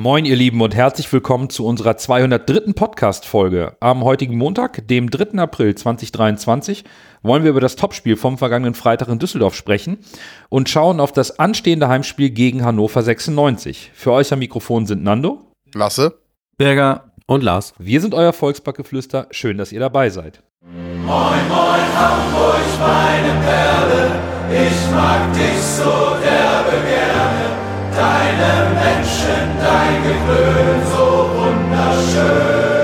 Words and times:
Moin, 0.00 0.24
ihr 0.24 0.36
Lieben, 0.36 0.60
und 0.60 0.76
herzlich 0.76 1.12
willkommen 1.12 1.50
zu 1.50 1.66
unserer 1.66 1.96
203. 1.96 2.72
Podcast-Folge. 2.72 3.76
Am 3.80 4.04
heutigen 4.04 4.38
Montag, 4.38 4.86
dem 4.86 5.10
3. 5.10 5.40
April 5.40 5.74
2023, 5.74 6.84
wollen 7.22 7.42
wir 7.42 7.50
über 7.50 7.60
das 7.60 7.74
Topspiel 7.74 8.16
vom 8.16 8.38
vergangenen 8.38 8.74
Freitag 8.74 9.08
in 9.08 9.18
Düsseldorf 9.18 9.56
sprechen 9.56 9.98
und 10.50 10.68
schauen 10.68 11.00
auf 11.00 11.10
das 11.10 11.40
anstehende 11.40 11.88
Heimspiel 11.88 12.30
gegen 12.30 12.64
Hannover 12.64 13.02
96. 13.02 13.90
Für 13.92 14.12
euch 14.12 14.32
am 14.32 14.38
Mikrofon 14.38 14.86
sind 14.86 15.02
Nando, 15.02 15.50
Lasse, 15.74 16.20
Berger 16.56 17.10
und 17.26 17.42
Lars. 17.42 17.74
Wir 17.80 18.00
sind 18.00 18.14
euer 18.14 18.32
Volksbackgeflüster. 18.32 19.26
Schön, 19.32 19.58
dass 19.58 19.72
ihr 19.72 19.80
dabei 19.80 20.10
seid. 20.10 20.44
Moin, 20.62 21.48
moin, 21.48 21.98
Hamburg, 21.98 22.60
meine 22.78 23.44
Perle, 23.44 24.12
ich 24.64 24.94
mag 24.94 25.32
dich 25.32 25.60
so 25.60 26.14
derbe 26.22 26.86
gerne. 26.86 27.67
Deine 27.98 28.52
Menschen, 28.78 29.58
dein 29.58 29.96
Gewöhn, 30.04 30.80
so 30.86 31.06
wunderschön. 31.34 32.78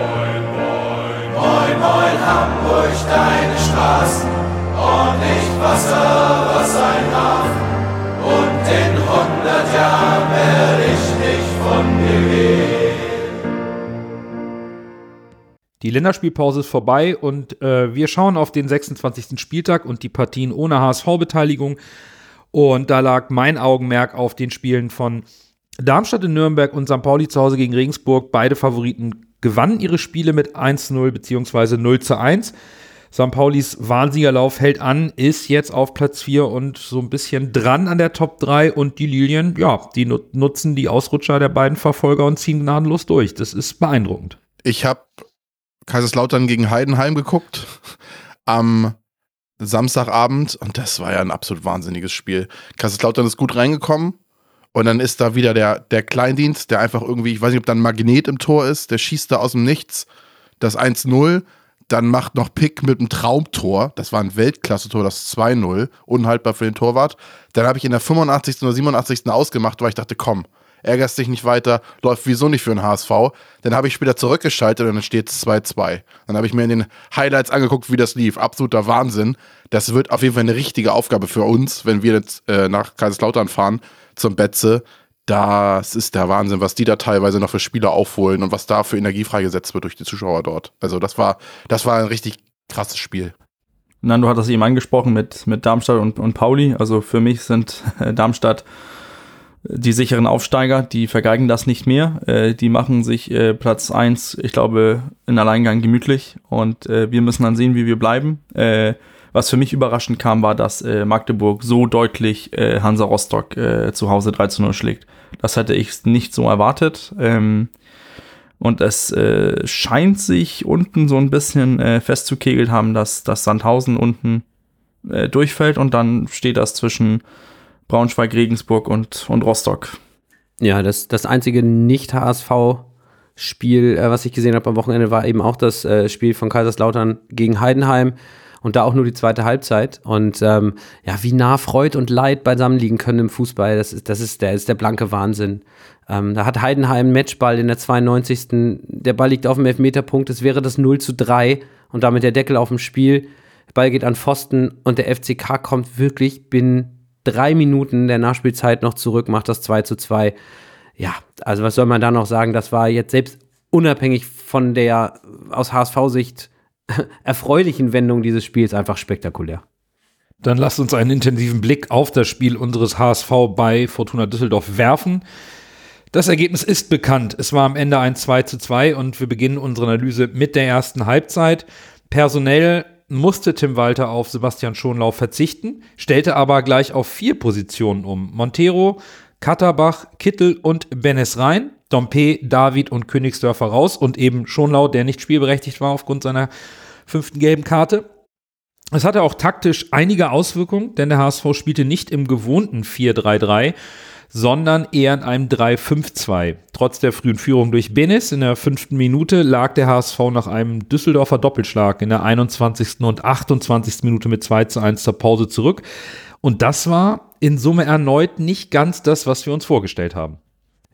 Moin, 0.00 0.44
moin, 0.56 1.00
moin, 1.36 1.76
moin, 1.84 2.16
Hamburg, 2.26 2.94
deine 3.06 3.58
Straßen, 3.58 4.30
ordentlich 4.74 5.46
Wasser, 5.60 6.08
was 6.54 6.72
ein 6.74 7.06
Hafen. 7.14 7.66
Und 8.24 8.64
in 8.80 8.94
hundert 8.96 9.68
Jahren 9.74 10.26
werde 10.32 10.84
ich 10.84 11.04
nicht 11.20 11.50
von 11.62 11.84
dir 11.98 12.22
gehen. 12.34 12.96
Die 15.82 15.90
Länderspielpause 15.90 16.60
ist 16.60 16.68
vorbei 16.68 17.14
und 17.14 17.60
äh, 17.60 17.94
wir 17.94 18.08
schauen 18.08 18.38
auf 18.38 18.52
den 18.52 18.68
26. 18.68 19.38
Spieltag 19.38 19.84
und 19.84 20.02
die 20.02 20.08
Partien 20.08 20.50
ohne 20.50 20.80
HSV-Beteiligung. 20.80 21.76
Und 22.56 22.88
da 22.88 23.00
lag 23.00 23.28
mein 23.28 23.58
Augenmerk 23.58 24.14
auf 24.14 24.34
den 24.34 24.50
Spielen 24.50 24.88
von 24.88 25.24
Darmstadt 25.76 26.24
in 26.24 26.32
Nürnberg 26.32 26.72
und 26.72 26.88
St. 26.88 27.02
Pauli 27.02 27.28
zu 27.28 27.38
Hause 27.38 27.58
gegen 27.58 27.74
Regensburg. 27.74 28.32
Beide 28.32 28.56
Favoriten 28.56 29.26
gewannen 29.42 29.78
ihre 29.78 29.98
Spiele 29.98 30.32
mit 30.32 30.56
1-0 30.56 31.10
bzw. 31.10 31.76
0 31.76 32.00
zu 32.00 32.16
1. 32.16 32.54
St. 33.12 33.30
Paulis 33.30 33.76
Warnsiegerlauf 33.78 34.58
hält 34.58 34.80
an, 34.80 35.12
ist 35.16 35.50
jetzt 35.50 35.70
auf 35.70 35.92
Platz 35.92 36.22
4 36.22 36.46
und 36.46 36.78
so 36.78 36.98
ein 36.98 37.10
bisschen 37.10 37.52
dran 37.52 37.88
an 37.88 37.98
der 37.98 38.14
Top 38.14 38.40
3 38.40 38.72
und 38.72 38.98
die 39.00 39.06
Lilien, 39.06 39.54
ja, 39.58 39.90
die 39.94 40.06
nutzen 40.06 40.74
die 40.74 40.88
Ausrutscher 40.88 41.38
der 41.38 41.50
beiden 41.50 41.76
Verfolger 41.76 42.24
und 42.24 42.38
ziehen 42.38 42.60
gnadenlos 42.60 43.04
durch. 43.04 43.34
Das 43.34 43.52
ist 43.52 43.74
beeindruckend. 43.80 44.38
Ich 44.62 44.86
habe 44.86 45.02
Kaiserslautern 45.84 46.46
gegen 46.46 46.70
Heidenheim 46.70 47.16
geguckt 47.16 47.66
am 48.46 48.94
Samstagabend 49.58 50.56
und 50.56 50.76
das 50.78 51.00
war 51.00 51.12
ja 51.12 51.20
ein 51.20 51.30
absolut 51.30 51.64
wahnsinniges 51.64 52.12
Spiel. 52.12 52.48
Kaiserslautern 52.76 53.26
ist 53.26 53.36
gut 53.36 53.56
reingekommen 53.56 54.14
und 54.72 54.84
dann 54.84 55.00
ist 55.00 55.20
da 55.20 55.34
wieder 55.34 55.54
der, 55.54 55.80
der 55.80 56.02
Kleindienst, 56.02 56.70
der 56.70 56.80
einfach 56.80 57.02
irgendwie, 57.02 57.32
ich 57.32 57.40
weiß 57.40 57.50
nicht, 57.50 57.60
ob 57.60 57.66
da 57.66 57.72
ein 57.72 57.80
Magnet 57.80 58.28
im 58.28 58.38
Tor 58.38 58.66
ist, 58.66 58.90
der 58.90 58.98
schießt 58.98 59.32
da 59.32 59.36
aus 59.36 59.52
dem 59.52 59.64
Nichts 59.64 60.06
das 60.58 60.78
1-0, 60.78 61.42
dann 61.88 62.06
macht 62.06 62.34
noch 62.34 62.52
Pick 62.52 62.82
mit 62.82 62.98
einem 62.98 63.08
Traumtor, 63.08 63.92
das 63.96 64.12
war 64.12 64.20
ein 64.20 64.36
Weltklasse-Tor, 64.36 65.04
das 65.04 65.34
2-0, 65.36 65.88
unhaltbar 66.04 66.54
für 66.54 66.64
den 66.64 66.74
Torwart. 66.74 67.16
Dann 67.52 67.66
habe 67.66 67.78
ich 67.78 67.84
in 67.84 67.92
der 67.92 68.00
85. 68.00 68.62
oder 68.62 68.72
87. 68.72 69.26
ausgemacht, 69.28 69.80
weil 69.80 69.90
ich 69.90 69.94
dachte, 69.94 70.16
komm, 70.16 70.44
ärgerst 70.82 71.18
dich 71.18 71.28
nicht 71.28 71.44
weiter, 71.44 71.80
läuft 72.02 72.26
wieso 72.26 72.48
nicht 72.48 72.62
für 72.62 72.70
den 72.70 72.82
HSV. 72.82 73.10
Dann 73.62 73.74
habe 73.74 73.88
ich 73.88 73.94
später 73.94 74.16
zurückgeschaltet 74.16 74.86
und 74.86 74.94
dann 74.94 75.02
steht 75.02 75.30
es 75.30 75.46
2-2. 75.46 76.02
Dann 76.26 76.36
habe 76.36 76.46
ich 76.46 76.54
mir 76.54 76.64
in 76.64 76.70
den 76.70 76.86
Highlights 77.14 77.50
angeguckt, 77.50 77.90
wie 77.90 77.96
das 77.96 78.14
lief. 78.14 78.38
Absoluter 78.38 78.86
Wahnsinn. 78.86 79.36
Das 79.70 79.92
wird 79.94 80.10
auf 80.10 80.22
jeden 80.22 80.34
Fall 80.34 80.42
eine 80.42 80.54
richtige 80.54 80.92
Aufgabe 80.92 81.26
für 81.26 81.42
uns, 81.42 81.84
wenn 81.84 82.02
wir 82.02 82.12
jetzt 82.12 82.48
äh, 82.48 82.68
nach 82.68 82.96
Kaiserslautern 82.96 83.48
fahren 83.48 83.80
zum 84.14 84.36
Betze. 84.36 84.84
Das 85.26 85.96
ist 85.96 86.14
der 86.14 86.28
Wahnsinn, 86.28 86.60
was 86.60 86.76
die 86.76 86.84
da 86.84 86.96
teilweise 86.96 87.40
noch 87.40 87.50
für 87.50 87.58
Spieler 87.58 87.90
aufholen 87.90 88.44
und 88.44 88.52
was 88.52 88.66
da 88.66 88.84
für 88.84 88.96
Energie 88.96 89.24
freigesetzt 89.24 89.74
wird 89.74 89.82
durch 89.82 89.96
die 89.96 90.04
Zuschauer 90.04 90.44
dort. 90.44 90.72
Also 90.80 91.00
das 91.00 91.18
war, 91.18 91.38
das 91.66 91.84
war 91.84 91.98
ein 91.98 92.06
richtig 92.06 92.38
krasses 92.68 92.98
Spiel. 92.98 93.34
Nando 94.02 94.28
hat 94.28 94.38
das 94.38 94.48
eben 94.48 94.62
angesprochen 94.62 95.12
mit, 95.12 95.46
mit 95.48 95.66
Darmstadt 95.66 95.98
und, 95.98 96.20
und 96.20 96.34
Pauli. 96.34 96.76
Also 96.78 97.00
für 97.00 97.20
mich 97.20 97.42
sind 97.42 97.82
äh, 97.98 98.14
Darmstadt 98.14 98.64
die 99.68 99.92
sicheren 99.92 100.26
Aufsteiger, 100.26 100.82
die 100.82 101.06
vergeigen 101.06 101.48
das 101.48 101.66
nicht 101.66 101.86
mehr. 101.86 102.20
Äh, 102.26 102.54
die 102.54 102.68
machen 102.68 103.04
sich 103.04 103.30
äh, 103.30 103.54
Platz 103.54 103.90
1, 103.90 104.38
ich 104.42 104.52
glaube, 104.52 105.02
in 105.26 105.38
Alleingang 105.38 105.82
gemütlich. 105.82 106.36
Und 106.48 106.86
äh, 106.86 107.10
wir 107.10 107.22
müssen 107.22 107.42
dann 107.42 107.56
sehen, 107.56 107.74
wie 107.74 107.86
wir 107.86 107.98
bleiben. 107.98 108.40
Äh, 108.54 108.94
was 109.32 109.50
für 109.50 109.56
mich 109.56 109.72
überraschend 109.72 110.18
kam, 110.18 110.42
war, 110.42 110.54
dass 110.54 110.82
äh, 110.82 111.04
Magdeburg 111.04 111.62
so 111.62 111.86
deutlich 111.86 112.56
äh, 112.56 112.80
Hansa 112.80 113.04
Rostock 113.04 113.54
zu 113.92 114.08
Hause 114.08 114.32
3 114.32 114.46
zu 114.46 114.62
0 114.62 114.72
schlägt. 114.72 115.06
Das 115.42 115.56
hätte 115.56 115.74
ich 115.74 116.04
nicht 116.04 116.34
so 116.34 116.48
erwartet. 116.48 117.14
Ähm, 117.18 117.68
und 118.58 118.80
es 118.80 119.14
scheint 119.64 120.18
sich 120.18 120.64
unten 120.64 121.08
so 121.08 121.18
ein 121.18 121.28
bisschen 121.28 122.00
festzukegelt 122.00 122.70
haben, 122.70 122.94
dass, 122.94 123.22
dass 123.22 123.44
Sandhausen 123.44 123.98
unten 123.98 124.44
durchfällt 125.02 125.76
und 125.76 125.92
dann 125.92 126.26
steht 126.28 126.56
das 126.56 126.72
zwischen 126.72 127.20
Braunschweig, 127.88 128.32
Regensburg 128.34 128.88
und, 128.88 129.26
und 129.28 129.42
Rostock. 129.42 129.98
Ja, 130.60 130.82
das, 130.82 131.08
das 131.08 131.26
einzige 131.26 131.62
Nicht-HSV-Spiel, 131.62 133.98
äh, 133.98 134.10
was 134.10 134.24
ich 134.24 134.32
gesehen 134.32 134.54
habe 134.54 134.70
am 134.70 134.76
Wochenende, 134.76 135.10
war 135.10 135.26
eben 135.26 135.42
auch 135.42 135.56
das 135.56 135.84
äh, 135.84 136.08
Spiel 136.08 136.32
von 136.34 136.48
Kaiserslautern 136.48 137.18
gegen 137.30 137.60
Heidenheim 137.60 138.14
und 138.62 138.74
da 138.74 138.82
auch 138.82 138.94
nur 138.94 139.04
die 139.04 139.12
zweite 139.12 139.44
Halbzeit. 139.44 140.00
Und 140.02 140.40
ähm, 140.42 140.74
ja, 141.04 141.22
wie 141.22 141.32
nah 141.32 141.56
Freud 141.58 141.96
und 141.96 142.10
Leid 142.10 142.42
beisammenliegen 142.42 142.98
können 142.98 143.20
im 143.20 143.28
Fußball, 143.28 143.76
das 143.76 143.92
ist, 143.92 144.08
das 144.08 144.18
ist, 144.20 144.42
der, 144.42 144.54
ist 144.54 144.68
der 144.68 144.74
blanke 144.74 145.12
Wahnsinn. 145.12 145.62
Ähm, 146.08 146.34
da 146.34 146.46
hat 146.46 146.62
Heidenheim 146.62 147.06
einen 147.06 147.12
Matchball 147.12 147.58
in 147.58 147.68
der 147.68 147.78
92. 147.78 148.48
Der 148.88 149.12
Ball 149.12 149.28
liegt 149.28 149.46
auf 149.46 149.56
dem 149.56 149.66
Elfmeterpunkt, 149.66 150.30
es 150.30 150.42
wäre 150.42 150.62
das 150.62 150.78
0 150.78 150.98
zu 150.98 151.12
3 151.12 151.60
und 151.90 152.02
damit 152.02 152.22
der 152.22 152.32
Deckel 152.32 152.56
auf 152.56 152.68
dem 152.68 152.78
Spiel. 152.78 153.28
Der 153.68 153.72
Ball 153.74 153.90
geht 153.90 154.04
an 154.04 154.14
Pfosten 154.14 154.72
und 154.84 154.98
der 154.98 155.14
FCK 155.14 155.62
kommt 155.62 155.98
wirklich 155.98 156.48
binnen 156.48 156.95
drei 157.26 157.54
Minuten 157.54 158.08
der 158.08 158.18
Nachspielzeit 158.18 158.82
noch 158.82 158.94
zurück, 158.94 159.28
macht 159.28 159.48
das 159.48 159.62
2 159.62 159.82
zu 159.82 159.96
2. 159.96 160.34
Ja, 160.96 161.14
also 161.42 161.62
was 161.62 161.74
soll 161.74 161.86
man 161.86 162.00
da 162.00 162.10
noch 162.10 162.26
sagen? 162.26 162.52
Das 162.52 162.72
war 162.72 162.88
jetzt 162.88 163.10
selbst 163.10 163.38
unabhängig 163.70 164.24
von 164.26 164.74
der 164.74 165.20
aus 165.50 165.72
HSV-Sicht 165.72 166.50
erfreulichen 167.24 167.92
Wendung 167.92 168.22
dieses 168.22 168.44
Spiels 168.44 168.74
einfach 168.74 168.96
spektakulär. 168.96 169.62
Dann 170.38 170.58
lasst 170.58 170.80
uns 170.80 170.94
einen 170.94 171.10
intensiven 171.10 171.60
Blick 171.60 171.90
auf 171.90 172.10
das 172.10 172.28
Spiel 172.28 172.56
unseres 172.56 172.98
HSV 172.98 173.30
bei 173.56 173.88
Fortuna 173.88 174.26
Düsseldorf 174.26 174.76
werfen. 174.76 175.24
Das 176.12 176.28
Ergebnis 176.28 176.62
ist 176.62 176.88
bekannt. 176.88 177.34
Es 177.38 177.52
war 177.52 177.64
am 177.64 177.76
Ende 177.76 177.98
ein 177.98 178.16
2 178.16 178.42
zu 178.42 178.58
2 178.58 178.96
und 178.96 179.18
wir 179.18 179.28
beginnen 179.28 179.58
unsere 179.58 179.88
Analyse 179.88 180.28
mit 180.32 180.54
der 180.54 180.66
ersten 180.66 181.06
Halbzeit. 181.06 181.66
Personell 182.10 182.84
musste 183.08 183.54
Tim 183.54 183.76
Walter 183.76 184.08
auf 184.08 184.28
Sebastian 184.28 184.74
Schonlauf 184.74 185.16
verzichten, 185.16 185.82
stellte 185.96 186.36
aber 186.36 186.62
gleich 186.62 186.92
auf 186.92 187.06
vier 187.06 187.38
Positionen 187.38 188.04
um. 188.04 188.30
Montero, 188.32 189.00
Katterbach, 189.40 190.06
Kittel 190.18 190.58
und 190.62 190.88
Benes 190.90 191.38
rein. 191.38 191.70
Dompe, 191.88 192.40
David 192.42 192.90
und 192.90 193.06
Königsdörfer 193.06 193.66
raus 193.66 193.96
und 193.96 194.18
eben 194.18 194.48
Schonlau, 194.48 194.88
der 194.88 195.04
nicht 195.04 195.20
spielberechtigt 195.20 195.80
war 195.80 195.90
aufgrund 195.90 196.24
seiner 196.24 196.48
fünften 197.06 197.38
gelben 197.38 197.62
Karte. 197.62 198.10
Es 198.90 199.04
hatte 199.04 199.22
auch 199.22 199.34
taktisch 199.34 199.86
einige 199.92 200.30
Auswirkungen, 200.30 200.94
denn 200.96 201.08
der 201.08 201.18
HSV 201.18 201.46
spielte 201.52 201.84
nicht 201.84 202.10
im 202.10 202.26
gewohnten 202.26 202.82
4-3-3, 202.82 203.74
sondern 204.28 204.86
eher 204.92 205.14
in 205.14 205.22
einem 205.22 205.48
3-5-2. 205.48 206.56
Trotz 206.72 206.98
der 206.98 207.12
frühen 207.12 207.38
Führung 207.38 207.72
durch 207.72 207.94
Benes 207.94 208.32
in 208.32 208.40
der 208.40 208.56
fünften 208.56 208.96
Minute 208.96 209.42
lag 209.42 209.74
der 209.74 209.86
HSV 209.86 210.18
nach 210.32 210.46
einem 210.46 210.88
Düsseldorfer 210.88 211.38
Doppelschlag 211.38 212.02
in 212.02 212.08
der 212.08 212.22
21. 212.22 213.00
und 213.00 213.24
28. 213.24 214.02
Minute 214.02 214.28
mit 214.28 214.42
2 214.44 214.64
zu 214.64 214.80
1 214.80 215.02
zur 215.02 215.18
Pause 215.18 215.48
zurück. 215.48 215.82
Und 216.40 216.62
das 216.62 216.88
war 216.88 217.32
in 217.40 217.58
Summe 217.58 217.84
erneut 217.84 218.38
nicht 218.38 218.70
ganz 218.70 219.02
das, 219.02 219.26
was 219.26 219.46
wir 219.46 219.52
uns 219.52 219.64
vorgestellt 219.64 220.14
haben. 220.14 220.38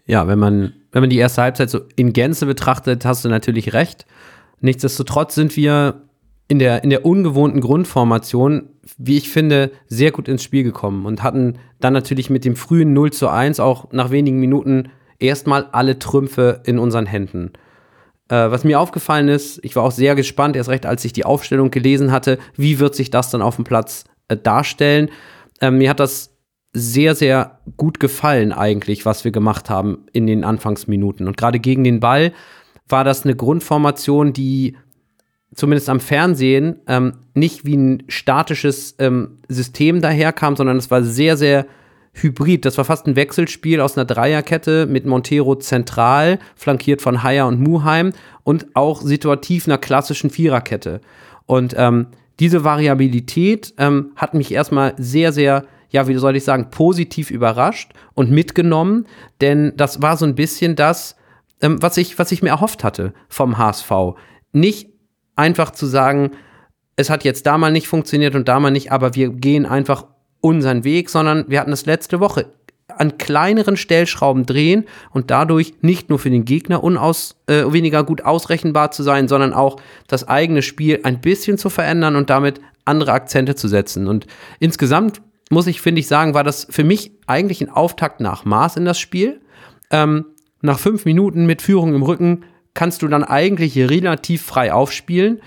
Ja, 0.07 0.27
wenn 0.27 0.39
man, 0.39 0.75
wenn 0.91 1.03
man 1.03 1.11
die 1.11 1.19
erste 1.19 1.43
Halbzeit 1.43 1.71
so 1.71 1.81
in 1.97 2.13
Gänze 2.13 2.47
betrachtet, 2.47 3.05
hast 3.05 3.25
du 3.25 3.29
natürlich 3.29 3.73
recht. 3.73 4.07
Nichtsdestotrotz 4.61 5.35
sind 5.35 5.57
wir 5.57 6.03
in 6.49 6.59
der, 6.59 6.85
in 6.85 6.91
der 6.91 7.07
ungewohnten 7.07 7.61
Grundformation, 7.61 8.69
wie 8.99 9.17
ich 9.17 9.31
finde, 9.31 9.71
sehr 9.87 10.11
gut 10.11 10.29
ins 10.29 10.43
Spiel 10.43 10.65
gekommen 10.65 11.07
und 11.07 11.23
hatten 11.23 11.59
dann 11.81 11.93
natürlich 11.93 12.31
mit 12.31 12.45
dem 12.45 12.57
frühen 12.57 12.93
0 12.93 13.13
zu 13.13 13.29
1 13.29 13.61
auch 13.61 13.93
nach 13.93 14.11
wenigen 14.11 14.41
Minuten 14.41 14.91
erstmal 15.19 15.67
alle 15.73 15.99
Trümpfe 15.99 16.63
in 16.65 16.79
unseren 16.79 17.07
Händen. 17.07 17.53
Äh, 18.29 18.51
was 18.51 18.65
mir 18.65 18.81
aufgefallen 18.81 19.29
ist, 19.29 19.61
ich 19.63 19.77
war 19.77 19.85
auch 19.85 19.93
sehr 19.93 20.15
gespannt, 20.15 20.57
erst 20.57 20.71
recht, 20.71 20.87
als 20.87 21.05
ich 21.05 21.13
die 21.13 21.25
Aufstellung 21.25 21.71
gelesen 21.71 22.11
hatte, 22.11 22.39
wie 22.57 22.79
wird 22.79 22.95
sich 22.95 23.11
das 23.11 23.31
dann 23.31 23.43
auf 23.43 23.57
dem 23.57 23.65
Platz 23.65 24.05
äh, 24.29 24.37
darstellen. 24.37 25.11
Äh, 25.61 25.71
mir 25.71 25.91
hat 25.91 26.01
das 26.01 26.37
sehr, 26.73 27.15
sehr 27.15 27.61
gut 27.77 28.01
gefallen 28.01 28.53
eigentlich, 28.53 29.05
was 29.05 29.25
wir 29.25 29.31
gemacht 29.31 29.69
haben 29.69 30.07
in 30.13 30.27
den 30.27 30.45
Anfangsminuten. 30.45 31.27
Und 31.27 31.37
gerade 31.37 31.61
gegen 31.61 31.85
den 31.85 32.01
Ball 32.01 32.33
war 32.89 33.05
das 33.05 33.25
eine 33.25 33.37
Grundformation, 33.37 34.33
die 34.33 34.77
zumindest 35.55 35.89
am 35.89 36.01
Fernsehen, 36.01 36.77
ähm, 36.87 37.15
nicht 37.35 37.65
wie 37.65 37.77
ein 37.77 38.03
statisches 38.09 38.95
ähm, 38.99 39.39
System 39.49 40.01
daherkam, 40.01 40.57
sondern 40.57 40.77
es 40.77 40.91
war 40.91 41.03
sehr, 41.03 41.37
sehr 41.37 41.67
Hybrid. 42.15 42.65
Das 42.65 42.77
war 42.79 42.85
fast 42.85 43.07
ein 43.07 43.17
Wechselspiel 43.17 43.81
aus 43.81 43.97
einer 43.97 44.05
Dreierkette 44.05 44.87
mit 44.87 45.07
Montero 45.07 45.57
zentral, 45.57 46.39
flankiert 46.57 47.01
von 47.01 47.23
Haier 47.23 47.47
und 47.47 47.61
Muheim 47.61 48.13
und 48.45 48.67
auch 48.75 49.01
situativ 49.01 49.67
einer 49.67 49.79
klassischen 49.79 50.31
Viererkette. 50.31 51.01
Und 51.47 51.75
ähm, 51.77 52.09
diese 52.39 52.65
Variabilität 52.65 53.75
ähm, 53.79 54.13
hat 54.17 54.35
mich 54.35 54.53
erstmal 54.53 54.95
sehr, 54.99 55.33
sehr, 55.33 55.65
ja, 55.91 56.07
wie 56.07 56.15
soll 56.15 56.37
ich 56.37 56.45
sagen, 56.45 56.71
positiv 56.71 57.31
überrascht 57.31 57.93
und 58.15 58.31
mitgenommen, 58.31 59.07
denn 59.41 59.73
das 59.77 60.03
war 60.03 60.17
so 60.17 60.27
ein 60.27 60.35
bisschen 60.35 60.77
das, 60.77 61.17
ähm, 61.61 61.81
was, 61.81 61.97
ich, 61.97 62.19
was 62.19 62.33
ich 62.33 62.43
mir 62.43 62.51
erhofft 62.51 62.85
hatte 62.85 63.15
vom 63.29 63.59
HSV. 63.59 63.91
Nicht 64.53 64.92
einfach 65.37 65.71
zu 65.71 65.87
sagen, 65.87 66.33
es 66.97 67.11
hat 67.11 67.25
jetzt 67.25 67.47
da 67.47 67.59
mal 67.59 67.73
nicht 67.73 67.89
funktioniert 67.89 68.35
und 68.35 68.49
da 68.49 68.61
mal 68.61 68.71
nicht, 68.71 68.93
aber 68.93 69.15
wir 69.15 69.31
gehen 69.31 69.67
einfach 69.67 70.07
unseren 70.41 70.85
Weg, 70.85 71.09
sondern 71.09 71.45
wir 71.49 71.61
hatten 71.61 71.71
das 71.71 71.87
letzte 71.87 72.21
Woche 72.21 72.47
an 72.89 73.17
kleineren 73.17 73.77
Stellschrauben 73.77 74.45
drehen 74.45 74.85
und 75.11 75.31
dadurch 75.31 75.75
nicht 75.81 76.11
nur 76.11 76.19
für 76.19 76.31
den 76.31 76.45
Gegner 76.45 76.85
unaus, 76.85 77.37
äh, 77.47 77.65
weniger 77.73 78.05
gut 78.05 78.23
ausrechenbar 78.23 78.91
zu 78.91 79.03
sein, 79.03 79.29
sondern 79.29 79.55
auch 79.55 79.77
das 80.09 80.29
eigene 80.29 80.63
Spiel 80.63 81.01
ein 81.03 81.21
bisschen 81.21 81.59
zu 81.59 81.71
verändern 81.71 82.17
und 82.17 82.29
damit 82.29 82.61
andere 82.85 83.13
Akzente 83.13 83.55
zu 83.55 83.69
setzen. 83.69 84.09
Und 84.09 84.27
insgesamt 84.59 85.23
muss 85.51 85.67
ich, 85.67 85.81
finde 85.81 86.01
ich, 86.01 86.07
sagen, 86.07 86.35
war 86.35 86.45
das 86.45 86.67
für 86.71 86.85
mich 86.85 87.13
eigentlich 87.27 87.61
ein 87.61 87.71
Auftakt 87.71 88.21
nach 88.21 88.45
Maß 88.45 88.77
in 88.77 88.85
das 88.85 88.99
Spiel. 88.99 89.41
Ähm, 89.91 90.27
nach 90.61 90.79
fünf 90.79 91.05
Minuten 91.05 91.45
mit 91.45 91.63
Führung 91.63 91.95
im 91.95 92.03
Rücken 92.03 92.45
kannst 92.75 93.03
du 93.03 93.09
dann 93.09 93.25
eigentlich 93.25 93.79
relativ 93.79 94.43
frei 94.43 94.73
aufspielen. 94.73 95.41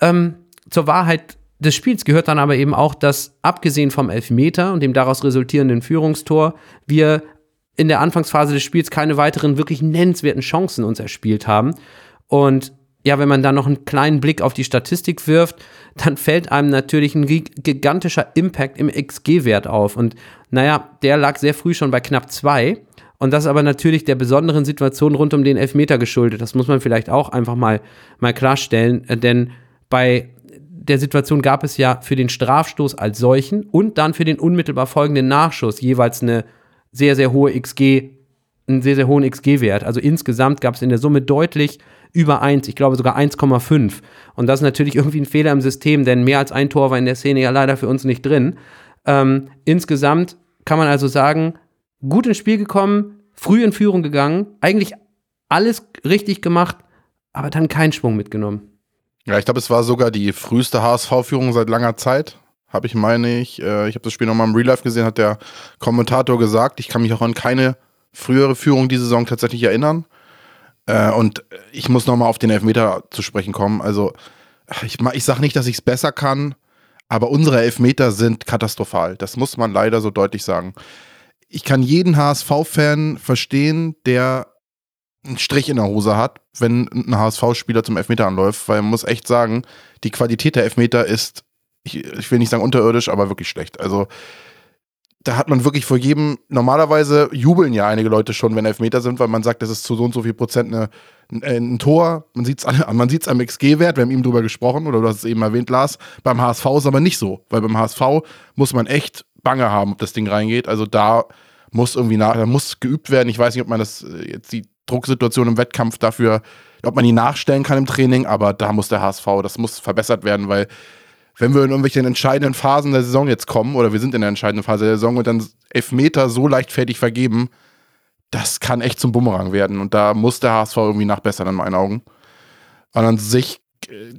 Ähm, 0.00 0.34
zur 0.70 0.86
Wahrheit 0.86 1.38
des 1.58 1.74
Spiels 1.74 2.04
gehört 2.04 2.28
dann 2.28 2.38
aber 2.38 2.56
eben 2.56 2.74
auch, 2.74 2.94
dass 2.94 3.38
abgesehen 3.42 3.90
vom 3.90 4.10
Elfmeter 4.10 4.72
und 4.72 4.80
dem 4.80 4.92
daraus 4.92 5.24
resultierenden 5.24 5.80
Führungstor, 5.82 6.54
wir 6.86 7.22
in 7.76 7.88
der 7.88 8.00
Anfangsphase 8.00 8.52
des 8.52 8.62
Spiels 8.62 8.90
keine 8.90 9.16
weiteren 9.16 9.56
wirklich 9.56 9.80
nennenswerten 9.80 10.42
Chancen 10.42 10.84
uns 10.84 11.00
erspielt 11.00 11.46
haben. 11.46 11.74
Und 12.26 12.72
ja, 13.04 13.18
wenn 13.18 13.28
man 13.28 13.42
dann 13.42 13.54
noch 13.54 13.66
einen 13.66 13.84
kleinen 13.84 14.20
Blick 14.20 14.42
auf 14.42 14.54
die 14.54 14.64
Statistik 14.64 15.26
wirft, 15.26 15.56
dann 15.96 16.16
fällt 16.16 16.52
einem 16.52 16.68
natürlich 16.68 17.14
ein 17.14 17.26
gigantischer 17.26 18.28
Impact 18.34 18.78
im 18.78 18.88
XG-Wert 18.88 19.66
auf. 19.66 19.96
Und 19.96 20.14
naja, 20.50 20.90
der 21.02 21.16
lag 21.16 21.38
sehr 21.38 21.54
früh 21.54 21.74
schon 21.74 21.90
bei 21.90 22.00
knapp 22.00 22.30
zwei. 22.30 22.78
Und 23.22 23.30
das 23.30 23.44
ist 23.44 23.48
aber 23.48 23.62
natürlich 23.62 24.02
der 24.02 24.16
besonderen 24.16 24.64
Situation 24.64 25.14
rund 25.14 25.32
um 25.32 25.44
den 25.44 25.56
Elfmeter 25.56 25.96
geschuldet. 25.96 26.42
Das 26.42 26.56
muss 26.56 26.66
man 26.66 26.80
vielleicht 26.80 27.08
auch 27.08 27.28
einfach 27.28 27.54
mal, 27.54 27.80
mal 28.18 28.34
klarstellen. 28.34 29.06
Denn 29.08 29.52
bei 29.88 30.30
der 30.58 30.98
Situation 30.98 31.40
gab 31.40 31.62
es 31.62 31.76
ja 31.76 32.00
für 32.00 32.16
den 32.16 32.28
Strafstoß 32.28 32.96
als 32.96 33.20
solchen 33.20 33.62
und 33.62 33.96
dann 33.96 34.12
für 34.12 34.24
den 34.24 34.40
unmittelbar 34.40 34.88
folgenden 34.88 35.28
Nachschuss 35.28 35.80
jeweils 35.80 36.20
eine 36.20 36.44
sehr, 36.90 37.14
sehr 37.14 37.32
hohe 37.32 37.52
XG, 37.52 38.10
einen 38.66 38.82
sehr, 38.82 38.96
sehr 38.96 39.06
hohen 39.06 39.22
XG-Wert. 39.22 39.84
Also 39.84 40.00
insgesamt 40.00 40.60
gab 40.60 40.74
es 40.74 40.82
in 40.82 40.88
der 40.88 40.98
Summe 40.98 41.22
deutlich 41.22 41.78
über 42.12 42.42
1, 42.42 42.66
ich 42.66 42.74
glaube 42.74 42.96
sogar 42.96 43.16
1,5. 43.16 44.00
Und 44.34 44.48
das 44.48 44.58
ist 44.58 44.64
natürlich 44.64 44.96
irgendwie 44.96 45.20
ein 45.20 45.26
Fehler 45.26 45.52
im 45.52 45.60
System, 45.60 46.04
denn 46.04 46.24
mehr 46.24 46.40
als 46.40 46.50
ein 46.50 46.70
Tor 46.70 46.90
war 46.90 46.98
in 46.98 47.06
der 47.06 47.14
Szene 47.14 47.40
ja 47.42 47.50
leider 47.50 47.76
für 47.76 47.86
uns 47.86 48.02
nicht 48.02 48.26
drin. 48.26 48.56
Ähm, 49.06 49.50
insgesamt 49.64 50.36
kann 50.64 50.78
man 50.78 50.88
also 50.88 51.06
sagen, 51.06 51.54
gut 52.06 52.26
ins 52.26 52.36
Spiel 52.36 52.58
gekommen, 52.58 53.20
früh 53.32 53.64
in 53.64 53.72
Führung 53.72 54.02
gegangen, 54.02 54.46
eigentlich 54.60 54.92
alles 55.48 55.86
richtig 56.04 56.42
gemacht, 56.42 56.76
aber 57.32 57.50
dann 57.50 57.68
keinen 57.68 57.92
Schwung 57.92 58.16
mitgenommen. 58.16 58.62
Ja, 59.24 59.38
ich 59.38 59.44
glaube, 59.44 59.58
es 59.58 59.70
war 59.70 59.84
sogar 59.84 60.10
die 60.10 60.32
früheste 60.32 60.82
HSV-Führung 60.82 61.52
seit 61.52 61.70
langer 61.70 61.96
Zeit. 61.96 62.38
Habe 62.68 62.86
ich, 62.86 62.94
meine 62.94 63.38
ich. 63.38 63.62
Äh, 63.62 63.88
ich 63.88 63.94
habe 63.94 64.02
das 64.02 64.12
Spiel 64.12 64.26
nochmal 64.26 64.48
im 64.48 64.54
Real 64.54 64.66
Life 64.66 64.82
gesehen, 64.82 65.04
hat 65.04 65.18
der 65.18 65.38
Kommentator 65.78 66.38
gesagt. 66.38 66.80
Ich 66.80 66.88
kann 66.88 67.02
mich 67.02 67.12
auch 67.12 67.22
an 67.22 67.34
keine 67.34 67.76
frühere 68.12 68.56
Führung 68.56 68.88
diese 68.88 69.04
Saison 69.04 69.26
tatsächlich 69.26 69.62
erinnern. 69.62 70.06
Äh, 70.86 71.10
und 71.12 71.44
ich 71.70 71.88
muss 71.88 72.06
nochmal 72.06 72.28
auf 72.28 72.38
den 72.38 72.50
Elfmeter 72.50 73.04
zu 73.10 73.22
sprechen 73.22 73.52
kommen. 73.52 73.80
Also, 73.80 74.12
ich, 74.82 74.98
ich 75.12 75.24
sage 75.24 75.40
nicht, 75.40 75.54
dass 75.54 75.66
ich 75.66 75.76
es 75.76 75.82
besser 75.82 76.12
kann, 76.12 76.54
aber 77.08 77.30
unsere 77.30 77.60
Elfmeter 77.60 78.10
sind 78.10 78.46
katastrophal. 78.46 79.16
Das 79.16 79.36
muss 79.36 79.56
man 79.56 79.72
leider 79.72 80.00
so 80.00 80.10
deutlich 80.10 80.42
sagen. 80.42 80.74
Ich 81.54 81.64
kann 81.64 81.82
jeden 81.82 82.16
HSV-Fan 82.16 83.18
verstehen, 83.18 83.94
der 84.06 84.46
einen 85.24 85.36
Strich 85.36 85.68
in 85.68 85.76
der 85.76 85.84
Hose 85.84 86.16
hat, 86.16 86.40
wenn 86.58 86.88
ein 86.88 87.16
HSV-Spieler 87.16 87.84
zum 87.84 87.98
Elfmeter 87.98 88.26
anläuft, 88.26 88.68
weil 88.68 88.80
man 88.80 88.90
muss 88.90 89.04
echt 89.04 89.28
sagen, 89.28 89.62
die 90.02 90.10
Qualität 90.10 90.56
der 90.56 90.64
Elfmeter 90.64 91.04
ist, 91.04 91.44
ich, 91.84 92.04
ich 92.04 92.30
will 92.30 92.38
nicht 92.38 92.48
sagen 92.48 92.62
unterirdisch, 92.62 93.10
aber 93.10 93.28
wirklich 93.28 93.50
schlecht. 93.50 93.80
Also 93.80 94.08
da 95.24 95.36
hat 95.36 95.50
man 95.50 95.64
wirklich 95.64 95.84
vor 95.84 95.98
jedem, 95.98 96.38
normalerweise 96.48 97.28
jubeln 97.32 97.74
ja 97.74 97.86
einige 97.86 98.08
Leute 98.08 98.32
schon, 98.32 98.56
wenn 98.56 98.64
Elfmeter 98.64 99.02
sind, 99.02 99.20
weil 99.20 99.28
man 99.28 99.42
sagt, 99.42 99.60
das 99.60 99.68
ist 99.68 99.84
zu 99.84 99.94
so 99.94 100.04
und 100.04 100.14
so 100.14 100.22
viel 100.22 100.32
Prozent 100.32 100.74
eine, 100.74 100.88
ein, 101.30 101.44
ein 101.44 101.78
Tor. 101.78 102.24
Man 102.32 102.46
sieht 102.46 102.64
es 102.64 102.86
man 102.92 103.08
sieht's 103.10 103.28
am 103.28 103.38
XG-Wert, 103.38 103.98
wir 103.98 104.02
haben 104.02 104.10
eben 104.10 104.22
drüber 104.22 104.40
gesprochen, 104.40 104.86
oder 104.86 105.02
du 105.02 105.06
hast 105.06 105.18
es 105.18 105.24
eben 105.24 105.42
erwähnt, 105.42 105.68
Lars. 105.68 105.98
Beim 106.22 106.40
HSV 106.40 106.64
ist 106.78 106.86
aber 106.86 107.00
nicht 107.00 107.18
so, 107.18 107.44
weil 107.50 107.60
beim 107.60 107.76
HSV 107.76 108.00
muss 108.54 108.72
man 108.72 108.86
echt 108.86 109.26
Bange 109.42 109.70
haben, 109.70 109.92
ob 109.92 109.98
das 109.98 110.12
Ding 110.12 110.28
reingeht. 110.28 110.68
Also 110.68 110.86
da 110.86 111.24
muss 111.70 111.96
irgendwie 111.96 112.16
nach, 112.16 112.34
da 112.34 112.46
muss 112.46 112.80
geübt 112.80 113.10
werden. 113.10 113.28
Ich 113.28 113.38
weiß 113.38 113.54
nicht, 113.54 113.62
ob 113.62 113.68
man 113.68 113.78
das 113.78 114.02
äh, 114.02 114.32
jetzt 114.32 114.50
sieht, 114.50 114.68
Drucksituation 114.86 115.48
im 115.48 115.56
Wettkampf 115.58 115.98
dafür, 115.98 116.42
ob 116.84 116.94
man 116.96 117.04
die 117.04 117.12
nachstellen 117.12 117.62
kann 117.62 117.78
im 117.78 117.86
Training, 117.86 118.26
aber 118.26 118.52
da 118.52 118.72
muss 118.72 118.88
der 118.88 119.00
HSV, 119.00 119.24
das 119.42 119.56
muss 119.56 119.78
verbessert 119.78 120.24
werden, 120.24 120.48
weil 120.48 120.66
wenn 121.38 121.54
wir 121.54 121.62
in 121.62 121.70
irgendwelchen 121.70 122.04
entscheidenden 122.04 122.54
Phasen 122.54 122.92
der 122.92 123.02
Saison 123.02 123.28
jetzt 123.28 123.46
kommen, 123.46 123.76
oder 123.76 123.92
wir 123.92 124.00
sind 124.00 124.14
in 124.14 124.20
der 124.20 124.28
entscheidenden 124.28 124.64
Phase 124.64 124.84
der 124.84 124.94
Saison 124.94 125.16
und 125.16 125.26
dann 125.26 125.46
Elfmeter 125.70 126.28
so 126.28 126.46
leichtfertig 126.46 126.98
vergeben, 126.98 127.48
das 128.30 128.60
kann 128.60 128.80
echt 128.80 129.00
zum 129.00 129.12
Bumerang 129.12 129.52
werden. 129.52 129.80
Und 129.80 129.94
da 129.94 130.14
muss 130.14 130.40
der 130.40 130.52
HSV 130.52 130.76
irgendwie 130.76 131.04
nachbessern, 131.04 131.48
in 131.48 131.54
meinen 131.54 131.74
Augen. 131.74 132.02
Und 132.92 133.04
an 133.04 133.18
sich, 133.18 133.60
äh, 133.88 134.14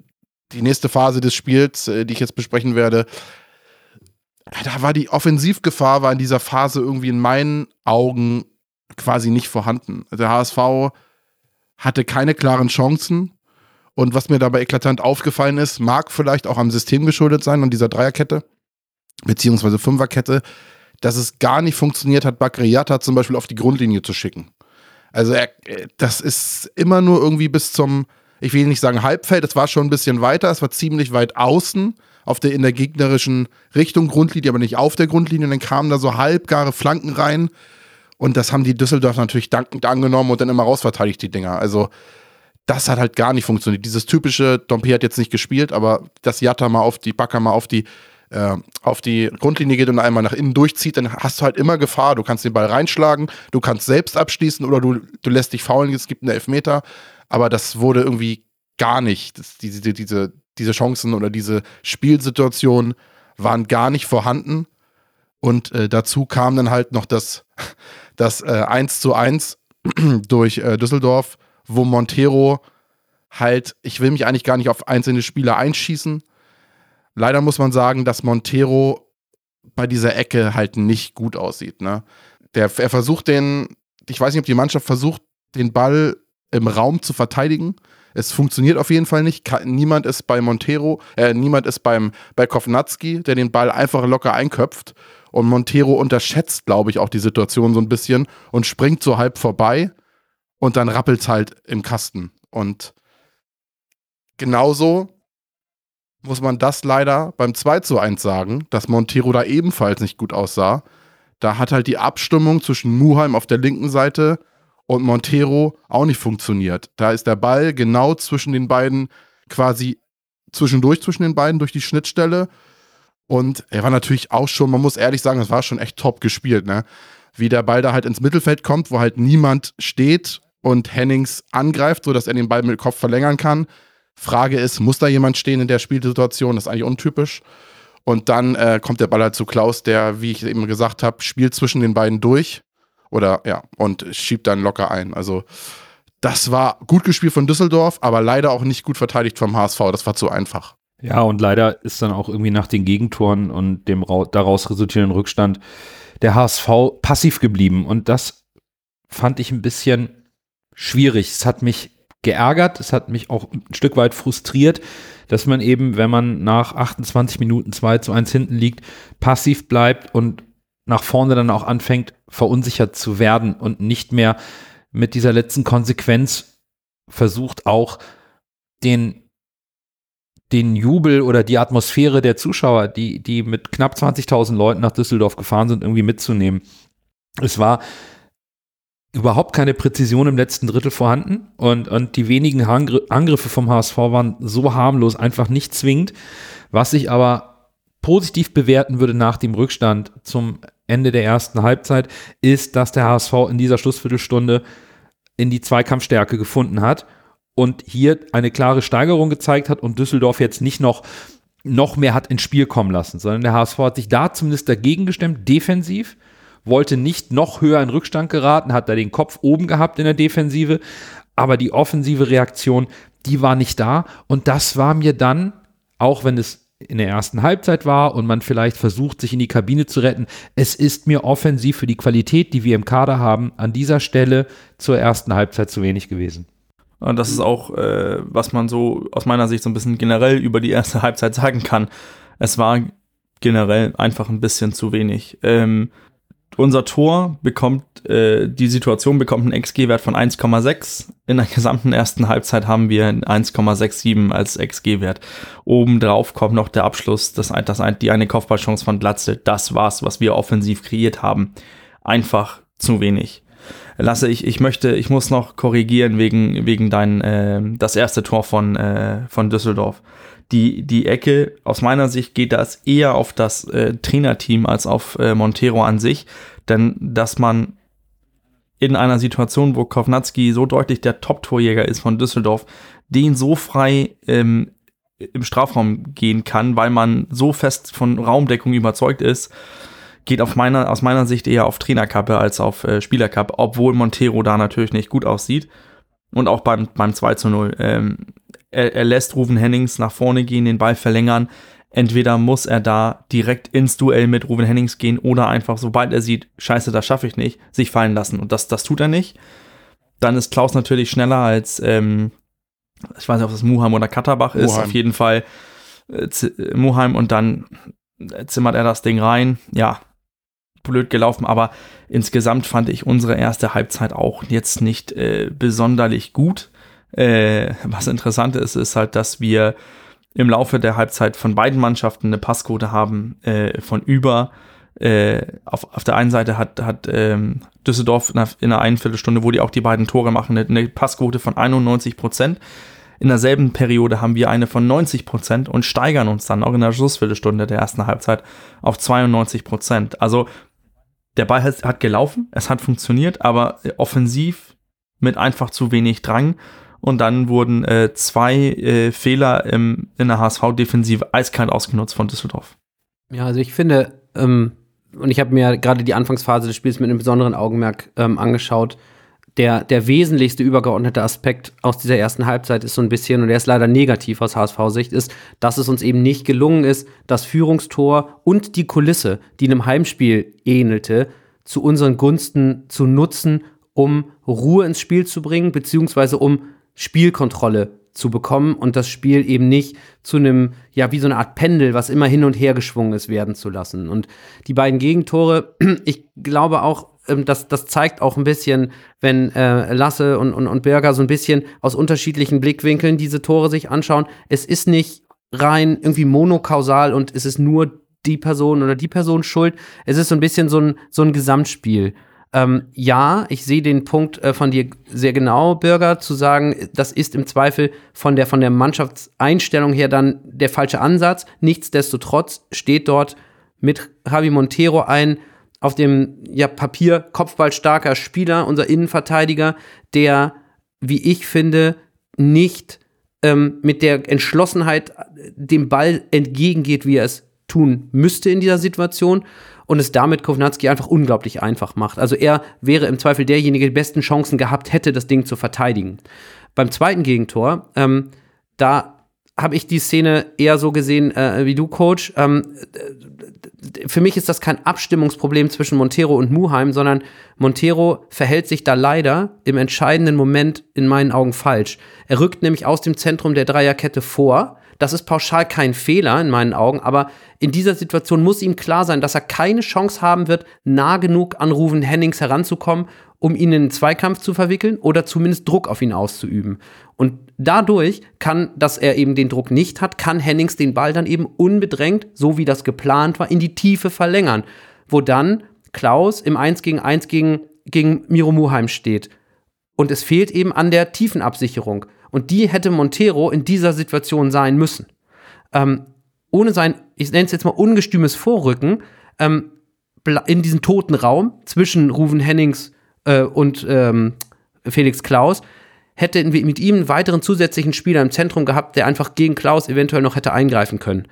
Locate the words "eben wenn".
165.61-166.09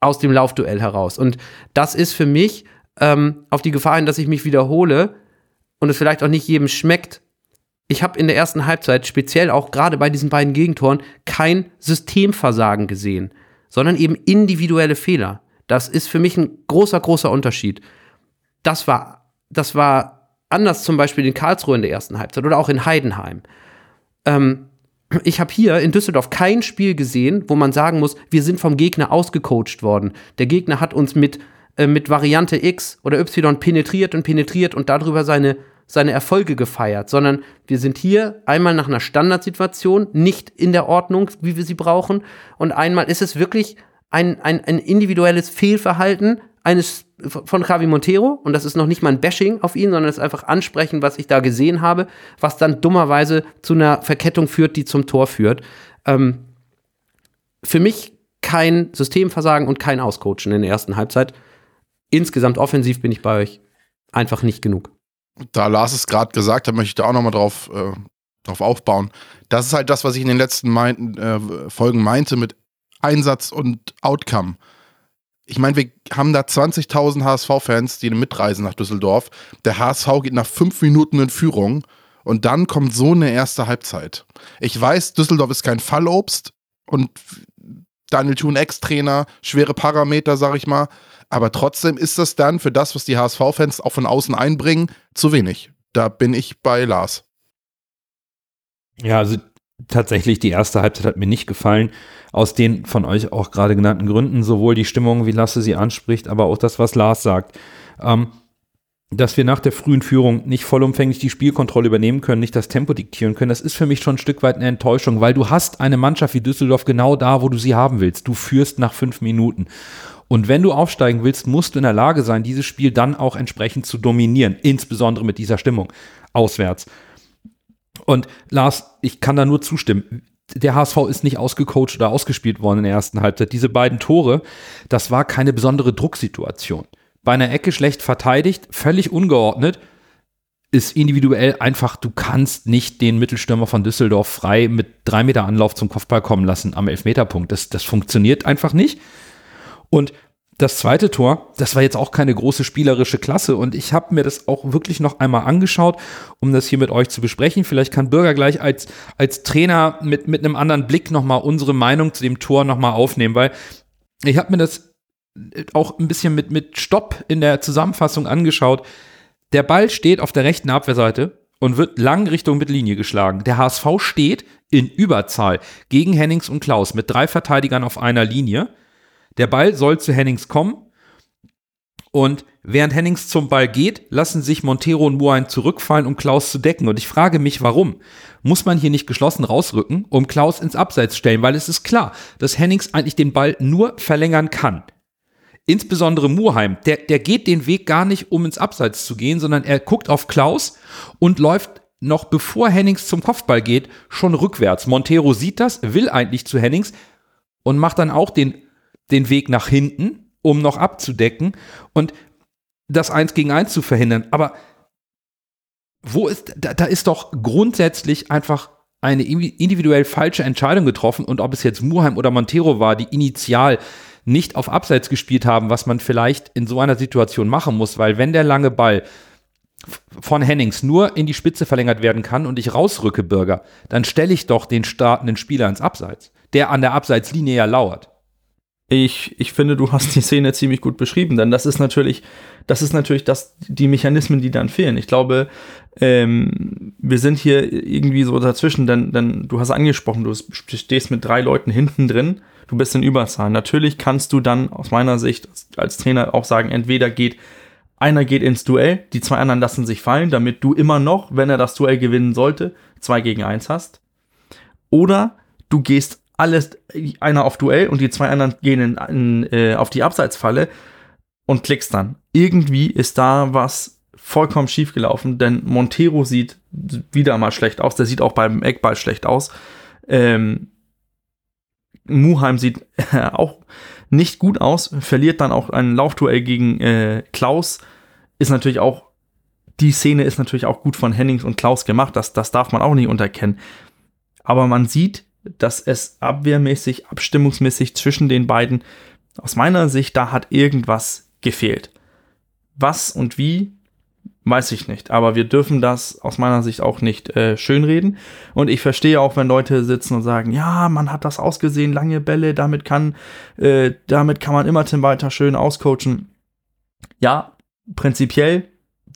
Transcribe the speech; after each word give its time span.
Aus 0.00 0.18
dem 0.18 0.32
Laufduell 0.32 0.80
heraus. 0.80 1.18
Und 1.18 1.36
das 1.72 1.94
ist 1.94 2.14
für 2.14 2.26
mich 2.26 2.64
ähm, 3.00 3.44
auf 3.50 3.62
die 3.62 3.70
Gefahr 3.70 3.94
hin, 3.94 4.06
dass 4.06 4.18
ich 4.18 4.26
mich 4.26 4.44
wiederhole 4.44 5.14
und 5.78 5.88
es 5.88 5.98
vielleicht 5.98 6.24
auch 6.24 6.28
nicht 6.28 6.48
jedem 6.48 6.66
schmeckt, 6.66 7.22
ich 7.88 8.02
habe 8.02 8.18
in 8.18 8.26
der 8.26 8.36
ersten 8.36 8.66
Halbzeit, 8.66 9.06
speziell 9.06 9.50
auch 9.50 9.70
gerade 9.70 9.96
bei 9.96 10.10
diesen 10.10 10.28
beiden 10.28 10.52
Gegentoren, 10.52 11.02
kein 11.24 11.70
Systemversagen 11.78 12.86
gesehen, 12.86 13.30
sondern 13.68 13.96
eben 13.96 14.16
individuelle 14.26 14.96
Fehler. 14.96 15.40
Das 15.66 15.88
ist 15.88 16.08
für 16.08 16.18
mich 16.18 16.36
ein 16.36 16.58
großer, 16.66 16.98
großer 16.98 17.30
Unterschied. 17.30 17.80
Das 18.62 18.88
war, 18.88 19.30
das 19.50 19.74
war 19.74 20.30
anders 20.48 20.82
zum 20.84 20.96
Beispiel 20.96 21.26
in 21.26 21.34
Karlsruhe 21.34 21.76
in 21.76 21.82
der 21.82 21.90
ersten 21.90 22.18
Halbzeit 22.18 22.44
oder 22.44 22.58
auch 22.58 22.68
in 22.68 22.84
Heidenheim. 22.86 23.42
Ähm, 24.24 24.66
ich 25.22 25.38
habe 25.38 25.52
hier 25.52 25.78
in 25.78 25.92
Düsseldorf 25.92 26.30
kein 26.30 26.62
Spiel 26.62 26.96
gesehen, 26.96 27.44
wo 27.46 27.54
man 27.54 27.72
sagen 27.72 28.00
muss, 28.00 28.16
wir 28.30 28.42
sind 28.42 28.58
vom 28.58 28.76
Gegner 28.76 29.12
ausgecoacht 29.12 29.82
worden. 29.82 30.12
Der 30.38 30.46
Gegner 30.46 30.80
hat 30.80 30.94
uns 30.94 31.14
mit, 31.14 31.38
äh, 31.76 31.86
mit 31.86 32.10
Variante 32.10 32.64
X 32.64 32.98
oder 33.04 33.20
Y 33.20 33.60
penetriert 33.60 34.14
und 34.16 34.24
penetriert 34.24 34.74
und 34.74 34.88
darüber 34.88 35.22
seine 35.24 35.56
seine 35.86 36.10
Erfolge 36.10 36.56
gefeiert, 36.56 37.08
sondern 37.08 37.42
wir 37.66 37.78
sind 37.78 37.96
hier 37.98 38.42
einmal 38.46 38.74
nach 38.74 38.88
einer 38.88 39.00
Standardsituation 39.00 40.08
nicht 40.12 40.50
in 40.50 40.72
der 40.72 40.88
Ordnung, 40.88 41.30
wie 41.40 41.56
wir 41.56 41.64
sie 41.64 41.74
brauchen, 41.74 42.22
und 42.58 42.72
einmal 42.72 43.08
ist 43.08 43.22
es 43.22 43.36
wirklich 43.36 43.76
ein, 44.10 44.40
ein, 44.40 44.64
ein 44.64 44.78
individuelles 44.78 45.48
Fehlverhalten 45.48 46.40
eines 46.62 47.04
von 47.22 47.64
Javi 47.66 47.86
Montero 47.86 48.40
und 48.44 48.52
das 48.52 48.64
ist 48.64 48.76
noch 48.76 48.86
nicht 48.86 49.02
mal 49.02 49.10
ein 49.10 49.20
Bashing 49.20 49.62
auf 49.62 49.76
ihn, 49.76 49.90
sondern 49.90 50.08
es 50.08 50.16
ist 50.16 50.22
einfach 50.22 50.44
ansprechen, 50.44 51.00
was 51.00 51.16
ich 51.16 51.26
da 51.26 51.40
gesehen 51.40 51.80
habe, 51.80 52.08
was 52.40 52.58
dann 52.58 52.80
dummerweise 52.80 53.44
zu 53.62 53.72
einer 53.72 54.02
Verkettung 54.02 54.48
führt, 54.48 54.76
die 54.76 54.84
zum 54.84 55.06
Tor 55.06 55.26
führt. 55.26 55.62
Ähm, 56.04 56.44
für 57.64 57.80
mich 57.80 58.12
kein 58.42 58.90
Systemversagen 58.92 59.66
und 59.66 59.78
kein 59.78 59.98
Auscoachen 59.98 60.52
in 60.52 60.62
der 60.62 60.70
ersten 60.70 60.96
Halbzeit. 60.96 61.32
Insgesamt 62.10 62.58
offensiv 62.58 63.00
bin 63.00 63.12
ich 63.12 63.22
bei 63.22 63.40
euch 63.40 63.60
einfach 64.12 64.42
nicht 64.42 64.60
genug 64.60 64.95
da 65.52 65.66
Lars 65.66 65.92
es 65.92 66.06
gerade 66.06 66.32
gesagt 66.32 66.68
hat, 66.68 66.74
möchte 66.74 66.88
ich 66.88 66.94
da 66.94 67.04
auch 67.04 67.12
nochmal 67.12 67.32
drauf, 67.32 67.70
äh, 67.72 67.92
drauf 68.44 68.60
aufbauen. 68.60 69.10
Das 69.48 69.66
ist 69.66 69.72
halt 69.72 69.90
das, 69.90 70.04
was 70.04 70.16
ich 70.16 70.22
in 70.22 70.28
den 70.28 70.38
letzten 70.38 70.70
mein, 70.70 71.16
äh, 71.16 71.70
Folgen 71.70 72.02
meinte 72.02 72.36
mit 72.36 72.56
Einsatz 73.00 73.52
und 73.52 73.94
Outcome. 74.02 74.56
Ich 75.44 75.58
meine, 75.58 75.76
wir 75.76 75.90
haben 76.12 76.32
da 76.32 76.40
20.000 76.40 77.22
HSV-Fans, 77.22 77.98
die 78.00 78.10
mitreisen 78.10 78.64
nach 78.64 78.74
Düsseldorf. 78.74 79.30
Der 79.64 79.78
HSV 79.78 80.08
geht 80.22 80.32
nach 80.32 80.46
fünf 80.46 80.82
Minuten 80.82 81.20
in 81.20 81.30
Führung 81.30 81.86
und 82.24 82.44
dann 82.44 82.66
kommt 82.66 82.92
so 82.92 83.12
eine 83.12 83.30
erste 83.30 83.68
Halbzeit. 83.68 84.26
Ich 84.58 84.80
weiß, 84.80 85.12
Düsseldorf 85.12 85.50
ist 85.52 85.62
kein 85.62 85.78
Fallobst 85.78 86.52
und 86.86 87.10
Daniel 88.10 88.34
Thun 88.34 88.56
Ex-Trainer, 88.56 89.26
schwere 89.42 89.74
Parameter, 89.74 90.36
sag 90.36 90.56
ich 90.56 90.66
mal. 90.66 90.88
Aber 91.28 91.50
trotzdem 91.52 91.96
ist 91.96 92.18
das 92.18 92.36
dann 92.36 92.58
für 92.58 92.70
das, 92.70 92.94
was 92.94 93.04
die 93.04 93.16
HSV-Fans 93.16 93.80
auch 93.80 93.92
von 93.92 94.06
außen 94.06 94.34
einbringen, 94.34 94.90
zu 95.14 95.32
wenig. 95.32 95.72
Da 95.92 96.08
bin 96.08 96.34
ich 96.34 96.62
bei 96.62 96.84
Lars. 96.84 97.24
Ja, 99.02 99.18
also 99.18 99.36
tatsächlich 99.88 100.38
die 100.38 100.50
erste 100.50 100.80
Halbzeit 100.82 101.06
hat 101.06 101.16
mir 101.16 101.26
nicht 101.26 101.46
gefallen. 101.46 101.90
Aus 102.32 102.54
den 102.54 102.86
von 102.86 103.04
euch 103.04 103.32
auch 103.32 103.50
gerade 103.50 103.76
genannten 103.76 104.06
Gründen, 104.06 104.42
sowohl 104.42 104.74
die 104.74 104.84
Stimmung, 104.84 105.26
wie 105.26 105.32
Lasse 105.32 105.62
sie 105.62 105.74
anspricht, 105.74 106.28
aber 106.28 106.44
auch 106.44 106.58
das, 106.58 106.78
was 106.78 106.94
Lars 106.94 107.22
sagt. 107.22 107.58
Ähm, 108.00 108.28
dass 109.10 109.36
wir 109.36 109.44
nach 109.44 109.60
der 109.60 109.70
frühen 109.70 110.02
Führung 110.02 110.48
nicht 110.48 110.64
vollumfänglich 110.64 111.20
die 111.20 111.30
Spielkontrolle 111.30 111.86
übernehmen 111.86 112.20
können, 112.20 112.40
nicht 112.40 112.56
das 112.56 112.66
Tempo 112.66 112.92
diktieren 112.92 113.36
können, 113.36 113.50
das 113.50 113.60
ist 113.60 113.74
für 113.74 113.86
mich 113.86 114.00
schon 114.00 114.16
ein 114.16 114.18
Stück 114.18 114.42
weit 114.42 114.56
eine 114.56 114.66
Enttäuschung, 114.66 115.20
weil 115.20 115.32
du 115.32 115.48
hast 115.48 115.80
eine 115.80 115.96
Mannschaft 115.96 116.34
wie 116.34 116.40
Düsseldorf 116.40 116.84
genau 116.84 117.14
da, 117.14 117.40
wo 117.40 117.48
du 117.48 117.56
sie 117.56 117.74
haben 117.74 118.00
willst. 118.00 118.26
Du 118.26 118.34
führst 118.34 118.80
nach 118.80 118.92
fünf 118.92 119.20
Minuten. 119.20 119.66
Und 120.28 120.48
wenn 120.48 120.62
du 120.62 120.72
aufsteigen 120.72 121.22
willst, 121.22 121.46
musst 121.46 121.74
du 121.74 121.78
in 121.78 121.84
der 121.84 121.92
Lage 121.92 122.22
sein, 122.22 122.42
dieses 122.42 122.66
Spiel 122.66 122.90
dann 122.90 123.14
auch 123.14 123.36
entsprechend 123.36 123.86
zu 123.86 123.98
dominieren, 123.98 124.56
insbesondere 124.60 125.24
mit 125.24 125.38
dieser 125.38 125.58
Stimmung 125.58 125.92
auswärts. 126.32 126.86
Und 128.04 128.26
Lars, 128.50 128.90
ich 129.02 129.20
kann 129.20 129.36
da 129.36 129.44
nur 129.44 129.62
zustimmen. 129.62 130.22
Der 130.54 130.74
HSV 130.74 130.96
ist 131.08 131.24
nicht 131.24 131.38
ausgecoacht 131.38 131.96
oder 131.96 132.08
ausgespielt 132.08 132.60
worden 132.60 132.78
in 132.78 132.84
der 132.84 132.92
ersten 132.92 133.20
Halbzeit. 133.20 133.52
Diese 133.52 133.68
beiden 133.68 133.98
Tore, 133.98 134.42
das 134.88 135.10
war 135.10 135.24
keine 135.24 135.52
besondere 135.52 135.92
Drucksituation. 135.92 136.86
Bei 137.24 137.32
einer 137.32 137.50
Ecke 137.50 137.72
schlecht 137.72 138.02
verteidigt, 138.02 138.68
völlig 138.70 139.10
ungeordnet, 139.10 139.80
ist 140.70 140.96
individuell 140.96 141.56
einfach, 141.58 141.96
du 141.96 142.10
kannst 142.10 142.66
nicht 142.66 143.00
den 143.00 143.18
Mittelstürmer 143.18 143.66
von 143.66 143.82
Düsseldorf 143.82 144.28
frei 144.28 144.68
mit 144.68 144.88
drei 145.04 145.24
Meter 145.24 145.44
Anlauf 145.44 145.74
zum 145.74 145.88
Kopfball 145.88 146.22
kommen 146.22 146.44
lassen 146.44 146.74
am 146.74 146.88
Elfmeterpunkt. 146.88 147.50
Das, 147.50 147.68
das 147.68 147.82
funktioniert 147.82 148.46
einfach 148.46 148.72
nicht. 148.72 149.00
Und 149.90 150.12
das 150.58 150.78
zweite 150.78 151.10
Tor, 151.10 151.52
das 151.58 151.74
war 151.74 151.82
jetzt 151.82 151.96
auch 151.96 152.10
keine 152.10 152.34
große 152.34 152.64
spielerische 152.64 153.18
Klasse 153.18 153.56
und 153.56 153.74
ich 153.74 153.92
habe 153.92 154.14
mir 154.14 154.22
das 154.22 154.48
auch 154.48 154.72
wirklich 154.72 155.00
noch 155.00 155.20
einmal 155.20 155.42
angeschaut, 155.42 155.98
um 156.40 156.52
das 156.52 156.66
hier 156.66 156.78
mit 156.78 156.90
euch 156.90 157.10
zu 157.10 157.20
besprechen. 157.20 157.62
Vielleicht 157.62 157.92
kann 157.92 158.08
Bürger 158.08 158.32
gleich 158.32 158.60
als, 158.62 158.86
als 159.18 159.42
Trainer 159.42 159.98
mit, 160.00 160.28
mit 160.28 160.42
einem 160.42 160.56
anderen 160.56 160.86
Blick 160.86 161.10
nochmal 161.10 161.42
unsere 161.42 161.74
Meinung 161.74 162.14
zu 162.14 162.22
dem 162.22 162.38
Tor 162.38 162.64
nochmal 162.64 162.92
aufnehmen, 162.92 163.34
weil 163.34 163.52
ich 164.24 164.38
habe 164.38 164.50
mir 164.50 164.56
das 164.56 164.94
auch 165.74 165.98
ein 165.98 166.08
bisschen 166.08 166.34
mit, 166.34 166.50
mit 166.50 166.78
Stopp 166.78 167.24
in 167.28 167.42
der 167.42 167.60
Zusammenfassung 167.60 168.26
angeschaut. 168.26 168.86
Der 169.52 169.62
Ball 169.62 169.90
steht 169.90 170.20
auf 170.20 170.32
der 170.32 170.44
rechten 170.44 170.70
Abwehrseite 170.70 171.46
und 171.60 171.76
wird 171.76 171.98
lang 171.98 172.26
Richtung 172.26 172.56
Mittellinie 172.56 172.96
geschlagen. 172.96 173.44
Der 173.44 173.58
HSV 173.58 173.86
steht 173.98 174.46
in 174.70 174.88
Überzahl 174.88 175.60
gegen 175.90 176.14
Hennings 176.14 176.48
und 176.48 176.60
Klaus 176.60 176.94
mit 176.94 177.10
drei 177.10 177.28
Verteidigern 177.28 177.84
auf 177.84 177.98
einer 177.98 178.24
Linie. 178.24 178.70
Der 179.38 179.46
Ball 179.46 179.74
soll 179.74 179.98
zu 180.00 180.12
Hennings 180.12 180.48
kommen. 180.48 180.82
Und 182.10 182.46
während 182.62 182.94
Hennings 182.94 183.28
zum 183.28 183.48
Ball 183.48 183.68
geht, 183.68 184.06
lassen 184.08 184.40
sich 184.40 184.62
Montero 184.62 185.06
und 185.06 185.18
Muain 185.18 185.50
zurückfallen, 185.50 186.06
um 186.06 186.16
Klaus 186.16 186.50
zu 186.50 186.58
decken. 186.58 186.88
Und 186.88 186.98
ich 186.98 187.06
frage 187.06 187.38
mich, 187.38 187.60
warum? 187.60 188.00
Muss 188.42 188.64
man 188.64 188.78
hier 188.78 188.88
nicht 188.88 189.06
geschlossen 189.06 189.44
rausrücken, 189.44 190.06
um 190.08 190.26
Klaus 190.26 190.60
ins 190.60 190.76
Abseits 190.76 191.16
stellen? 191.16 191.42
Weil 191.42 191.54
es 191.54 191.68
ist 191.68 191.82
klar, 191.82 192.12
dass 192.38 192.58
Hennings 192.58 192.94
eigentlich 192.94 193.16
den 193.16 193.34
Ball 193.34 193.54
nur 193.58 193.96
verlängern 193.98 194.48
kann. 194.48 194.84
insbesondere 195.66 196.30
Muheim, 196.30 196.76
der, 196.86 196.96
der 196.96 197.18
geht 197.18 197.46
den 197.46 197.66
Weg 197.66 197.86
gar 197.86 198.04
nicht, 198.04 198.30
um 198.30 198.44
ins 198.44 198.58
Abseits 198.58 199.04
zu 199.04 199.16
gehen, 199.16 199.40
sondern 199.40 199.64
er 199.64 199.80
guckt 199.80 200.08
auf 200.08 200.28
Klaus 200.28 200.78
und 201.18 201.38
läuft 201.38 201.82
noch 202.00 202.24
bevor 202.24 202.68
Hennings 202.68 203.08
zum 203.08 203.22
Kopfball 203.22 203.62
geht, 203.62 203.88
schon 204.08 204.34
rückwärts. 204.34 204.86
Montero 204.86 205.32
sieht 205.32 205.60
das, 205.60 205.80
will 205.82 206.08
eigentlich 206.08 206.46
zu 206.46 206.58
Hennings 206.58 206.92
und 207.62 207.78
macht 207.78 207.98
dann 207.98 208.10
auch 208.10 208.30
den, 208.30 208.54
den 209.10 209.28
Weg 209.28 209.48
nach 209.48 209.68
hinten, 209.68 210.32
um 210.42 210.62
noch 210.62 210.76
abzudecken 210.76 211.52
und 211.92 212.12
das 212.88 213.10
Eins 213.10 213.34
gegen 213.34 213.50
Eins 213.50 213.72
zu 213.72 213.82
verhindern. 213.82 214.26
Aber 214.30 214.54
wo 216.02 216.28
ist, 216.28 216.54
da, 216.56 216.74
da 216.74 216.84
ist 216.84 217.06
doch 217.06 217.32
grundsätzlich 217.42 218.30
einfach 218.30 218.70
eine 219.00 219.24
individuell 219.24 220.04
falsche 220.04 220.42
Entscheidung 220.42 220.84
getroffen 220.84 221.24
und 221.24 221.40
ob 221.40 221.52
es 221.52 221.62
jetzt 221.62 221.82
Muheim 221.82 222.16
oder 222.16 222.30
Montero 222.30 222.80
war, 222.80 222.96
die 222.96 223.08
initial 223.10 223.78
nicht 224.24 224.56
auf 224.56 224.68
Abseits 224.68 225.08
gespielt 225.08 225.46
haben, 225.46 225.70
was 225.70 225.86
man 225.86 226.00
vielleicht 226.00 226.50
in 226.54 226.66
so 226.66 226.80
einer 226.80 226.96
Situation 226.96 227.48
machen 227.48 227.76
muss, 227.76 227.98
weil 227.98 228.18
wenn 228.18 228.32
der 228.32 228.44
lange 228.44 228.70
Ball 228.70 229.04
von 230.20 230.42
Hennings 230.42 230.82
nur 230.82 231.16
in 231.16 231.26
die 231.26 231.34
Spitze 231.34 231.66
verlängert 231.66 232.02
werden 232.02 232.22
kann 232.22 232.46
und 232.46 232.58
ich 232.58 232.74
rausrücke, 232.74 233.22
Bürger, 233.22 233.62
dann 233.88 234.04
stelle 234.04 234.34
ich 234.34 234.46
doch 234.46 234.66
den 234.66 234.84
startenden 234.84 235.36
Spieler 235.36 235.68
ins 235.68 235.80
Abseits, 235.80 236.32
der 236.52 236.70
an 236.70 236.80
der 236.80 236.92
Abseitslinie 236.92 237.54
ja 237.54 237.64
lauert. 237.66 238.08
Ich, 238.88 239.34
ich 239.40 239.52
finde, 239.52 239.76
du 239.76 239.90
hast 239.90 240.14
die 240.14 240.20
Szene 240.20 240.52
ziemlich 240.52 240.80
gut 240.80 240.96
beschrieben, 240.96 241.36
denn 241.36 241.50
das 241.50 241.66
ist 241.66 241.80
natürlich, 241.80 242.22
das 242.68 242.82
ist 242.82 242.92
natürlich 242.92 243.24
das, 243.24 243.56
die 243.66 243.88
Mechanismen, 243.88 244.40
die 244.40 244.52
dann 244.52 244.68
fehlen. 244.68 244.96
Ich 244.96 245.08
glaube, 245.08 245.48
ähm, 246.00 246.94
wir 246.98 247.18
sind 247.18 247.38
hier 247.38 247.72
irgendwie 247.72 248.22
so 248.22 248.38
dazwischen, 248.38 248.86
denn, 248.86 249.10
denn 249.10 249.48
du 249.48 249.58
hast 249.58 249.72
angesprochen, 249.72 250.22
du 250.22 250.32
stehst 250.34 251.10
mit 251.10 251.24
drei 251.24 251.40
Leuten 251.40 251.72
hinten 251.72 252.06
drin, 252.06 252.42
du 252.68 252.76
bist 252.76 252.94
in 252.94 253.02
Überzahl. 253.02 253.50
Natürlich 253.50 253.98
kannst 253.98 254.32
du 254.32 254.40
dann 254.40 254.70
aus 254.70 254.92
meiner 254.92 255.18
Sicht 255.18 255.48
als 255.76 255.96
Trainer 255.96 256.32
auch 256.32 256.44
sagen, 256.44 256.70
entweder 256.70 257.10
geht 257.10 257.36
einer 257.98 258.24
geht 258.24 258.42
ins 258.42 258.64
Duell, 258.64 259.04
die 259.12 259.20
zwei 259.20 259.38
anderen 259.38 259.60
lassen 259.60 259.86
sich 259.86 260.02
fallen, 260.02 260.30
damit 260.30 260.62
du 260.62 260.74
immer 260.74 260.98
noch, 260.98 261.34
wenn 261.34 261.50
er 261.50 261.56
das 261.56 261.74
Duell 261.74 261.98
gewinnen 261.98 262.34
sollte, 262.34 262.74
zwei 263.00 263.20
gegen 263.20 263.42
eins 263.42 263.68
hast. 263.68 264.00
Oder 264.90 265.36
du 265.70 265.80
gehst 265.80 266.22
alles, 266.36 266.70
einer 267.20 267.44
auf 267.44 267.56
Duell 267.56 267.88
und 267.88 268.00
die 268.00 268.10
zwei 268.10 268.28
anderen 268.28 268.54
gehen 268.62 268.80
in, 268.80 268.96
in, 269.08 269.52
äh, 269.52 269.74
auf 269.74 269.90
die 269.90 270.02
Abseitsfalle 270.02 270.68
und 271.46 271.62
klickst 271.62 271.94
dann. 271.94 272.16
Irgendwie 272.32 272.90
ist 272.90 273.18
da 273.18 273.54
was 273.54 274.02
vollkommen 274.16 274.68
schief 274.68 274.92
gelaufen, 274.92 275.38
denn 275.38 275.62
Montero 275.64 276.24
sieht 276.24 276.58
wieder 277.12 277.38
mal 277.38 277.52
schlecht 277.52 277.80
aus. 277.80 277.94
Der 277.94 278.06
sieht 278.06 278.20
auch 278.20 278.32
beim 278.32 278.62
Eckball 278.62 278.96
schlecht 278.96 279.24
aus. 279.24 279.52
Ähm, 280.08 280.72
Muheim 282.04 282.58
sieht 282.58 282.84
auch 283.32 283.60
nicht 284.10 284.38
gut 284.38 284.60
aus, 284.60 284.94
verliert 285.00 285.40
dann 285.40 285.52
auch 285.52 285.70
ein 285.70 285.94
Laufduell 285.94 286.42
gegen 286.42 286.80
äh, 286.80 287.22
Klaus. 287.32 287.78
Ist 288.38 288.50
natürlich 288.50 288.78
auch, 288.78 289.04
die 289.80 289.92
Szene 289.92 290.24
ist 290.24 290.38
natürlich 290.38 290.66
auch 290.66 290.82
gut 290.82 290.96
von 290.96 291.12
Hennings 291.12 291.44
und 291.44 291.56
Klaus 291.56 291.84
gemacht, 291.84 292.16
das, 292.16 292.32
das 292.32 292.50
darf 292.50 292.72
man 292.72 292.82
auch 292.82 292.94
nicht 292.94 293.08
unterkennen. 293.08 293.58
Aber 294.42 294.66
man 294.66 294.86
sieht, 294.86 295.25
dass 295.58 295.80
es 295.80 296.16
abwehrmäßig, 296.20 297.08
abstimmungsmäßig 297.08 297.94
zwischen 297.96 298.28
den 298.28 298.46
beiden, 298.46 298.82
aus 299.38 299.56
meiner 299.56 299.88
Sicht, 299.88 300.16
da 300.16 300.32
hat 300.32 300.46
irgendwas 300.50 301.30
gefehlt. 301.40 301.90
Was 302.74 303.10
und 303.10 303.38
wie, 303.38 303.72
weiß 304.44 304.72
ich 304.72 304.88
nicht. 304.88 305.10
Aber 305.10 305.34
wir 305.34 305.44
dürfen 305.44 305.80
das 305.80 306.20
aus 306.20 306.38
meiner 306.38 306.62
Sicht 306.62 306.80
auch 306.80 307.00
nicht 307.00 307.36
äh, 307.36 307.56
schönreden. 307.56 308.16
Und 308.54 308.68
ich 308.68 308.80
verstehe 308.80 309.20
auch, 309.20 309.36
wenn 309.36 309.48
Leute 309.48 309.84
sitzen 309.84 310.14
und 310.14 310.22
sagen, 310.22 310.52
ja, 310.52 310.88
man 310.88 311.12
hat 311.12 311.24
das 311.24 311.38
ausgesehen, 311.38 311.92
lange 311.92 312.20
Bälle, 312.20 312.54
damit 312.54 312.84
kann, 312.84 313.16
äh, 313.56 313.92
damit 314.06 314.40
kann 314.40 314.54
man 314.54 314.66
immer 314.66 314.84
Tim 314.84 315.02
Walter 315.02 315.30
schön 315.30 315.56
auscoachen. 315.56 316.30
Ja, 317.18 317.56
prinzipiell, 317.96 318.68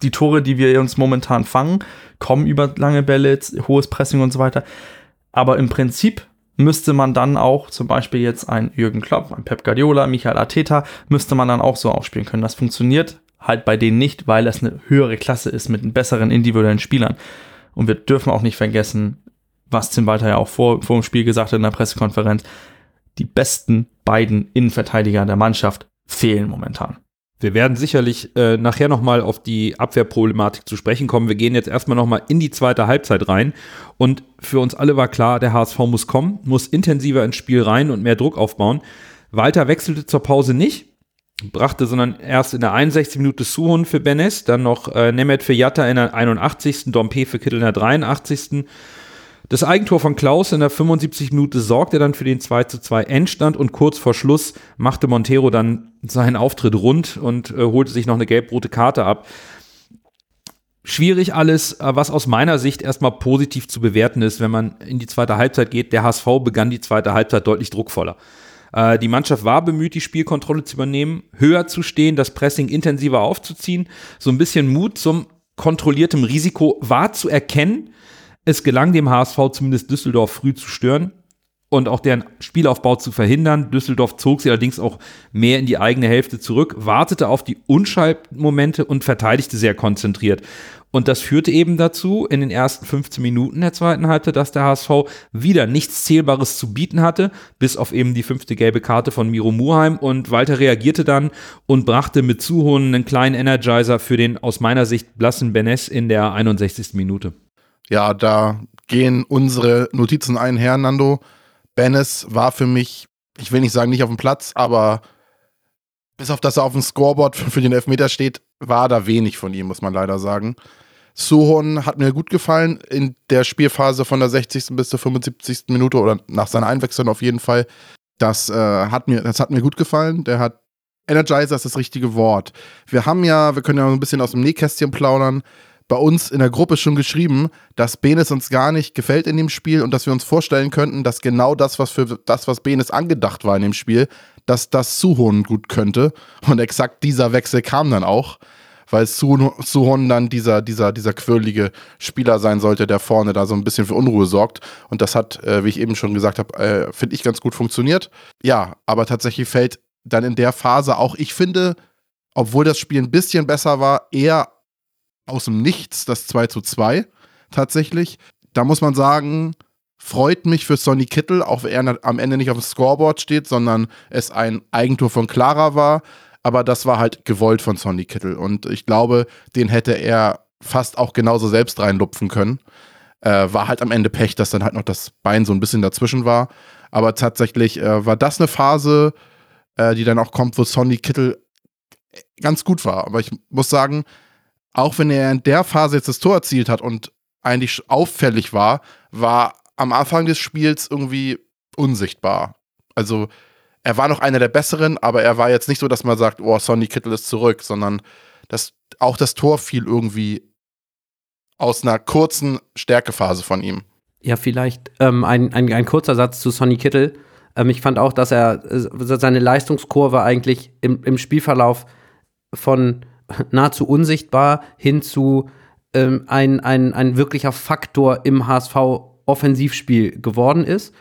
die 0.02 0.10
Tore, 0.10 0.42
die 0.42 0.58
wir 0.58 0.80
uns 0.80 0.96
momentan 0.96 1.44
fangen, 1.44 1.78
kommen 2.18 2.46
über 2.46 2.74
lange 2.76 3.02
Bälle, 3.02 3.38
hohes 3.68 3.88
Pressing 3.88 4.20
und 4.20 4.32
so 4.32 4.38
weiter. 4.38 4.64
Aber 5.32 5.58
im 5.58 5.68
Prinzip 5.68 6.26
müsste 6.56 6.92
man 6.92 7.14
dann 7.14 7.36
auch 7.36 7.70
zum 7.70 7.86
Beispiel 7.86 8.20
jetzt 8.20 8.48
ein 8.48 8.72
Jürgen 8.74 9.00
Klopp, 9.00 9.32
ein 9.32 9.44
Pep 9.44 9.64
Guardiola, 9.64 10.06
Michael 10.06 10.36
Arteta, 10.36 10.84
müsste 11.08 11.34
man 11.34 11.48
dann 11.48 11.60
auch 11.60 11.76
so 11.76 11.90
aufspielen 11.90 12.26
können. 12.26 12.42
Das 12.42 12.54
funktioniert 12.54 13.20
halt 13.40 13.64
bei 13.64 13.76
denen 13.76 13.98
nicht, 13.98 14.26
weil 14.26 14.46
es 14.46 14.62
eine 14.62 14.80
höhere 14.86 15.16
Klasse 15.16 15.50
ist 15.50 15.68
mit 15.68 15.94
besseren 15.94 16.30
individuellen 16.30 16.78
Spielern. 16.78 17.16
Und 17.74 17.88
wir 17.88 17.94
dürfen 17.94 18.30
auch 18.30 18.42
nicht 18.42 18.56
vergessen, 18.56 19.22
was 19.70 19.90
Tim 19.90 20.06
Walter 20.06 20.28
ja 20.28 20.36
auch 20.36 20.48
vor, 20.48 20.82
vor 20.82 20.98
dem 20.98 21.02
Spiel 21.02 21.24
gesagt 21.24 21.52
hat 21.52 21.56
in 21.56 21.62
der 21.62 21.70
Pressekonferenz, 21.70 22.42
die 23.18 23.24
besten 23.24 23.86
beiden 24.04 24.50
Innenverteidiger 24.52 25.24
der 25.24 25.36
Mannschaft 25.36 25.88
fehlen 26.06 26.48
momentan. 26.48 26.98
Wir 27.40 27.55
werden 27.55 27.76
sicherlich 27.76 28.37
äh, 28.37 28.59
nachher 28.59 28.88
nochmal 28.88 29.22
auf 29.22 29.42
die 29.42 29.79
Abwehrproblematik 29.81 30.68
zu 30.68 30.76
sprechen 30.76 31.07
kommen. 31.07 31.29
Wir 31.29 31.37
gehen 31.37 31.55
jetzt 31.55 31.68
erstmal 31.68 31.96
nochmal 31.96 32.22
in 32.29 32.38
die 32.38 32.50
zweite 32.50 32.87
Halbzeit 32.87 33.29
rein. 33.29 33.55
Und 33.96 34.22
für 34.38 34.61
uns 34.61 34.74
alle 34.74 34.96
war 34.96 35.09
klar, 35.09 35.40
der 35.40 35.55
HSV 35.55 35.79
muss 35.81 36.07
kommen, 36.07 36.38
muss 36.44 36.66
intensiver 36.66 37.24
ins 37.24 37.37
Spiel 37.37 37.62
rein 37.62 37.90
und 37.90 38.03
mehr 38.03 38.16
Druck 38.16 38.37
aufbauen. 38.37 38.83
Walter 39.31 39.68
wechselte 39.68 40.05
zur 40.05 40.22
Pause 40.22 40.53
nicht, 40.53 40.87
brachte, 41.50 41.87
sondern 41.87 42.20
erst 42.20 42.53
in 42.53 42.61
der 42.61 42.74
61. 42.74 43.18
Minute 43.18 43.44
Suhun 43.44 43.87
für 43.87 44.00
Benes, 44.00 44.44
dann 44.44 44.62
noch 44.62 44.94
äh, 44.94 45.11
Nemeth 45.11 45.42
für 45.42 45.55
Jatta 45.55 45.88
in 45.88 45.96
der 45.96 46.12
81., 46.12 46.85
Dompe 46.87 47.24
für 47.24 47.38
Kittel 47.38 47.61
in 47.61 47.64
der 47.64 47.72
83. 47.72 48.66
Das 49.50 49.64
Eigentor 49.64 49.98
von 49.98 50.14
Klaus 50.14 50.52
in 50.52 50.60
der 50.60 50.70
75 50.70 51.32
Minute 51.32 51.58
sorgte 51.60 51.98
dann 51.98 52.14
für 52.14 52.22
den 52.22 52.38
2 52.38 52.64
zu 52.64 52.80
2 52.80 53.02
Endstand 53.02 53.56
und 53.56 53.72
kurz 53.72 53.98
vor 53.98 54.14
Schluss 54.14 54.54
machte 54.76 55.08
Montero 55.08 55.50
dann 55.50 55.92
seinen 56.02 56.36
Auftritt 56.36 56.76
rund 56.76 57.16
und 57.16 57.50
äh, 57.50 57.64
holte 57.64 57.90
sich 57.90 58.06
noch 58.06 58.14
eine 58.14 58.26
gelb-rote 58.26 58.68
Karte 58.68 59.04
ab. 59.04 59.26
Schwierig 60.84 61.34
alles, 61.34 61.78
was 61.80 62.12
aus 62.12 62.28
meiner 62.28 62.60
Sicht 62.60 62.80
erstmal 62.80 63.10
positiv 63.18 63.66
zu 63.66 63.80
bewerten 63.80 64.22
ist, 64.22 64.38
wenn 64.38 64.52
man 64.52 64.76
in 64.86 65.00
die 65.00 65.06
zweite 65.06 65.36
Halbzeit 65.36 65.72
geht. 65.72 65.92
Der 65.92 66.04
HSV 66.04 66.26
begann 66.44 66.70
die 66.70 66.80
zweite 66.80 67.12
Halbzeit 67.12 67.44
deutlich 67.44 67.70
druckvoller. 67.70 68.18
Äh, 68.72 69.00
die 69.00 69.08
Mannschaft 69.08 69.42
war 69.42 69.64
bemüht, 69.64 69.94
die 69.94 70.00
Spielkontrolle 70.00 70.62
zu 70.62 70.76
übernehmen, 70.76 71.24
höher 71.36 71.66
zu 71.66 71.82
stehen, 71.82 72.14
das 72.14 72.34
Pressing 72.34 72.68
intensiver 72.68 73.18
aufzuziehen. 73.18 73.88
So 74.20 74.30
ein 74.30 74.38
bisschen 74.38 74.72
Mut 74.72 74.96
zum 74.96 75.26
kontrolliertem 75.56 76.22
Risiko 76.22 76.78
war 76.80 77.12
zu 77.12 77.28
erkennen. 77.28 77.90
Es 78.50 78.64
gelang 78.64 78.92
dem 78.92 79.08
HSV 79.08 79.38
zumindest 79.52 79.92
Düsseldorf 79.92 80.32
früh 80.32 80.52
zu 80.54 80.66
stören 80.66 81.12
und 81.68 81.88
auch 81.88 82.00
deren 82.00 82.24
Spielaufbau 82.40 82.96
zu 82.96 83.12
verhindern. 83.12 83.70
Düsseldorf 83.70 84.16
zog 84.16 84.40
sie 84.40 84.50
allerdings 84.50 84.80
auch 84.80 84.98
mehr 85.30 85.60
in 85.60 85.66
die 85.66 85.78
eigene 85.78 86.08
Hälfte 86.08 86.40
zurück, 86.40 86.74
wartete 86.76 87.28
auf 87.28 87.44
die 87.44 87.58
Unschallmomente 87.68 88.84
und 88.84 89.04
verteidigte 89.04 89.56
sehr 89.56 89.74
konzentriert. 89.74 90.42
Und 90.90 91.06
das 91.06 91.20
führte 91.20 91.52
eben 91.52 91.76
dazu, 91.76 92.26
in 92.28 92.40
den 92.40 92.50
ersten 92.50 92.86
15 92.86 93.22
Minuten 93.22 93.60
der 93.60 93.72
zweiten 93.72 94.08
Halbzeit, 94.08 94.34
dass 94.34 94.50
der 94.50 94.64
HSV 94.64 94.90
wieder 95.30 95.68
nichts 95.68 96.02
Zählbares 96.02 96.58
zu 96.58 96.74
bieten 96.74 97.02
hatte, 97.02 97.30
bis 97.60 97.76
auf 97.76 97.92
eben 97.92 98.14
die 98.14 98.24
fünfte 98.24 98.56
gelbe 98.56 98.80
Karte 98.80 99.12
von 99.12 99.30
Miro 99.30 99.52
Muheim. 99.52 99.96
Und 99.96 100.32
Walter 100.32 100.58
reagierte 100.58 101.04
dann 101.04 101.30
und 101.66 101.86
brachte 101.86 102.22
mit 102.22 102.42
Zuhonen 102.42 102.96
einen 102.96 103.04
kleinen 103.04 103.36
Energizer 103.36 104.00
für 104.00 104.16
den 104.16 104.38
aus 104.38 104.58
meiner 104.58 104.86
Sicht 104.86 105.16
blassen 105.16 105.52
Benes 105.52 105.86
in 105.86 106.08
der 106.08 106.32
61. 106.32 106.94
Minute. 106.94 107.32
Ja, 107.90 108.14
da 108.14 108.61
gehen 108.87 109.24
unsere 109.24 109.88
Notizen 109.92 110.38
einher, 110.38 110.79
Nando. 110.79 111.20
Bennis 111.74 112.26
war 112.31 112.53
für 112.53 112.66
mich, 112.66 113.09
ich 113.38 113.53
will 113.53 113.61
nicht 113.61 113.72
sagen 113.72 113.90
nicht 113.90 114.03
auf 114.03 114.09
dem 114.09 114.16
Platz, 114.16 114.53
aber 114.55 115.03
bis 116.16 116.31
auf 116.31 116.40
das 116.40 116.57
er 116.57 116.64
auf 116.64 116.72
dem 116.72 116.83
Scoreboard 116.83 117.37
für 117.37 117.61
den 117.61 117.72
Elfmeter 117.72 118.09
steht, 118.09 118.40
war 118.61 118.88
da 118.88 119.07
wenig 119.07 119.38
von 119.38 119.53
ihm, 119.55 119.66
muss 119.66 119.83
man 119.83 119.92
leider 119.92 120.18
sagen. 120.18 120.55
Suhon 121.14 121.85
hat 121.85 121.98
mir 121.98 122.12
gut 122.12 122.31
gefallen 122.31 122.79
in 122.88 123.16
der 123.29 123.42
Spielphase 123.42 124.05
von 124.05 124.20
der 124.20 124.29
60. 124.29 124.68
bis 124.76 124.90
zur 124.90 124.98
75. 124.98 125.64
Minute 125.68 125.98
oder 125.98 126.18
nach 126.29 126.46
seiner 126.46 126.68
Einwechslung 126.68 127.09
auf 127.09 127.22
jeden 127.22 127.40
Fall. 127.40 127.66
Das, 128.18 128.50
äh, 128.50 128.55
hat, 128.55 129.09
mir, 129.09 129.22
das 129.22 129.40
hat 129.40 129.50
mir 129.50 129.62
gut 129.62 129.76
gefallen. 129.76 130.24
Der 130.24 130.38
hat 130.38 130.61
Energizer 131.09 131.57
ist 131.57 131.64
das 131.64 131.76
richtige 131.76 132.14
Wort. 132.14 132.53
Wir 132.87 133.05
haben 133.05 133.24
ja, 133.24 133.57
wir 133.57 133.62
können 133.62 133.79
ja 133.79 133.88
ein 133.88 133.98
bisschen 133.98 134.20
aus 134.20 134.31
dem 134.31 134.42
Nähkästchen 134.42 134.92
plaudern 134.92 135.42
bei 135.90 135.96
uns 135.96 136.31
in 136.31 136.38
der 136.38 136.50
Gruppe 136.50 136.76
schon 136.76 136.94
geschrieben, 136.94 137.48
dass 137.74 137.96
Benes 137.96 138.31
uns 138.31 138.48
gar 138.48 138.70
nicht 138.70 138.94
gefällt 138.94 139.26
in 139.26 139.37
dem 139.37 139.48
Spiel 139.48 139.83
und 139.83 139.90
dass 139.90 140.07
wir 140.07 140.12
uns 140.12 140.22
vorstellen 140.22 140.70
könnten, 140.70 141.03
dass 141.03 141.20
genau 141.20 141.57
das, 141.57 141.81
was 141.81 141.90
für 141.90 142.07
das, 142.24 142.46
was 142.46 142.61
Benes 142.61 142.92
angedacht 142.92 143.44
war 143.44 143.57
in 143.57 143.62
dem 143.62 143.72
Spiel, 143.72 144.07
dass 144.46 144.70
das 144.70 145.00
Suhon 145.00 145.42
gut 145.42 145.68
könnte. 145.68 146.12
Und 146.48 146.61
exakt 146.61 147.03
dieser 147.03 147.33
Wechsel 147.33 147.61
kam 147.61 147.90
dann 147.90 148.05
auch, 148.05 148.38
weil 148.88 149.05
Suhon 149.05 150.09
dann 150.09 150.29
dieser, 150.29 150.62
dieser, 150.62 150.92
dieser 150.92 151.12
quirlige 151.12 151.72
Spieler 151.98 152.38
sein 152.38 152.61
sollte, 152.61 152.87
der 152.87 153.00
vorne 153.00 153.33
da 153.33 153.44
so 153.44 153.55
ein 153.55 153.64
bisschen 153.64 153.85
für 153.85 153.94
Unruhe 153.94 154.26
sorgt. 154.26 154.61
Und 154.90 155.03
das 155.03 155.16
hat, 155.16 155.42
äh, 155.42 155.64
wie 155.64 155.70
ich 155.70 155.81
eben 155.81 155.96
schon 155.96 156.14
gesagt 156.14 156.38
habe, 156.38 156.57
äh, 156.57 156.92
finde 156.92 157.16
ich 157.16 157.24
ganz 157.24 157.40
gut 157.40 157.57
funktioniert. 157.57 158.11
Ja, 158.44 158.76
aber 158.87 159.07
tatsächlich 159.07 159.48
fällt 159.48 159.81
dann 160.05 160.22
in 160.22 160.37
der 160.37 160.53
Phase 160.53 160.98
auch, 160.98 161.16
ich 161.16 161.35
finde, 161.35 161.74
obwohl 162.37 162.64
das 162.64 162.79
Spiel 162.79 163.03
ein 163.03 163.11
bisschen 163.11 163.48
besser 163.48 163.81
war, 163.81 164.07
eher 164.12 164.46
aus 165.30 165.46
dem 165.46 165.62
Nichts 165.62 166.04
das 166.04 166.26
2 166.26 166.48
zu 166.48 166.60
2 166.60 167.06
tatsächlich. 167.50 168.18
Da 168.52 168.64
muss 168.64 168.80
man 168.80 168.94
sagen, 168.94 169.54
freut 169.98 170.46
mich 170.46 170.66
für 170.66 170.76
Sonny 170.76 171.06
Kittel, 171.06 171.42
auch 171.42 171.62
wenn 171.62 171.86
er 171.86 171.98
am 172.02 172.18
Ende 172.18 172.36
nicht 172.36 172.50
auf 172.50 172.58
dem 172.58 172.62
Scoreboard 172.62 173.20
steht, 173.20 173.46
sondern 173.46 173.86
es 174.08 174.30
ein 174.30 174.62
Eigentor 174.70 175.10
von 175.10 175.26
Clara 175.26 175.74
war. 175.74 176.02
aber 176.42 176.64
das 176.64 176.86
war 176.86 176.98
halt 176.98 177.26
gewollt 177.26 177.60
von 177.60 177.76
Sonny 177.76 178.06
Kittel. 178.06 178.34
Und 178.34 178.64
ich 178.64 178.86
glaube, 178.86 179.26
den 179.56 179.68
hätte 179.68 179.92
er 179.92 180.46
fast 180.62 180.96
auch 180.96 181.12
genauso 181.12 181.48
selbst 181.48 181.78
reinlupfen 181.80 182.28
können. 182.28 182.60
Äh, 183.20 183.52
war 183.52 183.68
halt 183.68 183.82
am 183.82 183.90
Ende 183.90 184.08
Pech, 184.08 184.36
dass 184.36 184.48
dann 184.48 184.64
halt 184.64 184.72
noch 184.72 184.82
das 184.82 185.10
Bein 185.22 185.44
so 185.44 185.52
ein 185.52 185.60
bisschen 185.60 185.82
dazwischen 185.82 186.24
war. 186.24 186.48
Aber 186.90 187.14
tatsächlich 187.14 187.78
äh, 187.78 188.06
war 188.06 188.16
das 188.16 188.40
eine 188.40 188.48
Phase, 188.48 189.12
äh, 189.76 189.94
die 189.94 190.04
dann 190.04 190.18
auch 190.18 190.32
kommt, 190.32 190.56
wo 190.56 190.64
Sonny 190.64 190.96
Kittel 190.96 191.44
ganz 192.40 192.64
gut 192.64 192.84
war. 192.86 193.06
Aber 193.06 193.20
ich 193.20 193.30
muss 193.50 193.68
sagen, 193.68 194.04
auch 194.72 194.98
wenn 194.98 195.11
er 195.11 195.30
in 195.30 195.42
der 195.42 195.64
Phase 195.64 195.96
jetzt 195.96 196.09
das 196.09 196.18
Tor 196.18 196.35
erzielt 196.35 196.68
hat 196.68 196.80
und 196.80 197.12
eigentlich 197.42 197.83
auffällig 197.88 198.52
war, 198.52 198.83
war 199.11 199.54
am 199.76 199.92
Anfang 199.92 200.26
des 200.26 200.38
Spiels 200.38 200.88
irgendwie 200.90 201.38
unsichtbar. 201.76 202.56
Also 202.94 203.28
er 203.83 203.96
war 203.96 204.09
noch 204.09 204.20
einer 204.20 204.38
der 204.38 204.48
besseren, 204.48 204.98
aber 204.98 205.22
er 205.22 205.38
war 205.38 205.50
jetzt 205.50 205.68
nicht 205.68 205.80
so, 205.80 205.88
dass 205.88 206.04
man 206.04 206.18
sagt, 206.18 206.40
oh, 206.40 206.59
Sonny 206.59 206.87
Kittel 206.87 207.12
ist 207.12 207.26
zurück, 207.26 207.62
sondern 207.62 208.02
das, 208.48 208.74
auch 208.98 209.16
das 209.16 209.35
Tor 209.35 209.59
fiel 209.59 209.87
irgendwie 209.87 210.42
aus 211.56 211.83
einer 211.83 211.98
kurzen 211.98 212.59
Stärkephase 212.76 213.42
von 213.42 213.62
ihm. 213.62 213.83
Ja, 214.22 214.37
vielleicht 214.37 214.90
ähm, 215.00 215.24
ein, 215.24 215.52
ein, 215.54 215.72
ein 215.72 215.87
kurzer 215.87 216.14
Satz 216.14 216.40
zu 216.40 216.50
Sonny 216.50 216.76
Kittel. 216.76 217.14
Ähm, 217.56 217.70
ich 217.70 217.80
fand 217.80 217.98
auch, 217.98 218.12
dass 218.12 218.30
er 218.33 218.64
äh, 218.64 219.16
seine 219.16 219.38
Leistungskurve 219.38 220.22
eigentlich 220.22 220.72
im, 220.83 221.02
im 221.04 221.16
Spielverlauf 221.16 221.87
von 222.54 223.06
nahezu 223.50 223.86
unsichtbar 223.86 224.62
hin 224.76 225.02
zu 225.02 225.48
ähm, 225.94 226.24
ein, 226.26 226.60
ein, 226.60 226.94
ein 226.94 227.16
wirklicher 227.16 227.52
Faktor 227.52 228.20
im 228.24 228.46
HSV-Offensivspiel 228.46 230.20
geworden 230.20 230.64
ist. 230.64 230.94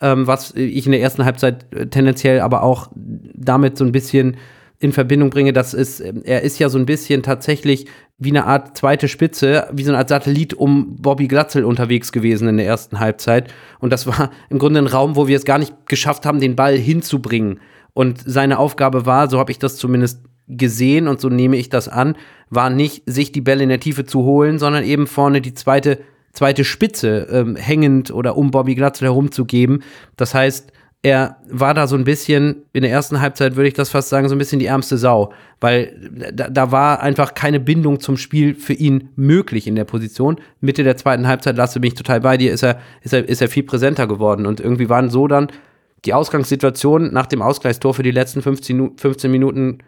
Ähm, 0.00 0.26
was 0.26 0.54
ich 0.54 0.84
in 0.84 0.92
der 0.92 1.00
ersten 1.00 1.24
Halbzeit 1.24 1.72
äh, 1.72 1.86
tendenziell 1.86 2.40
aber 2.40 2.62
auch 2.62 2.90
damit 2.94 3.78
so 3.78 3.84
ein 3.84 3.92
bisschen 3.92 4.36
in 4.78 4.92
Verbindung 4.92 5.30
bringe, 5.30 5.54
dass 5.54 5.72
es, 5.72 6.00
er 6.00 6.42
ist 6.42 6.58
ja 6.58 6.68
so 6.68 6.78
ein 6.78 6.84
bisschen 6.84 7.22
tatsächlich 7.22 7.86
wie 8.18 8.30
eine 8.30 8.44
Art 8.44 8.76
zweite 8.76 9.08
Spitze, 9.08 9.68
wie 9.72 9.84
so 9.84 9.90
eine 9.90 9.98
Art 9.98 10.10
Satellit 10.10 10.52
um 10.54 10.96
Bobby 10.96 11.28
Glatzel 11.28 11.64
unterwegs 11.64 12.12
gewesen 12.12 12.48
in 12.48 12.58
der 12.58 12.66
ersten 12.66 13.00
Halbzeit. 13.00 13.52
Und 13.78 13.90
das 13.90 14.06
war 14.06 14.30
im 14.50 14.58
Grunde 14.58 14.80
ein 14.80 14.86
Raum, 14.86 15.16
wo 15.16 15.28
wir 15.28 15.36
es 15.36 15.44
gar 15.44 15.58
nicht 15.58 15.86
geschafft 15.86 16.26
haben, 16.26 16.40
den 16.40 16.56
Ball 16.56 16.76
hinzubringen. 16.76 17.60
Und 17.94 18.22
seine 18.24 18.58
Aufgabe 18.58 19.06
war, 19.06 19.30
so 19.30 19.38
habe 19.38 19.50
ich 19.50 19.58
das 19.58 19.76
zumindest 19.76 20.20
gesehen 20.48 21.08
und 21.08 21.20
so 21.20 21.28
nehme 21.28 21.56
ich 21.56 21.68
das 21.68 21.88
an, 21.88 22.16
war 22.50 22.70
nicht, 22.70 23.02
sich 23.06 23.32
die 23.32 23.40
Bälle 23.40 23.62
in 23.62 23.68
der 23.68 23.80
Tiefe 23.80 24.04
zu 24.04 24.22
holen, 24.22 24.58
sondern 24.58 24.84
eben 24.84 25.06
vorne 25.06 25.40
die 25.40 25.54
zweite, 25.54 25.98
zweite 26.32 26.64
Spitze 26.64 27.26
ähm, 27.30 27.56
hängend 27.56 28.10
oder 28.12 28.36
um 28.36 28.50
Bobby 28.50 28.74
Glatzel 28.74 29.06
herumzugeben. 29.06 29.82
Das 30.16 30.34
heißt, 30.34 30.72
er 31.02 31.36
war 31.48 31.74
da 31.74 31.86
so 31.86 31.94
ein 31.94 32.04
bisschen, 32.04 32.64
in 32.72 32.82
der 32.82 32.90
ersten 32.90 33.20
Halbzeit 33.20 33.54
würde 33.54 33.68
ich 33.68 33.74
das 33.74 33.90
fast 33.90 34.08
sagen, 34.08 34.28
so 34.28 34.34
ein 34.34 34.38
bisschen 34.38 34.58
die 34.58 34.66
ärmste 34.66 34.98
Sau, 34.98 35.32
weil 35.60 36.10
da, 36.32 36.48
da, 36.48 36.72
war 36.72 37.00
einfach 37.00 37.34
keine 37.34 37.60
Bindung 37.60 38.00
zum 38.00 38.16
Spiel 38.16 38.54
für 38.54 38.72
ihn 38.72 39.10
möglich 39.14 39.68
in 39.68 39.76
der 39.76 39.84
Position. 39.84 40.40
Mitte 40.60 40.82
der 40.82 40.96
zweiten 40.96 41.28
Halbzeit, 41.28 41.56
lasse 41.56 41.78
mich 41.78 41.94
total 41.94 42.22
bei 42.22 42.36
dir, 42.36 42.52
ist 42.52 42.64
er, 42.64 42.80
ist 43.02 43.12
er, 43.12 43.28
ist 43.28 43.40
er 43.40 43.48
viel 43.48 43.62
präsenter 43.62 44.08
geworden 44.08 44.46
und 44.46 44.58
irgendwie 44.58 44.88
waren 44.88 45.08
so 45.08 45.28
dann 45.28 45.48
die 46.04 46.12
Ausgangssituationen 46.12 47.12
nach 47.12 47.26
dem 47.26 47.42
Ausgleichstor 47.42 47.94
für 47.94 48.02
die 48.02 48.10
letzten 48.10 48.42
15, 48.42 48.96
15 48.96 49.30
Minuten 49.30 49.78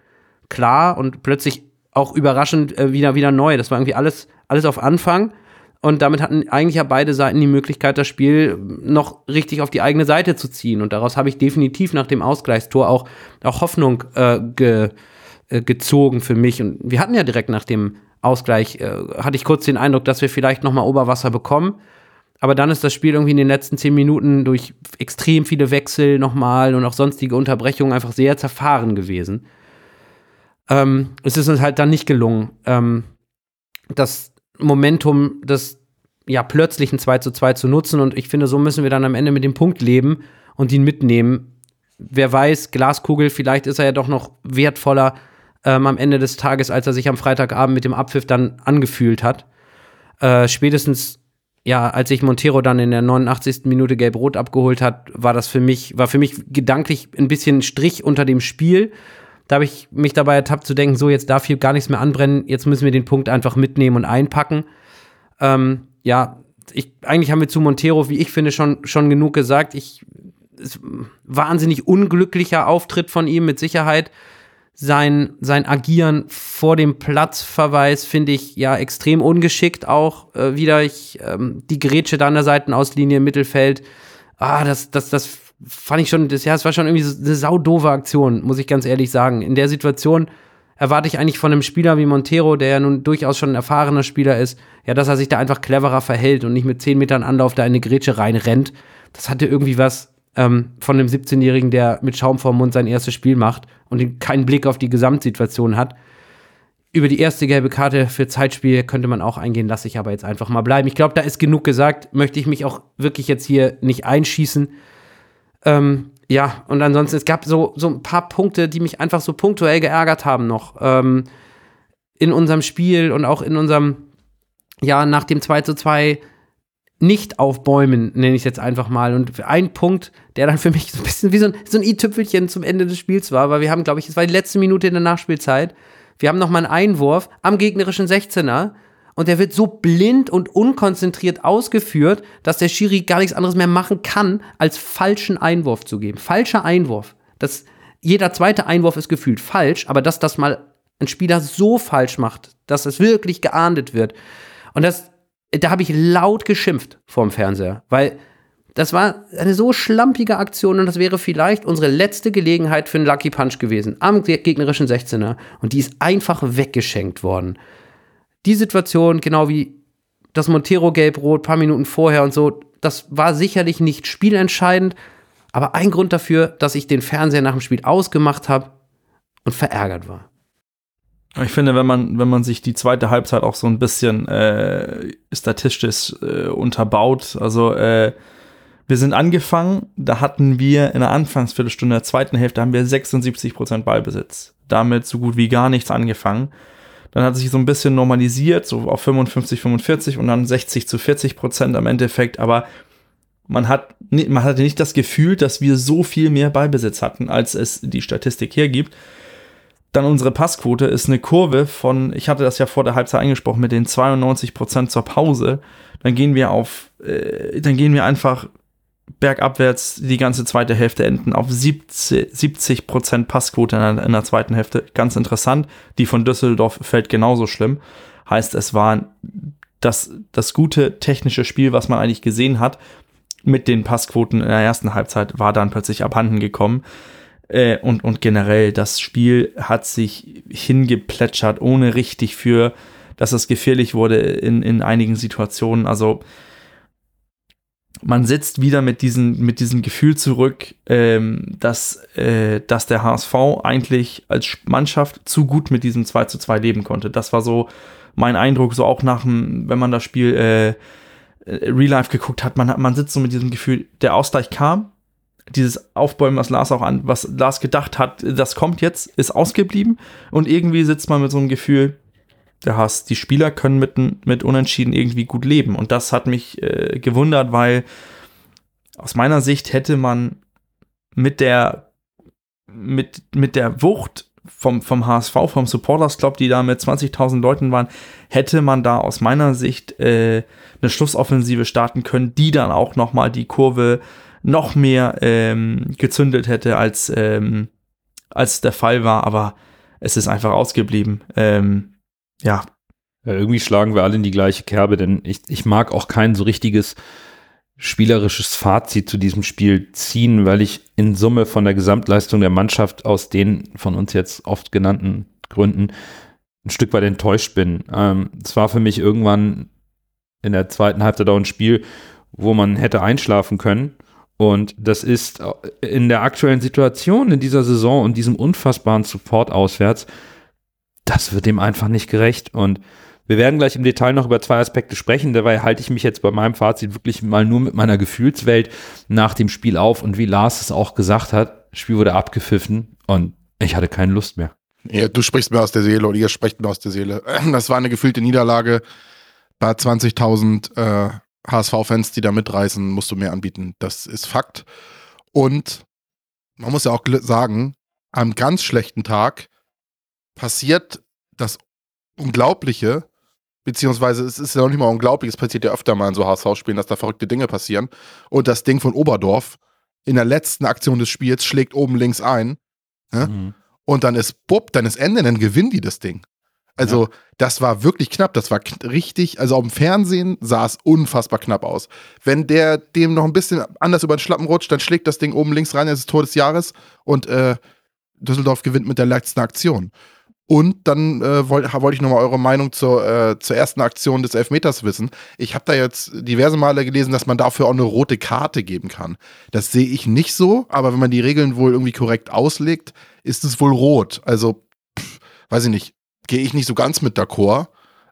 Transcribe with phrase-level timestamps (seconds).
[0.49, 3.57] klar und plötzlich auch überraschend äh, wieder, wieder neu.
[3.57, 5.33] Das war irgendwie alles, alles auf Anfang.
[5.81, 9.81] Und damit hatten eigentlich ja beide Seiten die Möglichkeit, das Spiel noch richtig auf die
[9.81, 10.83] eigene Seite zu ziehen.
[10.83, 13.09] Und daraus habe ich definitiv nach dem Ausgleichstor auch,
[13.45, 14.89] auch Hoffnung äh, ge,
[15.49, 16.61] äh, gezogen für mich.
[16.61, 20.21] Und wir hatten ja direkt nach dem Ausgleich, äh, hatte ich kurz den Eindruck, dass
[20.21, 21.77] wir vielleicht noch mal Oberwasser bekommen.
[22.41, 26.19] Aber dann ist das Spiel irgendwie in den letzten zehn Minuten durch extrem viele Wechsel
[26.19, 29.47] nochmal und auch sonstige Unterbrechungen einfach sehr zerfahren gewesen.
[30.69, 33.05] Ähm, es ist uns halt dann nicht gelungen, ähm,
[33.95, 35.79] das Momentum des
[36.29, 38.01] ja, plötzlichen 2 zu 2 zu nutzen.
[38.01, 40.21] Und ich finde, so müssen wir dann am Ende mit dem Punkt leben
[40.57, 41.57] und ihn mitnehmen.
[41.99, 45.15] Wer weiß, Glaskugel, vielleicht ist er ja doch noch wertvoller
[45.65, 49.23] ähm, am Ende des Tages, als er sich am Freitagabend mit dem Abpfiff dann angefühlt
[49.23, 49.47] hat.
[50.21, 51.21] Äh, spätestens,
[51.65, 53.63] ja, als sich Montero dann in der 89.
[53.65, 58.05] Minute gelb-rot abgeholt hat, war das für mich, war für mich gedanklich ein bisschen Strich
[58.05, 58.93] unter dem Spiel.
[59.49, 62.01] Da habe ich mich dabei ertappt zu denken, so jetzt darf hier gar nichts mehr
[62.01, 64.65] anbrennen, jetzt müssen wir den Punkt einfach mitnehmen und einpacken.
[65.41, 66.39] Ähm, ja,
[66.73, 69.75] ich, eigentlich haben wir zu Montero, wie ich finde, schon, schon genug gesagt.
[69.75, 70.05] Ich,
[70.61, 70.79] es,
[71.25, 74.11] wahnsinnig unglücklicher Auftritt von ihm, mit Sicherheit.
[74.75, 80.83] Sein, sein Agieren vor dem Platzverweis finde ich ja extrem ungeschickt auch äh, wieder.
[80.83, 83.83] Ich, ähm, die Grätsche da an der Seitenauslinie im Mittelfeld,
[84.37, 87.35] ah, das, das, das fand ich schon, das, ja, es war schon irgendwie so eine
[87.35, 89.43] saudove Aktion, muss ich ganz ehrlich sagen.
[89.43, 90.29] In der Situation
[90.77, 94.05] erwarte ich eigentlich von einem Spieler wie Montero, der ja nun durchaus schon ein erfahrener
[94.05, 97.23] Spieler ist, ja, dass er sich da einfach cleverer verhält und nicht mit 10 Metern
[97.23, 98.73] Anlauf da in eine Grätsche reinrennt.
[99.13, 103.15] Das hatte irgendwie was ähm, von einem 17-Jährigen, der mit Schaum vorm Mund sein erstes
[103.15, 105.97] Spiel macht und keinen Blick auf die Gesamtsituation hat.
[106.93, 110.25] Über die erste gelbe Karte für Zeitspiel könnte man auch eingehen, lasse ich aber jetzt
[110.25, 110.89] einfach mal bleiben.
[110.89, 112.15] Ich glaube, da ist genug gesagt.
[112.15, 114.69] Möchte ich mich auch wirklich jetzt hier nicht einschießen.
[115.65, 119.33] Ähm, ja, und ansonsten, es gab so, so ein paar Punkte, die mich einfach so
[119.33, 120.77] punktuell geärgert haben noch.
[120.81, 121.25] Ähm,
[122.19, 123.97] in unserem Spiel und auch in unserem,
[124.81, 126.21] ja, nach dem 2 zu 2
[127.01, 129.15] nicht aufbäumen, nenne ich es jetzt einfach mal.
[129.15, 131.85] Und ein Punkt, der dann für mich so ein bisschen wie so ein, so ein
[131.85, 134.59] i-Tüpfelchen zum Ende des Spiels war, weil wir haben, glaube ich, es war die letzte
[134.59, 135.75] Minute in der Nachspielzeit.
[136.19, 138.73] Wir haben noch mal einen Einwurf am gegnerischen 16er
[139.19, 143.67] und der wird so blind und unkonzentriert ausgeführt, dass der Schiri gar nichts anderes mehr
[143.67, 146.19] machen kann, als falschen Einwurf zu geben.
[146.19, 147.17] Falscher Einwurf.
[147.41, 147.65] Das,
[148.01, 150.69] jeder zweite Einwurf ist gefühlt falsch, aber dass das mal
[151.01, 154.15] ein Spieler so falsch macht, dass es wirklich geahndet wird.
[154.73, 155.11] Und das,
[155.51, 158.21] da habe ich laut geschimpft vorm Fernseher, weil
[158.75, 163.07] das war eine so schlampige Aktion und das wäre vielleicht unsere letzte Gelegenheit für einen
[163.09, 167.59] Lucky Punch gewesen am gegnerischen 16er und die ist einfach weggeschenkt worden
[168.47, 169.75] die Situation, genau wie
[170.33, 174.95] das Montero gelb-rot, paar Minuten vorher und so, das war sicherlich nicht spielentscheidend,
[175.53, 178.71] aber ein Grund dafür, dass ich den Fernseher nach dem Spiel ausgemacht habe
[179.45, 180.31] und verärgert war.
[181.43, 185.13] Ich finde, wenn man, wenn man sich die zweite Halbzeit auch so ein bisschen äh,
[185.33, 188.13] statistisch äh, unterbaut, also äh,
[188.87, 193.83] wir sind angefangen, da hatten wir in der Anfangsviertelstunde der zweiten Hälfte haben wir 76%
[193.83, 194.55] Ballbesitz.
[194.67, 196.49] Damit so gut wie gar nichts angefangen.
[197.11, 200.99] Dann hat sich so ein bisschen normalisiert, so auf 55, 45 und dann 60 zu
[200.99, 202.39] 40 Prozent am Endeffekt.
[202.39, 202.67] Aber
[203.47, 207.55] man, hat, man hatte nicht das Gefühl, dass wir so viel mehr Ballbesitz hatten, als
[207.55, 208.95] es die Statistik hergibt.
[209.93, 213.61] Dann unsere Passquote ist eine Kurve von, ich hatte das ja vor der Halbzeit angesprochen,
[213.61, 215.61] mit den 92 Prozent zur Pause.
[216.03, 218.49] Dann gehen wir auf, äh, dann gehen wir einfach
[219.21, 224.25] bergabwärts die ganze zweite Hälfte enden auf 70, 70 Prozent Passquote in der, in der,
[224.25, 224.85] zweiten Hälfte.
[224.95, 225.67] Ganz interessant.
[225.99, 227.81] Die von Düsseldorf fällt genauso schlimm.
[228.29, 229.15] Heißt, es war
[229.81, 232.79] das, das gute technische Spiel, was man eigentlich gesehen hat,
[233.45, 236.85] mit den Passquoten in der ersten Halbzeit war dann plötzlich abhanden gekommen.
[237.49, 242.75] Äh, und, und generell, das Spiel hat sich hingeplätschert, ohne richtig für,
[243.17, 245.87] dass es gefährlich wurde in, in einigen Situationen.
[245.87, 246.21] Also
[248.03, 253.35] man sitzt wieder mit, diesen, mit diesem Gefühl zurück, ähm, dass, äh, dass der HSV
[253.63, 257.11] eigentlich als Mannschaft zu gut mit diesem 2 zu 2 leben konnte.
[257.11, 257.69] Das war so
[258.15, 260.75] mein Eindruck, so auch nach dem, wenn man das Spiel äh,
[261.47, 264.93] Real Life geguckt hat, man, man sitzt so mit diesem Gefühl, der Ausgleich kam,
[265.55, 269.99] dieses Aufbäumen, was Lars auch an, was Lars gedacht hat, das kommt jetzt, ist ausgeblieben
[270.31, 271.97] und irgendwie sitzt man mit so einem Gefühl,
[272.65, 275.77] der hast, die Spieler können mit, mit Unentschieden irgendwie gut leben.
[275.77, 277.85] Und das hat mich äh, gewundert, weil
[278.97, 280.43] aus meiner Sicht hätte man
[281.15, 281.93] mit der,
[282.67, 287.71] mit, mit der Wucht vom, vom HSV, vom Supporters Club, die da mit 20.000 Leuten
[287.71, 287.89] waren,
[288.29, 290.43] hätte man da aus meiner Sicht äh,
[290.81, 294.01] eine Schlussoffensive starten können, die dann auch nochmal die Kurve
[294.43, 297.69] noch mehr ähm, gezündet hätte, als, ähm,
[298.31, 299.27] als der Fall war.
[299.27, 299.55] Aber
[300.01, 301.23] es ist einfach ausgeblieben.
[301.37, 301.95] Ähm,
[302.43, 302.65] ja.
[303.25, 303.33] ja.
[303.33, 306.45] Irgendwie schlagen wir alle in die gleiche Kerbe, denn ich, ich mag auch kein so
[306.45, 306.95] richtiges
[307.77, 313.05] spielerisches Fazit zu diesem Spiel ziehen, weil ich in Summe von der Gesamtleistung der Mannschaft
[313.05, 315.93] aus den von uns jetzt oft genannten Gründen
[316.65, 317.85] ein Stück weit enttäuscht bin.
[317.93, 319.71] Ähm, es war für mich irgendwann
[320.43, 321.85] in der zweiten Halbzeit auch ein Spiel,
[322.33, 323.95] wo man hätte einschlafen können.
[324.37, 325.41] Und das ist
[325.81, 330.07] in der aktuellen Situation, in dieser Saison und diesem unfassbaren Support auswärts,
[331.09, 332.55] das wird dem einfach nicht gerecht.
[332.55, 332.81] Und
[333.27, 335.33] wir werden gleich im Detail noch über zwei Aspekte sprechen.
[335.33, 338.71] Dabei halte ich mich jetzt bei meinem Fazit wirklich mal nur mit meiner Gefühlswelt
[339.09, 340.03] nach dem Spiel auf.
[340.03, 344.13] Und wie Lars es auch gesagt hat, das Spiel wurde abgepfiffen und ich hatte keine
[344.13, 344.53] Lust mehr.
[344.85, 347.23] Ja, du sprichst mir aus der Seele oder ihr sprecht mir aus der Seele.
[347.53, 348.81] Das war eine gefühlte Niederlage.
[349.59, 351.11] Bei 20.000 äh,
[351.47, 353.75] HSV-Fans, die da mitreißen, musst du mehr anbieten.
[353.79, 354.65] Das ist Fakt.
[355.33, 355.85] Und
[356.57, 357.75] man muss ja auch sagen,
[358.13, 359.49] am ganz schlechten Tag
[360.39, 361.03] passiert
[361.37, 361.59] das
[362.19, 363.05] Unglaubliche,
[363.65, 366.27] beziehungsweise es ist ja noch nicht mal unglaublich, es passiert ja öfter mal in so
[366.27, 367.91] HSV-Spielen, dass da verrückte Dinge passieren.
[368.31, 369.59] Und das Ding von Oberdorf
[370.05, 372.57] in der letzten Aktion des Spiels schlägt oben links ein.
[373.13, 373.27] Ne?
[373.27, 373.55] Mhm.
[373.85, 376.23] Und dann ist Bub, dann ist Ende, dann gewinnen die das Ding.
[376.77, 377.11] Also, ja.
[377.39, 378.33] das war wirklich knapp.
[378.35, 379.41] Das war richtig.
[379.41, 381.89] Also, auf dem Fernsehen sah es unfassbar knapp aus.
[382.23, 385.33] Wenn der dem noch ein bisschen anders über den Schlappen rutscht, dann schlägt das Ding
[385.33, 385.89] oben links rein.
[385.89, 386.73] Das ist Tor des Jahres.
[387.05, 387.57] Und äh,
[388.21, 389.91] Düsseldorf gewinnt mit der letzten Aktion.
[390.51, 394.35] Und dann äh, wollte wollt ich nochmal eure Meinung zur, äh, zur ersten Aktion des
[394.35, 395.11] Elfmeters wissen.
[395.37, 398.89] Ich habe da jetzt diverse Male gelesen, dass man dafür auch eine rote Karte geben
[398.89, 399.19] kann.
[399.51, 403.45] Das sehe ich nicht so, aber wenn man die Regeln wohl irgendwie korrekt auslegt, ist
[403.45, 404.23] es wohl rot.
[404.25, 404.65] Also,
[404.99, 405.19] pff,
[405.51, 405.95] weiß ich nicht,
[406.29, 407.67] gehe ich nicht so ganz mit d'accord.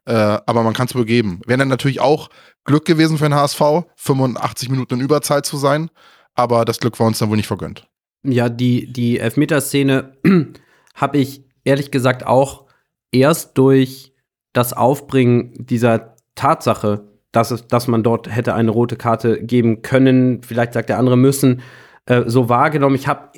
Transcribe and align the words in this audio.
Äh, 0.05 0.12
aber 0.12 0.62
man 0.62 0.75
kann 0.75 0.88
es 0.88 0.94
wohl 0.94 1.07
geben. 1.07 1.40
Wäre 1.46 1.59
dann 1.59 1.68
natürlich 1.68 2.01
auch 2.01 2.29
Glück 2.64 2.85
gewesen 2.85 3.16
für 3.16 3.25
den 3.25 3.35
HSV, 3.35 3.62
85 3.96 4.68
Minuten 4.68 4.96
in 4.96 5.01
Überzeit 5.01 5.46
zu 5.46 5.57
sein, 5.57 5.88
aber 6.35 6.66
das 6.66 6.81
Glück 6.81 7.01
war 7.01 7.07
uns 7.07 7.18
dann 7.18 7.31
wohl 7.31 7.38
nicht 7.38 7.46
vergönnt. 7.46 7.88
Ja, 8.22 8.51
die, 8.51 8.92
die 8.92 9.18
Elfmeterszene 9.18 10.18
habe 10.94 11.16
ich 11.16 11.46
ehrlich 11.67 11.91
gesagt 11.91 12.27
auch 12.27 12.65
erst 13.13 13.59
durch 13.59 14.15
das 14.53 14.73
Aufbringen 14.73 15.53
dieser 15.67 16.17
Tatsache, 16.35 17.09
dass, 17.33 17.51
es, 17.51 17.67
dass 17.67 17.89
man 17.89 18.03
dort 18.03 18.35
hätte 18.35 18.55
eine 18.55 18.71
rote 18.71 18.97
Karte 18.97 19.43
geben 19.43 19.83
können, 19.83 20.43
vielleicht 20.43 20.73
sagt 20.73 20.89
der 20.89 20.99
andere 20.99 21.19
müssen, 21.19 21.61
äh, 22.07 22.23
so 22.27 22.49
wahrgenommen. 22.49 22.95
Ich 22.95 23.09
habe 23.09 23.31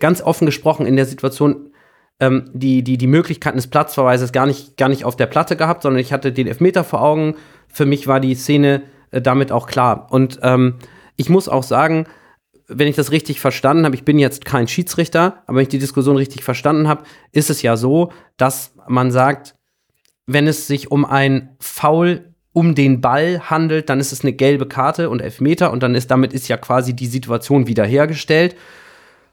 ganz 0.00 0.22
offen 0.22 0.46
gesprochen 0.46 0.86
in 0.86 0.96
der 0.96 1.06
Situation 1.06 1.70
ähm, 2.18 2.50
die, 2.52 2.82
die, 2.82 2.98
die 2.98 3.06
Möglichkeiten 3.06 3.58
des 3.58 3.68
Platzverweises 3.68 4.32
gar 4.32 4.46
nicht, 4.46 4.76
gar 4.76 4.88
nicht 4.88 5.04
auf 5.04 5.16
der 5.16 5.26
Platte 5.26 5.54
gehabt, 5.54 5.82
sondern 5.82 6.00
ich 6.00 6.12
hatte 6.12 6.32
den 6.32 6.46
Elfmeter 6.46 6.82
vor 6.82 7.02
Augen. 7.02 7.34
Für 7.68 7.86
mich 7.86 8.06
war 8.08 8.20
die 8.20 8.34
Szene 8.34 8.82
äh, 9.10 9.20
damit 9.20 9.52
auch 9.52 9.66
klar. 9.66 10.08
Und 10.10 10.40
ähm, 10.42 10.76
ich 11.16 11.28
muss 11.28 11.48
auch 11.48 11.62
sagen, 11.62 12.06
wenn 12.68 12.88
ich 12.88 12.96
das 12.96 13.12
richtig 13.12 13.40
verstanden 13.40 13.84
habe, 13.84 13.94
ich 13.94 14.04
bin 14.04 14.18
jetzt 14.18 14.44
kein 14.44 14.68
Schiedsrichter, 14.68 15.42
aber 15.46 15.56
wenn 15.56 15.62
ich 15.62 15.68
die 15.68 15.78
Diskussion 15.78 16.16
richtig 16.16 16.42
verstanden 16.42 16.88
habe, 16.88 17.04
ist 17.32 17.50
es 17.50 17.62
ja 17.62 17.76
so, 17.76 18.12
dass 18.36 18.74
man 18.88 19.10
sagt, 19.10 19.54
wenn 20.26 20.46
es 20.46 20.66
sich 20.66 20.90
um 20.90 21.04
ein 21.04 21.56
Foul 21.60 22.32
um 22.52 22.74
den 22.74 23.00
Ball 23.00 23.50
handelt, 23.50 23.90
dann 23.90 24.00
ist 24.00 24.12
es 24.12 24.22
eine 24.22 24.32
gelbe 24.32 24.66
Karte 24.66 25.10
und 25.10 25.20
Elfmeter 25.20 25.70
und 25.70 25.82
dann 25.82 25.94
ist 25.94 26.10
damit 26.10 26.32
ist 26.32 26.48
ja 26.48 26.56
quasi 26.56 26.94
die 26.94 27.06
Situation 27.06 27.66
wiederhergestellt. 27.66 28.56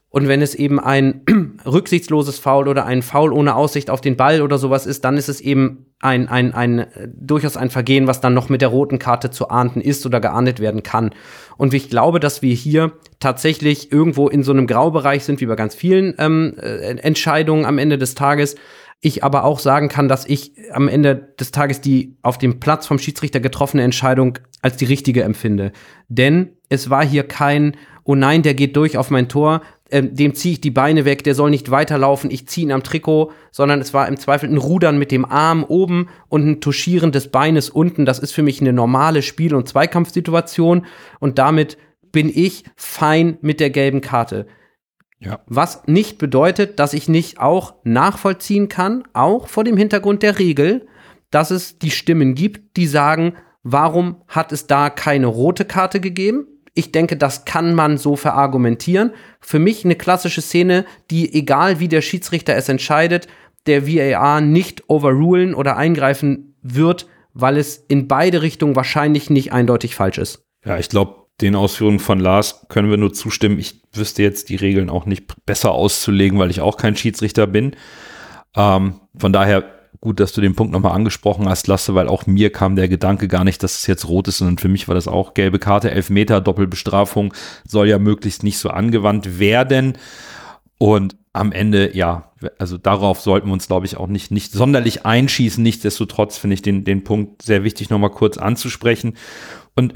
Und 0.09 0.27
wenn 0.27 0.41
es 0.41 0.53
eben 0.53 0.79
ein 0.79 1.21
rücksichtsloses 1.65 2.37
Foul 2.37 2.67
oder 2.67 2.85
ein 2.85 3.01
Foul 3.01 3.33
ohne 3.33 3.55
Aussicht 3.55 3.89
auf 3.89 4.01
den 4.01 4.17
Ball 4.17 4.41
oder 4.41 4.57
sowas 4.57 4.85
ist, 4.85 5.05
dann 5.05 5.17
ist 5.17 5.29
es 5.29 5.41
eben 5.41 5.92
ein, 6.03 6.27
ein, 6.27 6.53
ein, 6.53 6.85
durchaus 7.15 7.57
ein 7.57 7.69
Vergehen, 7.69 8.07
was 8.07 8.21
dann 8.21 8.33
noch 8.33 8.49
mit 8.49 8.61
der 8.61 8.69
roten 8.69 8.99
Karte 8.99 9.31
zu 9.31 9.49
ahnden 9.49 9.81
ist 9.81 10.05
oder 10.05 10.19
geahndet 10.19 10.59
werden 10.59 10.83
kann. 10.83 11.11
Und 11.57 11.73
ich 11.73 11.89
glaube, 11.89 12.19
dass 12.19 12.41
wir 12.41 12.53
hier 12.53 12.93
tatsächlich 13.19 13.91
irgendwo 13.91 14.27
in 14.27 14.43
so 14.43 14.51
einem 14.51 14.67
Graubereich 14.67 15.23
sind, 15.23 15.41
wie 15.41 15.45
bei 15.45 15.55
ganz 15.55 15.75
vielen 15.75 16.13
ähm, 16.17 16.55
äh, 16.61 16.97
Entscheidungen 16.97 17.65
am 17.65 17.77
Ende 17.77 17.97
des 17.97 18.15
Tages. 18.15 18.55
Ich 19.05 19.23
aber 19.23 19.43
auch 19.43 19.59
sagen 19.59 19.89
kann, 19.89 20.07
dass 20.07 20.25
ich 20.25 20.53
am 20.71 20.87
Ende 20.87 21.33
des 21.39 21.51
Tages 21.51 21.81
die 21.81 22.15
auf 22.21 22.37
dem 22.37 22.59
Platz 22.59 22.87
vom 22.87 22.99
Schiedsrichter 22.99 23.41
getroffene 23.41 23.83
Entscheidung 23.83 24.39
als 24.61 24.77
die 24.77 24.85
richtige 24.85 25.23
empfinde. 25.23 25.73
Denn 26.07 26.53
Es 26.69 26.89
war 26.89 27.05
hier 27.05 27.23
kein, 27.23 27.75
oh 28.03 28.15
nein, 28.15 28.41
der 28.41 28.55
geht 28.55 28.75
durch 28.77 28.97
auf 28.97 29.11
mein 29.11 29.29
Tor, 29.29 29.61
ähm, 29.93 30.15
dem 30.15 30.33
ziehe 30.33 30.53
ich 30.53 30.61
die 30.61 30.71
Beine 30.71 31.05
weg, 31.05 31.23
der 31.23 31.35
soll 31.35 31.51
nicht 31.51 31.69
weiterlaufen, 31.69 32.31
ich 32.31 32.47
ziehe 32.47 32.65
ihn 32.65 32.71
am 32.71 32.81
Trikot, 32.81 33.31
sondern 33.51 33.79
es 33.79 33.93
war 33.93 34.07
im 34.07 34.17
Zweifel 34.17 34.49
ein 34.49 34.57
Rudern 34.57 34.97
mit 34.97 35.11
dem 35.11 35.23
Arm 35.23 35.63
oben 35.63 36.09
und 36.29 36.47
ein 36.47 36.61
Tuschieren 36.61 37.11
des 37.11 37.27
Beines 37.27 37.69
unten. 37.69 38.03
Das 38.03 38.17
ist 38.17 38.31
für 38.31 38.41
mich 38.41 38.59
eine 38.59 38.73
normale 38.73 39.21
Spiel- 39.21 39.53
und 39.53 39.69
Zweikampfsituation 39.69 40.87
und 41.19 41.37
damit 41.37 41.77
bin 42.11 42.31
ich 42.33 42.63
fein 42.75 43.37
mit 43.41 43.59
der 43.59 43.69
gelben 43.69 44.01
Karte. 44.01 44.47
Ja. 45.19 45.41
Was 45.45 45.83
nicht 45.85 46.17
bedeutet, 46.17 46.79
dass 46.79 46.93
ich 46.93 47.07
nicht 47.07 47.39
auch 47.39 47.75
nachvollziehen 47.83 48.69
kann, 48.69 49.03
auch 49.13 49.47
vor 49.47 49.63
dem 49.63 49.77
Hintergrund 49.77 50.23
der 50.23 50.39
Regel, 50.39 50.87
dass 51.29 51.51
es 51.51 51.77
die 51.77 51.91
Stimmen 51.91 52.33
gibt, 52.33 52.77
die 52.77 52.87
sagen, 52.87 53.35
warum 53.61 54.23
hat 54.27 54.51
es 54.51 54.65
da 54.65 54.89
keine 54.89 55.27
rote 55.27 55.65
Karte 55.65 55.99
gegeben? 55.99 56.47
Ich 56.73 56.91
denke, 56.91 57.17
das 57.17 57.45
kann 57.45 57.75
man 57.75 57.97
so 57.97 58.15
verargumentieren. 58.15 59.11
Für 59.39 59.59
mich 59.59 59.85
eine 59.85 59.95
klassische 59.95 60.41
Szene, 60.41 60.85
die, 61.11 61.33
egal 61.33 61.79
wie 61.79 61.87
der 61.87 62.01
Schiedsrichter 62.01 62.55
es 62.55 62.69
entscheidet, 62.69 63.27
der 63.67 63.87
VAR 63.87 64.41
nicht 64.41 64.89
overrulen 64.89 65.53
oder 65.53 65.77
eingreifen 65.77 66.55
wird, 66.61 67.07
weil 67.33 67.57
es 67.57 67.77
in 67.77 68.07
beide 68.07 68.41
Richtungen 68.41 68.75
wahrscheinlich 68.75 69.29
nicht 69.29 69.53
eindeutig 69.53 69.95
falsch 69.95 70.17
ist. 70.17 70.45
Ja, 70.65 70.77
ich 70.77 70.89
glaube, 70.89 71.23
den 71.41 71.55
Ausführungen 71.55 71.99
von 71.99 72.19
Lars 72.19 72.65
können 72.69 72.89
wir 72.89 72.97
nur 72.97 73.13
zustimmen. 73.13 73.59
Ich 73.59 73.81
wüsste 73.93 74.23
jetzt 74.23 74.49
die 74.49 74.55
Regeln 74.55 74.89
auch 74.89 75.05
nicht 75.05 75.45
besser 75.45 75.71
auszulegen, 75.71 76.39
weil 76.39 76.51
ich 76.51 76.61
auch 76.61 76.77
kein 76.77 76.95
Schiedsrichter 76.95 77.47
bin. 77.47 77.75
Ähm, 78.55 78.99
von 79.17 79.33
daher 79.33 79.65
gut, 80.03 80.19
dass 80.19 80.33
du 80.33 80.41
den 80.41 80.53
Punkt 80.53 80.73
nochmal 80.73 80.91
angesprochen 80.91 81.47
hast, 81.47 81.67
Lasse, 81.67 81.95
weil 81.95 82.09
auch 82.09 82.27
mir 82.27 82.51
kam 82.51 82.75
der 82.75 82.89
Gedanke 82.89 83.29
gar 83.29 83.45
nicht, 83.45 83.63
dass 83.63 83.77
es 83.77 83.87
jetzt 83.87 84.05
rot 84.09 84.27
ist, 84.27 84.39
sondern 84.39 84.57
für 84.57 84.67
mich 84.67 84.89
war 84.89 84.95
das 84.95 85.07
auch 85.07 85.33
gelbe 85.33 85.59
Karte, 85.59 85.91
Elfmeter, 85.91 86.41
Doppelbestrafung 86.41 87.33
soll 87.65 87.87
ja 87.87 87.97
möglichst 87.99 88.43
nicht 88.43 88.57
so 88.57 88.69
angewandt 88.69 89.39
werden. 89.39 89.97
Und 90.77 91.15
am 91.31 91.53
Ende, 91.53 91.95
ja, 91.95 92.33
also 92.59 92.77
darauf 92.77 93.21
sollten 93.21 93.47
wir 93.47 93.53
uns, 93.53 93.67
glaube 93.67 93.85
ich, 93.85 93.95
auch 93.95 94.07
nicht, 94.07 94.29
nicht 94.29 94.51
sonderlich 94.51 95.05
einschießen. 95.05 95.63
Nichtsdestotrotz 95.63 96.37
finde 96.37 96.55
ich 96.55 96.61
den, 96.61 96.83
den 96.83 97.05
Punkt 97.05 97.41
sehr 97.41 97.63
wichtig, 97.63 97.89
nochmal 97.89 98.11
kurz 98.11 98.37
anzusprechen. 98.37 99.15
Und 99.73 99.93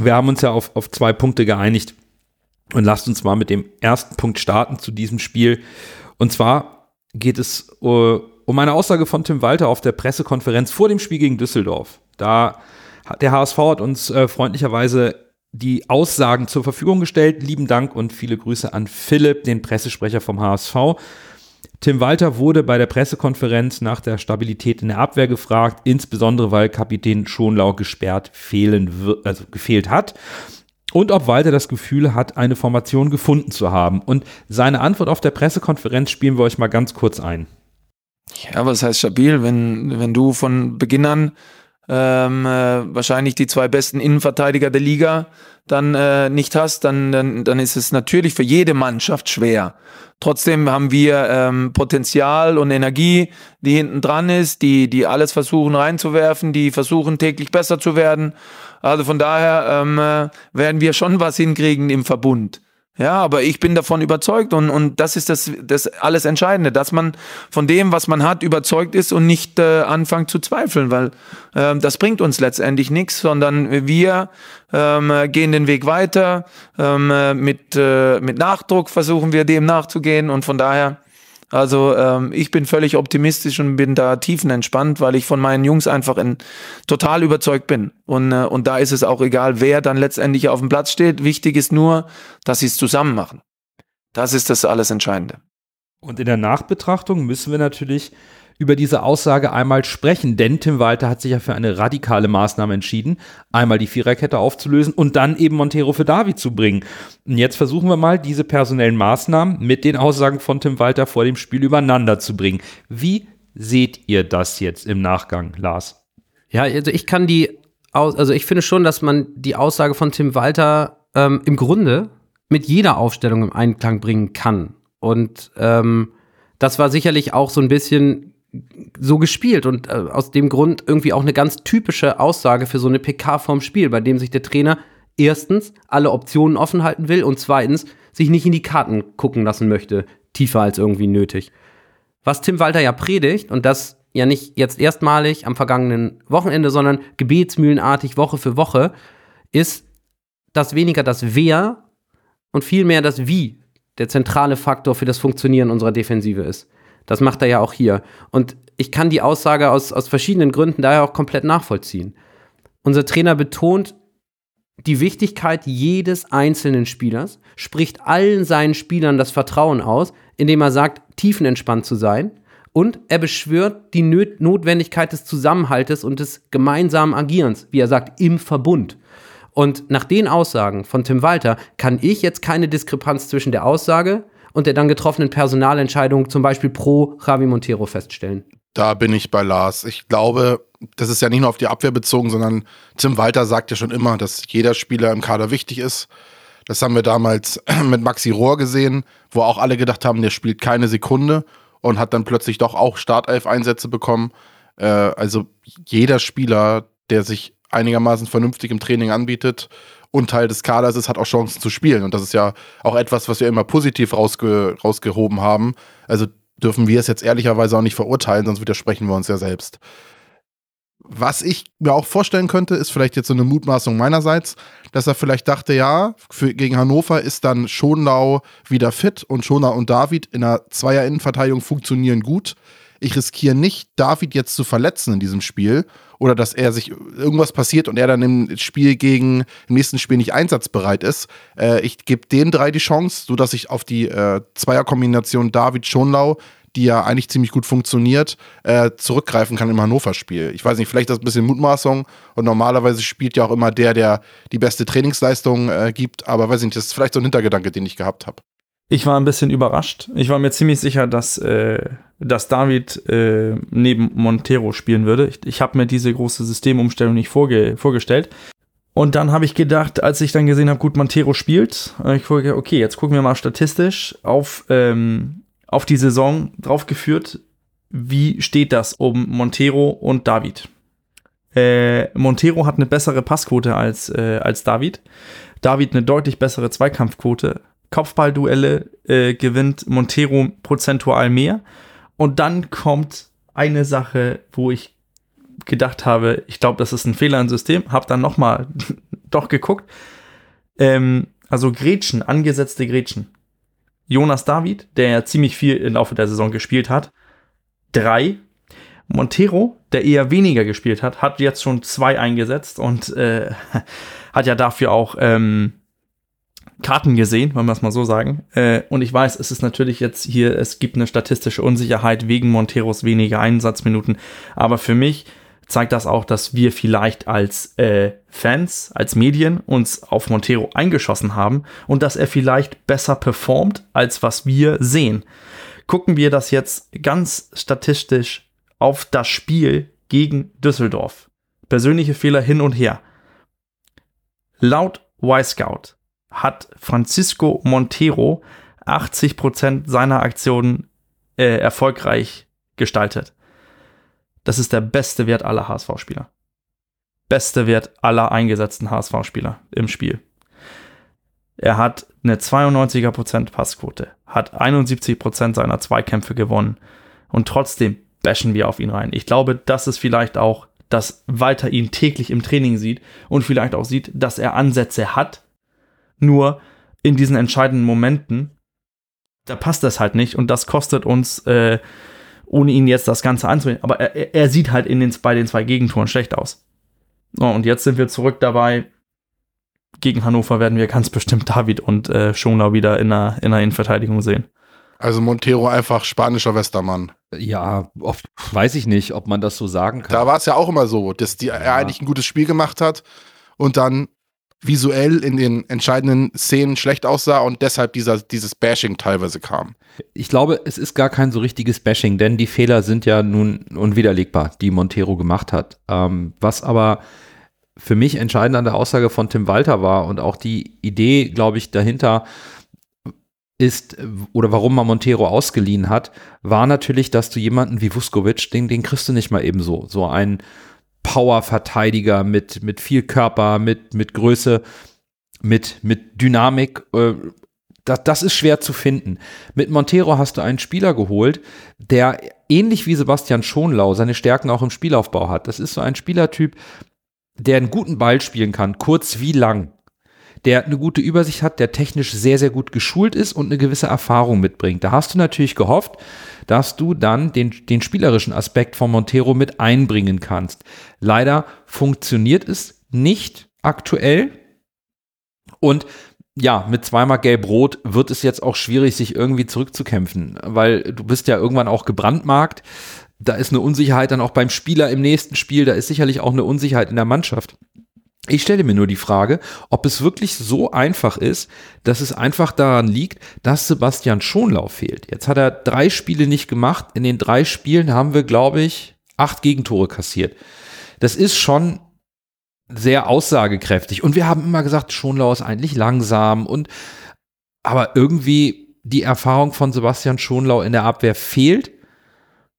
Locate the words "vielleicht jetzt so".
222.92-223.34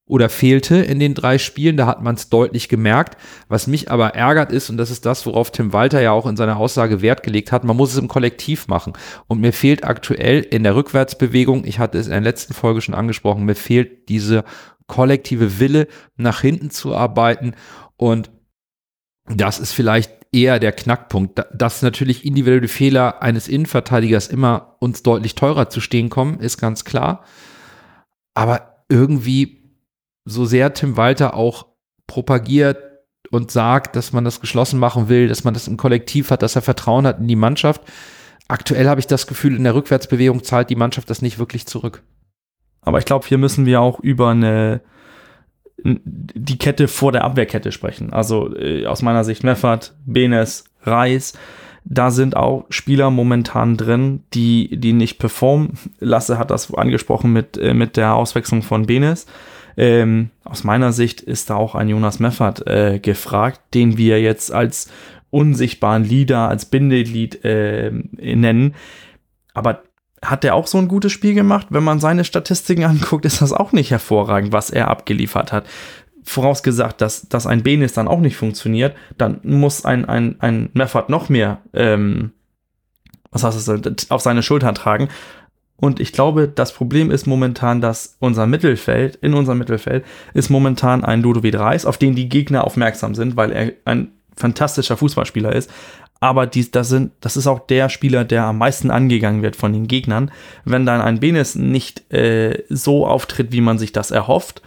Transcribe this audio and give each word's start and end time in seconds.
oder 0.08 0.30
fehlte 0.30 0.76
in 0.78 1.00
den 1.00 1.16
drei 1.16 1.38
Spielen. 1.38 1.78
Da 1.78 1.88
hat 1.88 2.02
man 2.02 2.16
es 2.16 2.30
deutlich 2.30 2.70
gemerkt. 2.70 3.18
Was 3.48 3.68
mich 3.68 3.90
aber 3.90 4.10
ärgert 4.10 4.52
ist, 4.52 4.70
und 4.70 4.78
das 4.78 4.92
ist 4.92 5.06
das, 5.06 5.26
worauf 5.26 5.52
Tim 5.52 5.74
Walter 5.74 6.02
ja 6.02 6.12
auch 6.12 6.28
in 6.28 6.38
seiner 6.38 6.58
Aussage 6.58 7.02
Wert 7.02 7.24
gelegt 7.24 7.52
hat, 7.52 7.64
man 7.64 7.76
muss 7.76 7.92
es 7.94 7.98
im 7.98 8.08
Kollektiv 8.08 8.68
machen. 8.68 8.94
Und 9.28 9.42
mir 9.42 9.54
fehlt 9.54 9.84
aktuell 9.84 10.42
in 10.42 10.64
der 10.64 10.76
Rückwärtsbewegung, 10.76 11.66
ich 11.66 11.80
hatte 11.80 11.98
es 11.98 12.06
in 12.06 12.12
der 12.12 12.22
letzten 12.22 12.54
Folge 12.54 12.82
schon 12.82 12.96
angesprochen, 12.96 13.46
mir 13.46 13.56
fehlt 13.56 14.10
diese 14.10 14.44
kollektive 14.88 15.60
Wille, 15.60 15.88
nach 16.18 16.42
hinten 16.42 16.70
zu 16.70 16.96
arbeiten. 16.96 17.56
Und 17.98 18.30
Das 19.28 19.60
ist 19.60 19.72
vielleicht 19.72 20.12
eher 20.32 20.60
der 20.60 20.72
Knackpunkt, 20.72 21.42
dass 21.54 21.82
natürlich 21.82 22.26
individuelle 22.26 22.68
Fehler 22.68 23.24
eines 23.24 23.48
Innenverteidigers 23.48 24.28
immer 24.28 24.76
uns 24.80 25.02
deutlich 25.02 25.34
teurer 25.34 25.70
zu 25.70 25.82
stehen 25.82 26.10
kommen, 26.10 26.40
ist 26.40 26.60
ganz 26.60 26.86
klar. 26.86 27.24
Aber 28.36 28.84
irgendwie, 28.90 29.65
so 30.26 30.46
sehr 30.46 30.74
Tim 30.74 30.98
Walter 30.98 31.36
auch 31.36 31.68
propagiert 32.08 32.78
und 33.32 33.52
sagt, 33.52 33.96
dass 33.96 34.14
man 34.14 34.26
das 34.26 34.42
geschlossen 34.42 34.80
machen 34.80 35.10
will, 35.10 35.28
dass 35.28 35.44
man 35.44 35.54
das 35.54 35.68
im 35.68 35.78
Kollektiv 35.78 36.32
hat, 36.32 36.42
dass 36.42 36.56
er 36.56 36.62
Vertrauen 36.62 37.08
hat 37.08 37.20
in 37.20 37.28
die 37.28 37.36
Mannschaft. 37.36 37.82
Aktuell 38.48 38.88
habe 38.88 39.00
ich 39.00 39.08
das 39.08 39.28
Gefühl, 39.28 39.56
in 39.56 39.64
der 39.64 39.76
Rückwärtsbewegung 39.76 40.44
zahlt 40.44 40.70
die 40.70 40.76
Mannschaft 40.76 41.10
das 41.10 41.22
nicht 41.22 41.40
wirklich 41.40 41.66
zurück. 41.66 42.04
Aber 42.82 43.00
ich 43.00 43.06
glaube, 43.06 43.26
hier 43.28 43.40
müssen 43.40 43.66
wir 43.66 43.82
auch 43.82 44.00
über 44.00 44.30
eine 44.30 44.82
die 45.84 46.58
Kette 46.58 46.88
vor 46.88 47.12
der 47.12 47.24
Abwehrkette 47.24 47.72
sprechen. 47.72 48.12
Also 48.14 48.56
äh, 48.56 48.86
aus 48.86 49.02
meiner 49.02 49.24
Sicht 49.24 49.44
Meffert, 49.44 49.96
Benes, 50.06 50.66
Reis. 50.82 51.34
Da 51.84 52.10
sind 52.10 52.36
auch 52.36 52.66
Spieler 52.70 53.12
momentan 53.12 53.78
drin, 53.78 54.24
die, 54.34 54.78
die 54.78 54.94
nicht 54.94 55.20
performen. 55.20 55.78
Lasse 56.00 56.40
hat 56.40 56.50
das 56.50 56.74
angesprochen 56.74 57.34
mit, 57.34 57.58
äh, 57.58 57.74
mit 57.74 57.98
der 57.98 58.16
Auswechslung 58.16 58.64
von 58.64 58.88
Benes. 58.88 59.28
Ähm, 59.78 60.30
aus 60.44 60.64
meiner 60.64 60.92
Sicht 60.94 61.22
ist 61.22 61.50
da 61.50 61.56
auch 61.56 61.76
ein 61.76 61.90
Jonas 61.90 62.20
Meffert 62.20 62.66
äh, 62.68 63.00
gefragt, 63.00 63.62
den 63.74 63.98
wir 63.98 64.22
jetzt 64.22 64.52
als 64.52 64.90
unsichtbaren 65.30 66.04
Leader, 66.04 66.48
als 66.48 66.66
Bindeglied 66.66 67.44
äh, 67.44 67.92
nennen. 67.92 68.76
Aber 69.54 69.84
hat 70.22 70.44
der 70.44 70.56
auch 70.56 70.68
so 70.68 70.78
ein 70.78 70.88
gutes 70.88 71.12
Spiel 71.12 71.34
gemacht? 71.34 71.68
Wenn 71.70 71.84
man 71.84 72.00
seine 72.00 72.24
Statistiken 72.24 72.84
anguckt, 72.86 73.26
ist 73.26 73.42
das 73.42 73.54
auch 73.54 73.72
nicht 73.72 73.92
hervorragend, 73.92 74.54
was 74.54 74.70
er 74.70 74.88
abgeliefert 74.88 75.52
hat. 75.52 75.66
Vorausgesagt, 76.24 77.02
dass, 77.02 77.28
dass 77.30 77.46
ein 77.46 77.64
Benis 77.64 77.94
dann 77.94 78.08
auch 78.08 78.20
nicht 78.20 78.36
funktioniert, 78.36 78.96
dann 79.18 79.40
muss 79.44 79.86
ein, 79.86 80.06
ein, 80.06 80.38
ein 80.40 80.70
Meffert 80.74 81.10
noch 81.10 81.30
mehr 81.30 81.60
ähm, 81.74 82.32
was 83.36 83.44
heißt 83.44 83.68
das, 83.68 84.12
auf 84.12 84.22
seine 84.22 84.42
Schultern 84.42 84.76
tragen. 84.76 85.10
Und 85.78 86.00
ich 86.00 86.14
glaube, 86.14 86.48
das 86.48 86.74
Problem 86.74 87.12
ist 87.12 87.28
momentan, 87.28 87.82
dass 87.82 88.16
unser 88.20 88.48
Mittelfeld, 88.48 89.18
in 89.18 89.34
unserem 89.34 89.58
Mittelfeld, 89.58 90.06
ist 90.34 90.50
momentan 90.50 91.04
ein 91.04 91.22
Ludovic 91.22 91.56
Reis, 91.56 91.86
auf 91.86 91.98
den 91.98 92.16
die 92.16 92.30
Gegner 92.30 92.64
aufmerksam 92.64 93.14
sind, 93.14 93.36
weil 93.36 93.52
er 93.52 93.74
ein 93.84 94.10
fantastischer 94.38 94.98
Fußballspieler 94.98 95.54
ist 95.54 95.70
aber 96.20 96.48
die, 96.48 96.70
das, 96.72 96.90
sind, 96.90 97.12
das 97.22 97.38
ist 97.38 97.48
auch 97.48 97.60
der 97.60 97.90
Spieler, 97.90 98.24
der 98.24 98.46
am 98.46 98.58
meisten 98.58 98.90
angegangen 98.90 99.44
wird 99.44 99.56
von 99.56 99.74
den 99.74 99.88
Gegnern. 99.88 100.32
Wenn 100.64 100.86
dann 100.86 101.02
ein 101.02 101.20
Benes 101.20 101.56
nicht 101.56 102.12
äh, 102.12 102.64
so 102.70 103.06
auftritt, 103.06 103.52
wie 103.52 103.62
man 103.62 103.78
sich 103.78 103.92
das 103.92 104.12
erhofft, 104.12 104.62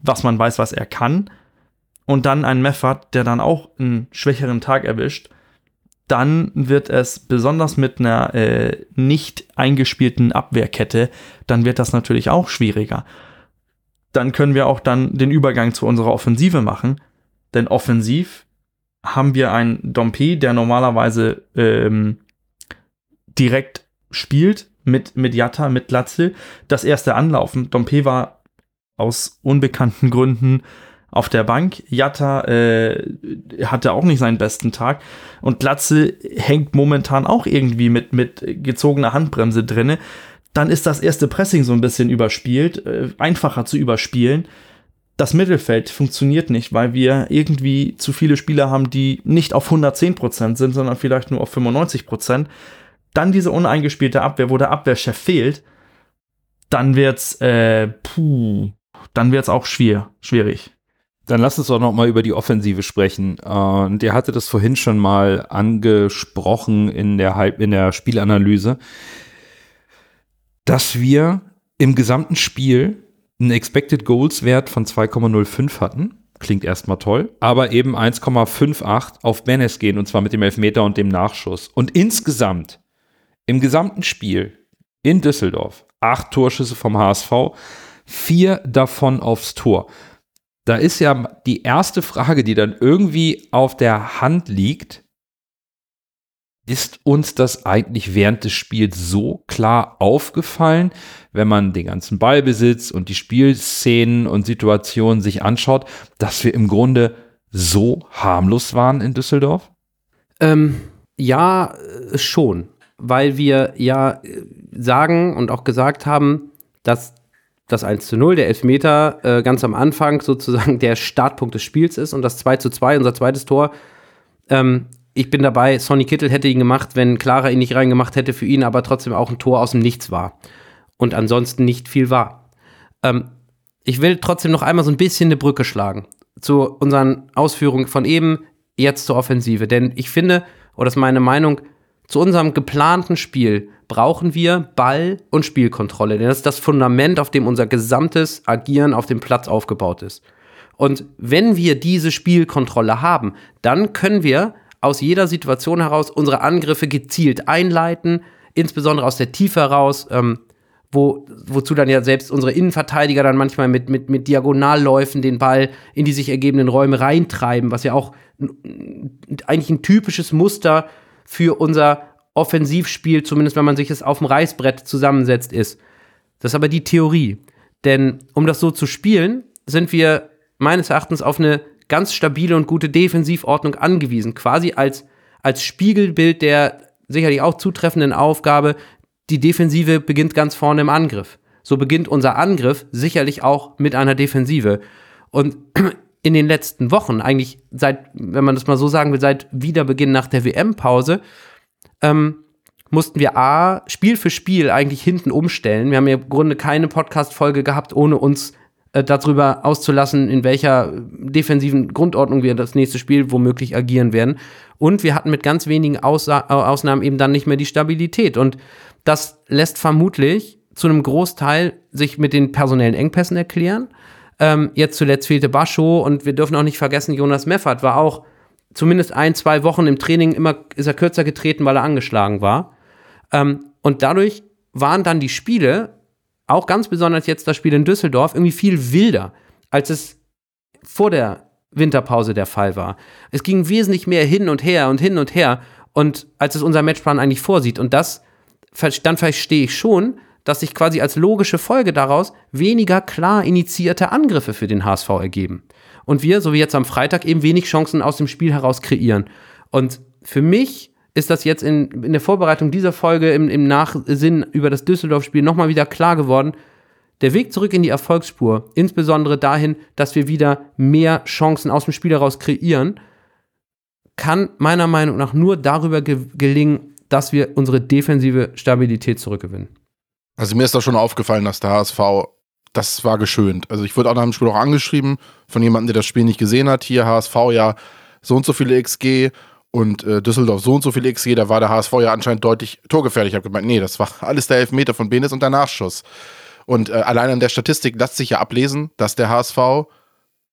was 0.00 0.22
man 0.22 0.38
weiß, 0.38 0.58
was 0.58 0.72
er 0.72 0.86
kann, 0.86 1.30
und 2.06 2.26
dann 2.26 2.44
ein 2.44 2.60
Meffert, 2.60 3.14
der 3.14 3.24
dann 3.24 3.40
auch 3.40 3.70
einen 3.78 4.08
schwächeren 4.10 4.60
Tag 4.60 4.84
erwischt, 4.84 5.30
dann 6.08 6.50
wird 6.54 6.90
es 6.90 7.18
besonders 7.18 7.76
mit 7.76 7.98
einer 7.98 8.34
äh, 8.34 8.84
nicht 8.94 9.46
eingespielten 9.56 10.32
Abwehrkette, 10.32 11.10
dann 11.46 11.64
wird 11.64 11.78
das 11.78 11.92
natürlich 11.92 12.30
auch 12.30 12.48
schwieriger. 12.48 13.04
Dann 14.12 14.32
können 14.32 14.54
wir 14.54 14.66
auch 14.66 14.80
dann 14.80 15.14
den 15.14 15.30
Übergang 15.30 15.72
zu 15.72 15.86
unserer 15.86 16.12
Offensive 16.12 16.60
machen, 16.60 17.00
denn 17.54 17.68
offensiv 17.68 18.46
haben 19.04 19.34
wir 19.34 19.52
einen 19.52 19.80
Dompe, 19.82 20.36
der 20.36 20.52
normalerweise 20.52 21.42
ähm, 21.54 22.18
direkt 23.38 23.84
spielt 24.10 24.70
mit, 24.84 25.16
mit 25.16 25.34
Jatta, 25.34 25.68
mit 25.68 25.90
Latzel. 25.90 26.34
Das 26.68 26.84
erste 26.84 27.14
Anlaufen. 27.14 27.70
Dompe 27.70 28.04
war 28.04 28.42
aus 28.96 29.40
unbekannten 29.42 30.10
Gründen 30.10 30.62
auf 31.14 31.28
der 31.28 31.44
Bank. 31.44 31.82
Jatta 31.88 32.42
äh, 32.42 33.14
hatte 33.64 33.92
auch 33.92 34.04
nicht 34.04 34.18
seinen 34.18 34.38
besten 34.38 34.72
Tag. 34.72 35.00
Und 35.40 35.60
Glatze 35.60 36.14
hängt 36.36 36.74
momentan 36.74 37.26
auch 37.26 37.46
irgendwie 37.46 37.88
mit, 37.88 38.12
mit 38.12 38.44
gezogener 38.62 39.12
Handbremse 39.12 39.64
drinne. 39.64 39.98
Dann 40.52 40.70
ist 40.70 40.86
das 40.86 41.00
erste 41.00 41.28
Pressing 41.28 41.64
so 41.64 41.72
ein 41.72 41.80
bisschen 41.80 42.10
überspielt, 42.10 42.84
äh, 42.84 43.10
einfacher 43.18 43.64
zu 43.64 43.76
überspielen 43.76 44.46
das 45.16 45.34
Mittelfeld 45.34 45.90
funktioniert 45.90 46.50
nicht, 46.50 46.72
weil 46.72 46.92
wir 46.92 47.26
irgendwie 47.28 47.96
zu 47.96 48.12
viele 48.12 48.36
Spieler 48.36 48.70
haben, 48.70 48.90
die 48.90 49.20
nicht 49.24 49.54
auf 49.54 49.70
110% 49.70 50.56
sind, 50.56 50.72
sondern 50.72 50.96
vielleicht 50.96 51.30
nur 51.30 51.40
auf 51.40 51.56
95%. 51.56 52.46
Dann 53.12 53.30
diese 53.30 53.52
uneingespielte 53.52 54.22
Abwehr, 54.22 54.50
wo 54.50 54.58
der 54.58 54.70
Abwehrchef 54.70 55.16
fehlt, 55.16 55.62
dann 56.68 56.96
wird's, 56.96 57.40
äh, 57.40 57.86
puh, 57.86 58.72
dann 59.12 59.30
wird's 59.30 59.48
auch 59.48 59.66
schwer, 59.66 60.10
schwierig. 60.20 60.73
Dann 61.26 61.40
lass 61.40 61.58
uns 61.58 61.68
doch 61.68 61.80
noch 61.80 61.92
mal 61.92 62.08
über 62.08 62.22
die 62.22 62.32
Offensive 62.32 62.82
sprechen. 62.82 63.38
Und 63.40 64.02
der 64.02 64.12
hatte 64.12 64.32
das 64.32 64.48
vorhin 64.48 64.76
schon 64.76 64.98
mal 64.98 65.46
angesprochen 65.48 66.88
in 66.88 67.16
der, 67.18 67.34
Halb 67.34 67.60
in 67.60 67.70
der 67.70 67.92
Spielanalyse, 67.92 68.78
dass 70.64 71.00
wir 71.00 71.40
im 71.78 71.94
gesamten 71.94 72.36
Spiel 72.36 73.04
einen 73.40 73.50
Expected 73.50 74.04
Goals 74.04 74.42
Wert 74.42 74.68
von 74.68 74.84
2,05 74.84 75.80
hatten. 75.80 76.18
Klingt 76.40 76.64
erstmal 76.64 76.98
toll, 76.98 77.34
aber 77.40 77.72
eben 77.72 77.96
1,58 77.96 79.22
auf 79.22 79.44
Benes 79.44 79.78
gehen 79.78 79.98
und 79.98 80.06
zwar 80.06 80.20
mit 80.20 80.32
dem 80.32 80.42
Elfmeter 80.42 80.84
und 80.84 80.96
dem 80.96 81.08
Nachschuss. 81.08 81.68
Und 81.68 81.92
insgesamt, 81.92 82.80
im 83.46 83.60
gesamten 83.60 84.02
Spiel 84.02 84.58
in 85.02 85.20
Düsseldorf, 85.20 85.86
acht 86.00 86.32
Torschüsse 86.32 86.74
vom 86.74 86.98
HSV, 86.98 87.32
vier 88.04 88.58
davon 88.66 89.20
aufs 89.20 89.54
Tor. 89.54 89.86
Da 90.64 90.76
ist 90.76 90.98
ja 90.98 91.14
die 91.46 91.62
erste 91.62 92.00
Frage, 92.02 92.42
die 92.42 92.54
dann 92.54 92.74
irgendwie 92.80 93.48
auf 93.50 93.76
der 93.76 94.20
Hand 94.20 94.48
liegt, 94.48 95.04
ist 96.66 97.00
uns 97.04 97.34
das 97.34 97.66
eigentlich 97.66 98.14
während 98.14 98.44
des 98.44 98.52
Spiels 98.52 99.10
so 99.10 99.44
klar 99.46 99.96
aufgefallen, 99.98 100.92
wenn 101.32 101.46
man 101.46 101.74
den 101.74 101.86
ganzen 101.86 102.18
Ballbesitz 102.18 102.90
und 102.90 103.10
die 103.10 103.14
Spielszenen 103.14 104.26
und 104.26 104.46
Situationen 104.46 105.20
sich 105.20 105.42
anschaut, 105.42 105.84
dass 106.16 106.42
wir 106.42 106.54
im 106.54 106.68
Grunde 106.68 107.14
so 107.50 108.00
harmlos 108.10 108.72
waren 108.72 109.02
in 109.02 109.12
Düsseldorf? 109.12 109.70
Ähm, 110.40 110.80
ja, 111.18 111.74
äh, 112.12 112.18
schon, 112.18 112.68
weil 112.96 113.36
wir 113.36 113.74
ja 113.76 114.22
äh, 114.22 114.42
sagen 114.72 115.36
und 115.36 115.50
auch 115.50 115.64
gesagt 115.64 116.06
haben, 116.06 116.50
dass 116.82 117.14
das 117.68 117.84
1 117.84 118.06
zu 118.06 118.16
0, 118.16 118.36
der 118.36 118.48
Elfmeter, 118.48 119.18
äh, 119.22 119.42
ganz 119.42 119.64
am 119.64 119.74
Anfang 119.74 120.20
sozusagen 120.20 120.78
der 120.80 120.96
Startpunkt 120.96 121.54
des 121.54 121.62
Spiels 121.62 121.98
ist 121.98 122.12
und 122.12 122.22
das 122.22 122.36
2 122.38 122.58
zu 122.58 122.70
2, 122.70 122.98
unser 122.98 123.14
zweites 123.14 123.44
Tor, 123.44 123.72
ähm, 124.48 124.86
ich 125.14 125.30
bin 125.30 125.42
dabei, 125.42 125.78
Sonny 125.78 126.04
Kittel 126.04 126.28
hätte 126.28 126.48
ihn 126.48 126.58
gemacht, 126.58 126.90
wenn 126.94 127.18
Clara 127.18 127.50
ihn 127.50 127.60
nicht 127.60 127.74
reingemacht 127.74 128.16
hätte, 128.16 128.32
für 128.32 128.46
ihn 128.46 128.64
aber 128.64 128.82
trotzdem 128.82 129.12
auch 129.12 129.30
ein 129.30 129.38
Tor 129.38 129.60
aus 129.60 129.70
dem 129.70 129.80
Nichts 129.80 130.10
war. 130.10 130.40
Und 130.96 131.14
ansonsten 131.14 131.64
nicht 131.64 131.88
viel 131.88 132.10
war. 132.10 132.50
Ähm, 133.02 133.30
ich 133.84 134.00
will 134.00 134.16
trotzdem 134.16 134.50
noch 134.50 134.62
einmal 134.62 134.84
so 134.84 134.90
ein 134.90 134.96
bisschen 134.96 135.28
eine 135.28 135.36
Brücke 135.36 135.64
schlagen 135.64 136.06
zu 136.40 136.62
unseren 136.62 137.30
Ausführungen 137.34 137.86
von 137.86 138.04
eben, 138.04 138.40
jetzt 138.76 139.06
zur 139.06 139.16
Offensive. 139.16 139.68
Denn 139.68 139.92
ich 139.94 140.10
finde, 140.10 140.44
oder 140.76 140.86
das 140.86 140.94
ist 140.94 141.00
meine 141.00 141.20
Meinung, 141.20 141.60
zu 142.06 142.20
unserem 142.20 142.54
geplanten 142.54 143.16
Spiel 143.16 143.68
brauchen 143.88 144.34
wir 144.34 144.68
Ball- 144.76 145.18
und 145.30 145.44
Spielkontrolle. 145.44 146.18
Denn 146.18 146.28
das 146.28 146.38
ist 146.38 146.46
das 146.46 146.58
Fundament, 146.58 147.20
auf 147.20 147.30
dem 147.30 147.46
unser 147.46 147.66
gesamtes 147.66 148.42
Agieren 148.46 148.94
auf 148.94 149.06
dem 149.06 149.20
Platz 149.20 149.48
aufgebaut 149.48 150.02
ist. 150.02 150.22
Und 150.76 151.04
wenn 151.18 151.56
wir 151.56 151.78
diese 151.78 152.10
Spielkontrolle 152.10 153.00
haben, 153.00 153.34
dann 153.62 153.92
können 153.92 154.22
wir 154.22 154.54
aus 154.80 155.00
jeder 155.00 155.26
Situation 155.26 155.80
heraus 155.80 156.10
unsere 156.10 156.40
Angriffe 156.40 156.88
gezielt 156.88 157.48
einleiten, 157.48 158.22
insbesondere 158.54 159.06
aus 159.06 159.16
der 159.16 159.32
Tiefe 159.32 159.60
heraus, 159.60 160.06
ähm, 160.10 160.40
wo, 160.92 161.26
wozu 161.46 161.74
dann 161.74 161.88
ja 161.88 162.02
selbst 162.02 162.30
unsere 162.30 162.52
Innenverteidiger 162.52 163.22
dann 163.22 163.36
manchmal 163.36 163.68
mit, 163.68 163.88
mit, 163.88 164.08
mit 164.08 164.28
Diagonalläufen 164.28 165.22
den 165.22 165.38
Ball 165.38 165.70
in 165.94 166.04
die 166.04 166.12
sich 166.12 166.28
ergebenden 166.28 166.68
Räume 166.68 167.00
reintreiben, 167.00 167.70
was 167.70 167.82
ja 167.82 167.94
auch 167.94 168.12
eigentlich 169.46 169.70
ein 169.70 169.82
typisches 169.82 170.32
Muster 170.32 170.88
für 171.24 171.60
unser 171.60 172.02
Offensivspiel, 172.34 173.22
zumindest 173.22 173.56
wenn 173.56 173.64
man 173.64 173.76
sich 173.76 173.90
es 173.90 174.02
auf 174.02 174.18
dem 174.18 174.26
Reißbrett 174.26 174.80
zusammensetzt, 174.80 175.52
ist. 175.52 175.80
Das 176.40 176.52
ist 176.52 176.56
aber 176.56 176.68
die 176.68 176.84
Theorie. 176.84 177.38
Denn 177.84 178.18
um 178.34 178.46
das 178.46 178.60
so 178.60 178.70
zu 178.70 178.86
spielen, 178.86 179.44
sind 179.66 179.92
wir 179.92 180.30
meines 180.58 180.90
Erachtens 180.90 181.22
auf 181.22 181.38
eine 181.38 181.60
ganz 181.88 182.12
stabile 182.12 182.56
und 182.56 182.66
gute 182.66 182.88
Defensivordnung 182.88 183.74
angewiesen, 183.74 184.34
quasi 184.34 184.72
als, 184.72 185.04
als 185.42 185.62
Spiegelbild 185.62 186.42
der 186.42 186.88
sicherlich 187.08 187.40
auch 187.40 187.54
zutreffenden 187.54 188.12
Aufgabe, 188.12 188.76
die 189.30 189.40
Defensive 189.40 190.00
beginnt 190.00 190.34
ganz 190.34 190.54
vorne 190.54 190.80
im 190.80 190.88
Angriff. 190.88 191.38
So 191.62 191.76
beginnt 191.76 192.08
unser 192.08 192.36
Angriff 192.36 192.86
sicherlich 192.92 193.42
auch 193.42 193.78
mit 193.78 193.94
einer 193.94 194.14
Defensive. 194.14 194.80
Und 195.30 195.56
in 196.24 196.32
den 196.32 196.48
letzten 196.48 196.90
Wochen, 196.90 197.20
eigentlich 197.20 197.58
seit, 197.70 198.06
wenn 198.14 198.44
man 198.44 198.54
das 198.54 198.66
mal 198.66 198.78
so 198.78 198.88
sagen 198.88 199.12
will, 199.12 199.20
seit 199.20 199.46
Wiederbeginn 199.52 200.10
nach 200.10 200.26
der 200.26 200.44
WM-Pause, 200.44 201.20
ähm, 202.00 202.36
mussten 202.90 203.20
wir 203.20 203.36
A, 203.36 203.82
Spiel 203.88 204.16
für 204.16 204.30
Spiel 204.30 204.70
eigentlich 204.70 205.02
hinten 205.02 205.30
umstellen. 205.30 205.90
Wir 205.90 205.98
haben 205.98 206.08
ja 206.08 206.14
im 206.14 206.28
Grunde 206.30 206.56
keine 206.56 206.88
Podcast-Folge 206.88 207.62
gehabt, 207.62 207.94
ohne 207.94 208.16
uns 208.16 208.54
äh, 208.92 209.04
darüber 209.04 209.66
auszulassen, 209.66 210.30
in 210.30 210.44
welcher 210.44 210.92
defensiven 210.94 211.92
Grundordnung 211.92 212.42
wir 212.42 212.54
das 212.54 212.74
nächste 212.74 212.98
Spiel 212.98 213.30
womöglich 213.30 213.76
agieren 213.76 214.14
werden. 214.14 214.38
Und 214.78 215.02
wir 215.02 215.14
hatten 215.14 215.30
mit 215.30 215.42
ganz 215.42 215.66
wenigen 215.66 215.98
Aussa 215.98 216.40
Ausnahmen 216.40 217.02
eben 217.02 217.18
dann 217.18 217.32
nicht 217.32 217.46
mehr 217.46 217.58
die 217.58 217.66
Stabilität. 217.66 218.38
Und 218.38 218.56
das 219.04 219.42
lässt 219.46 219.76
vermutlich 219.76 220.58
zu 220.74 220.88
einem 220.88 221.02
Großteil 221.02 221.74
sich 221.90 222.16
mit 222.16 222.32
den 222.32 222.50
personellen 222.50 222.94
Engpässen 222.94 223.36
erklären. 223.36 223.88
Ähm, 224.44 224.72
jetzt 224.74 224.98
zuletzt 224.98 225.26
fehlte 225.26 225.48
Bascho 225.48 226.00
und 226.00 226.26
wir 226.26 226.34
dürfen 226.34 226.54
auch 226.54 226.62
nicht 226.62 226.76
vergessen, 226.76 227.14
Jonas 227.14 227.46
Meffert 227.46 227.82
war 227.82 227.96
auch 227.96 228.26
zumindest 228.74 229.14
ein, 229.14 229.34
zwei 229.34 229.62
Wochen 229.62 229.86
im 229.86 229.98
Training 229.98 230.32
immer 230.32 230.66
ist 230.76 230.86
er 230.86 230.92
kürzer 230.92 231.24
getreten, 231.24 231.64
weil 231.64 231.76
er 231.76 231.82
angeschlagen 231.82 232.42
war. 232.42 232.76
Ähm, 233.32 233.70
und 233.80 234.02
dadurch 234.02 234.42
waren 234.74 235.02
dann 235.02 235.18
die 235.18 235.30
Spiele, 235.30 235.98
auch 236.46 236.66
ganz 236.66 236.88
besonders 236.88 237.26
jetzt 237.26 237.48
das 237.48 237.56
Spiel 237.56 237.72
in 237.72 237.86
Düsseldorf, 237.86 238.34
irgendwie 238.34 238.52
viel 238.52 238.92
wilder, 238.92 239.32
als 239.70 239.88
es 239.88 240.20
vor 240.82 241.10
der 241.10 241.48
Winterpause 241.70 242.34
der 242.34 242.44
Fall 242.44 242.76
war. 242.76 242.98
Es 243.30 243.44
ging 243.44 243.70
wesentlich 243.70 244.06
mehr 244.06 244.26
hin 244.26 244.50
und 244.50 244.62
her 244.62 244.90
und 244.90 245.00
hin 245.00 245.16
und 245.16 245.34
her 245.34 245.62
und 245.94 246.26
als 246.36 246.54
es 246.54 246.60
unser 246.62 246.82
Matchplan 246.82 247.18
eigentlich 247.18 247.40
vorsieht. 247.40 247.78
Und 247.78 247.94
das, 247.94 248.22
dann 249.04 249.16
verstehe 249.16 249.64
ich 249.64 249.74
schon, 249.74 250.18
dass 250.44 250.60
sich 250.60 250.74
quasi 250.74 251.00
als 251.00 251.16
logische 251.16 251.58
Folge 251.58 251.92
daraus 251.92 252.32
weniger 252.52 253.00
klar 253.00 253.44
initiierte 253.44 254.12
Angriffe 254.12 254.52
für 254.52 254.66
den 254.66 254.84
HSV 254.84 255.08
ergeben. 255.08 255.62
Und 256.04 256.22
wir, 256.22 256.40
so 256.40 256.52
wie 256.52 256.58
jetzt 256.58 256.74
am 256.74 256.84
Freitag, 256.84 257.24
eben 257.24 257.42
wenig 257.42 257.64
Chancen 257.64 258.02
aus 258.02 258.18
dem 258.18 258.28
Spiel 258.28 258.52
heraus 258.52 258.82
kreieren. 258.82 259.24
Und 259.70 260.00
für 260.22 260.42
mich 260.42 260.92
ist 261.14 261.30
das 261.30 261.44
jetzt 261.44 261.62
in, 261.62 261.90
in 262.02 262.12
der 262.12 262.20
Vorbereitung 262.20 262.70
dieser 262.70 262.92
Folge 262.92 263.32
im, 263.32 263.48
im 263.48 263.66
Nachsinn 263.66 264.44
über 264.52 264.68
das 264.68 264.84
Düsseldorf-Spiel 264.84 265.42
nochmal 265.42 265.68
wieder 265.68 265.86
klar 265.86 266.16
geworden. 266.16 266.52
Der 267.20 267.32
Weg 267.32 267.52
zurück 267.52 267.72
in 267.72 267.82
die 267.82 267.88
Erfolgsspur, 267.88 268.70
insbesondere 268.74 269.38
dahin, 269.38 269.76
dass 269.96 270.14
wir 270.14 270.28
wieder 270.28 270.66
mehr 270.76 271.22
Chancen 271.24 271.70
aus 271.70 271.84
dem 271.84 271.92
Spiel 271.92 272.10
heraus 272.10 272.38
kreieren, 272.38 273.00
kann 274.16 274.50
meiner 274.58 274.88
Meinung 274.88 275.16
nach 275.16 275.32
nur 275.32 275.56
darüber 275.56 276.02
ge 276.02 276.18
gelingen, 276.34 276.94
dass 277.08 277.32
wir 277.32 277.56
unsere 277.56 277.80
defensive 277.80 278.50
Stabilität 278.54 279.20
zurückgewinnen. 279.20 279.68
Also 280.36 280.56
mir 280.56 280.64
ist 280.64 280.74
da 280.74 280.80
schon 280.80 280.96
aufgefallen, 280.96 281.44
dass 281.44 281.60
der 281.60 281.70
HSV, 281.70 281.98
das 282.72 283.04
war 283.04 283.18
geschönt. 283.18 283.70
Also 283.70 283.84
ich 283.84 283.96
wurde 283.96 284.10
auch 284.10 284.14
nach 284.14 284.22
dem 284.22 284.32
Spiel 284.32 284.48
auch 284.48 284.56
angeschrieben 284.56 285.18
von 285.48 285.62
jemandem, 285.62 285.88
der 285.88 286.00
das 286.00 286.06
Spiel 286.06 286.24
nicht 286.24 286.38
gesehen 286.38 286.68
hat. 286.68 286.84
Hier 286.84 287.06
HSV 287.06 287.34
ja 287.52 287.76
so 288.20 288.34
und 288.36 288.44
so 288.44 288.52
viele 288.52 288.82
XG 288.82 289.30
und 289.70 290.04
äh, 290.04 290.22
Düsseldorf 290.22 290.62
so 290.62 290.74
und 290.74 290.82
so 290.82 290.92
viele 290.92 291.12
XG. 291.12 291.34
Da 291.34 291.48
war 291.48 291.60
der 291.60 291.68
HSV 291.68 291.92
ja 292.00 292.12
anscheinend 292.12 292.44
deutlich 292.44 292.80
torgefährlich. 292.88 293.32
Ich 293.32 293.36
habe 293.36 293.48
gemeint, 293.48 293.66
nee, 293.66 293.80
das 293.80 293.98
war 293.98 294.08
alles 294.20 294.46
der 294.48 294.58
Elfmeter 294.58 294.94
von 294.94 295.08
Benes 295.08 295.32
und 295.32 295.42
der 295.42 295.50
Nachschuss. 295.50 296.02
Und 296.66 296.88
äh, 296.88 296.94
allein 296.94 297.30
an 297.30 297.40
der 297.40 297.48
Statistik 297.48 297.98
lässt 297.98 298.16
sich 298.16 298.30
ja 298.30 298.38
ablesen, 298.38 298.90
dass 298.96 299.14
der 299.14 299.28
HSV 299.28 299.58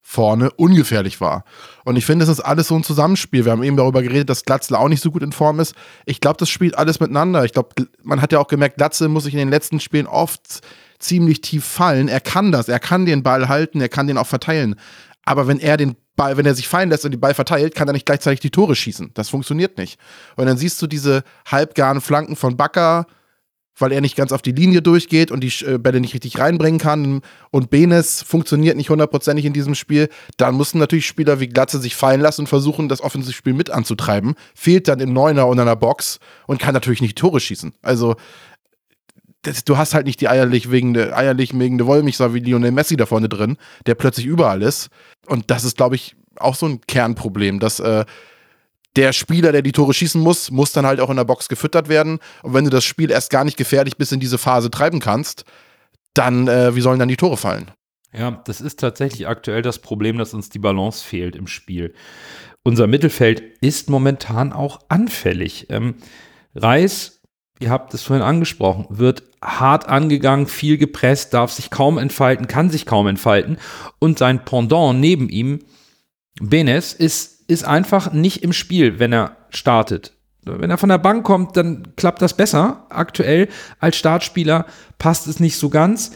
vorne 0.01 0.51
ungefährlich 0.51 1.21
war. 1.21 1.43
Und 1.85 1.95
ich 1.95 2.05
finde, 2.05 2.23
es 2.23 2.29
ist 2.29 2.39
alles 2.39 2.67
so 2.67 2.75
ein 2.75 2.83
Zusammenspiel. 2.83 3.45
Wir 3.45 3.51
haben 3.51 3.63
eben 3.63 3.77
darüber 3.77 4.01
geredet, 4.01 4.29
dass 4.29 4.43
Glatzel 4.45 4.75
auch 4.75 4.89
nicht 4.89 5.01
so 5.01 5.11
gut 5.11 5.23
in 5.23 5.31
Form 5.31 5.59
ist. 5.59 5.75
Ich 6.05 6.19
glaube, 6.19 6.37
das 6.37 6.49
spielt 6.49 6.77
alles 6.77 6.99
miteinander. 6.99 7.45
Ich 7.45 7.53
glaube, 7.53 7.69
man 8.03 8.21
hat 8.21 8.31
ja 8.31 8.39
auch 8.39 8.47
gemerkt, 8.47 8.77
Glatzel 8.77 9.07
muss 9.07 9.23
sich 9.23 9.33
in 9.33 9.39
den 9.39 9.49
letzten 9.49 9.79
Spielen 9.79 10.07
oft 10.07 10.61
ziemlich 10.99 11.41
tief 11.41 11.65
fallen. 11.65 12.07
Er 12.07 12.19
kann 12.19 12.51
das, 12.51 12.67
er 12.67 12.79
kann 12.79 13.05
den 13.05 13.23
Ball 13.23 13.47
halten, 13.47 13.79
er 13.79 13.89
kann 13.89 14.07
den 14.07 14.17
auch 14.17 14.27
verteilen. 14.27 14.75
Aber 15.23 15.47
wenn 15.47 15.59
er 15.59 15.77
den 15.77 15.95
Ball, 16.15 16.37
wenn 16.37 16.45
er 16.45 16.55
sich 16.55 16.67
fallen 16.67 16.89
lässt 16.89 17.05
und 17.05 17.11
den 17.11 17.21
Ball 17.21 17.33
verteilt, 17.33 17.75
kann 17.75 17.87
er 17.87 17.93
nicht 17.93 18.05
gleichzeitig 18.05 18.39
die 18.39 18.51
Tore 18.51 18.75
schießen. 18.75 19.11
Das 19.13 19.29
funktioniert 19.29 19.77
nicht. 19.77 19.99
Und 20.35 20.45
dann 20.45 20.57
siehst 20.57 20.81
du 20.81 20.87
diese 20.87 21.23
halbgaren 21.45 22.01
Flanken 22.01 22.35
von 22.35 22.57
Bakker, 22.57 23.05
weil 23.81 23.91
er 23.91 24.01
nicht 24.01 24.15
ganz 24.15 24.31
auf 24.31 24.41
die 24.41 24.51
Linie 24.51 24.81
durchgeht 24.81 25.31
und 25.31 25.41
die 25.41 25.53
äh, 25.65 25.77
Bälle 25.77 25.99
nicht 25.99 26.13
richtig 26.13 26.39
reinbringen 26.39 26.79
kann 26.79 27.21
und 27.49 27.69
Benes 27.69 28.21
funktioniert 28.21 28.77
nicht 28.77 28.89
hundertprozentig 28.89 29.45
in 29.45 29.53
diesem 29.53 29.75
Spiel, 29.75 30.09
dann 30.37 30.55
mussten 30.55 30.79
natürlich 30.79 31.07
Spieler 31.07 31.39
wie 31.39 31.47
Glatze 31.47 31.79
sich 31.79 31.95
fallen 31.95 32.21
lassen 32.21 32.41
und 32.41 32.47
versuchen, 32.47 32.89
das 32.89 33.01
Offensivspiel 33.01 33.53
mit 33.53 33.69
anzutreiben. 33.69 34.35
Fehlt 34.55 34.87
dann 34.87 34.99
im 34.99 35.13
Neuner 35.13 35.47
und 35.47 35.59
einer 35.59 35.75
Box 35.75 36.19
und 36.47 36.59
kann 36.59 36.73
natürlich 36.73 37.01
nicht 37.01 37.17
Tore 37.17 37.39
schießen. 37.39 37.73
Also 37.81 38.15
das, 39.41 39.63
du 39.63 39.77
hast 39.77 39.93
halt 39.93 40.05
nicht 40.05 40.21
die 40.21 40.27
eierlich 40.27 40.71
wegende, 40.71 41.15
eierlich 41.15 41.57
wegende 41.57 41.87
Wollmilchsau 41.87 42.33
wie 42.33 42.39
Lionel 42.39 42.71
Messi 42.71 42.95
da 42.95 43.05
vorne 43.05 43.29
drin, 43.29 43.57
der 43.85 43.95
plötzlich 43.95 44.25
überall 44.25 44.61
ist. 44.61 44.89
Und 45.25 45.49
das 45.49 45.63
ist, 45.63 45.77
glaube 45.77 45.95
ich, 45.95 46.15
auch 46.37 46.55
so 46.55 46.67
ein 46.67 46.81
Kernproblem, 46.81 47.59
dass 47.59 47.79
äh, 47.79 48.05
der 48.95 49.13
Spieler, 49.13 49.51
der 49.51 49.61
die 49.61 49.71
Tore 49.71 49.93
schießen 49.93 50.21
muss, 50.21 50.51
muss 50.51 50.71
dann 50.71 50.85
halt 50.85 50.99
auch 50.99 51.09
in 51.09 51.17
der 51.17 51.23
Box 51.23 51.47
gefüttert 51.47 51.87
werden. 51.89 52.19
Und 52.43 52.53
wenn 52.53 52.65
du 52.65 52.69
das 52.69 52.83
Spiel 52.83 53.11
erst 53.11 53.29
gar 53.29 53.45
nicht 53.45 53.57
gefährlich 53.57 53.97
bis 53.97 54.11
in 54.11 54.19
diese 54.19 54.37
Phase 54.37 54.69
treiben 54.69 54.99
kannst, 54.99 55.45
dann, 56.13 56.47
äh, 56.47 56.75
wie 56.75 56.81
sollen 56.81 56.99
dann 56.99 57.07
die 57.07 57.17
Tore 57.17 57.37
fallen? 57.37 57.71
Ja, 58.13 58.41
das 58.45 58.59
ist 58.59 58.79
tatsächlich 58.79 59.27
aktuell 59.27 59.61
das 59.61 59.79
Problem, 59.79 60.17
dass 60.17 60.33
uns 60.33 60.49
die 60.49 60.59
Balance 60.59 61.03
fehlt 61.03 61.35
im 61.35 61.47
Spiel. 61.47 61.93
Unser 62.63 62.87
Mittelfeld 62.87 63.41
ist 63.61 63.89
momentan 63.89 64.51
auch 64.51 64.81
anfällig. 64.89 65.67
Ähm, 65.69 65.95
Reis, 66.53 67.21
ihr 67.59 67.69
habt 67.69 67.93
es 67.93 68.03
vorhin 68.03 68.25
angesprochen, 68.25 68.85
wird 68.89 69.23
hart 69.41 69.87
angegangen, 69.87 70.47
viel 70.47 70.77
gepresst, 70.77 71.33
darf 71.33 71.51
sich 71.51 71.69
kaum 71.69 71.97
entfalten, 71.97 72.47
kann 72.47 72.69
sich 72.69 72.85
kaum 72.85 73.07
entfalten. 73.07 73.57
Und 73.99 74.19
sein 74.19 74.43
Pendant 74.43 74.99
neben 74.99 75.29
ihm, 75.29 75.59
Benes, 76.41 76.93
ist 76.93 77.40
ist 77.47 77.63
einfach 77.63 78.13
nicht 78.13 78.43
im 78.43 78.53
Spiel, 78.53 78.99
wenn 78.99 79.13
er 79.13 79.37
startet. 79.49 80.13
Wenn 80.43 80.71
er 80.71 80.77
von 80.77 80.89
der 80.89 80.97
Bank 80.97 81.23
kommt, 81.23 81.55
dann 81.55 81.95
klappt 81.95 82.21
das 82.21 82.35
besser. 82.35 82.87
Aktuell 82.89 83.47
als 83.79 83.95
Startspieler 83.95 84.65
passt 84.97 85.27
es 85.27 85.39
nicht 85.39 85.57
so 85.57 85.69
ganz. 85.69 86.11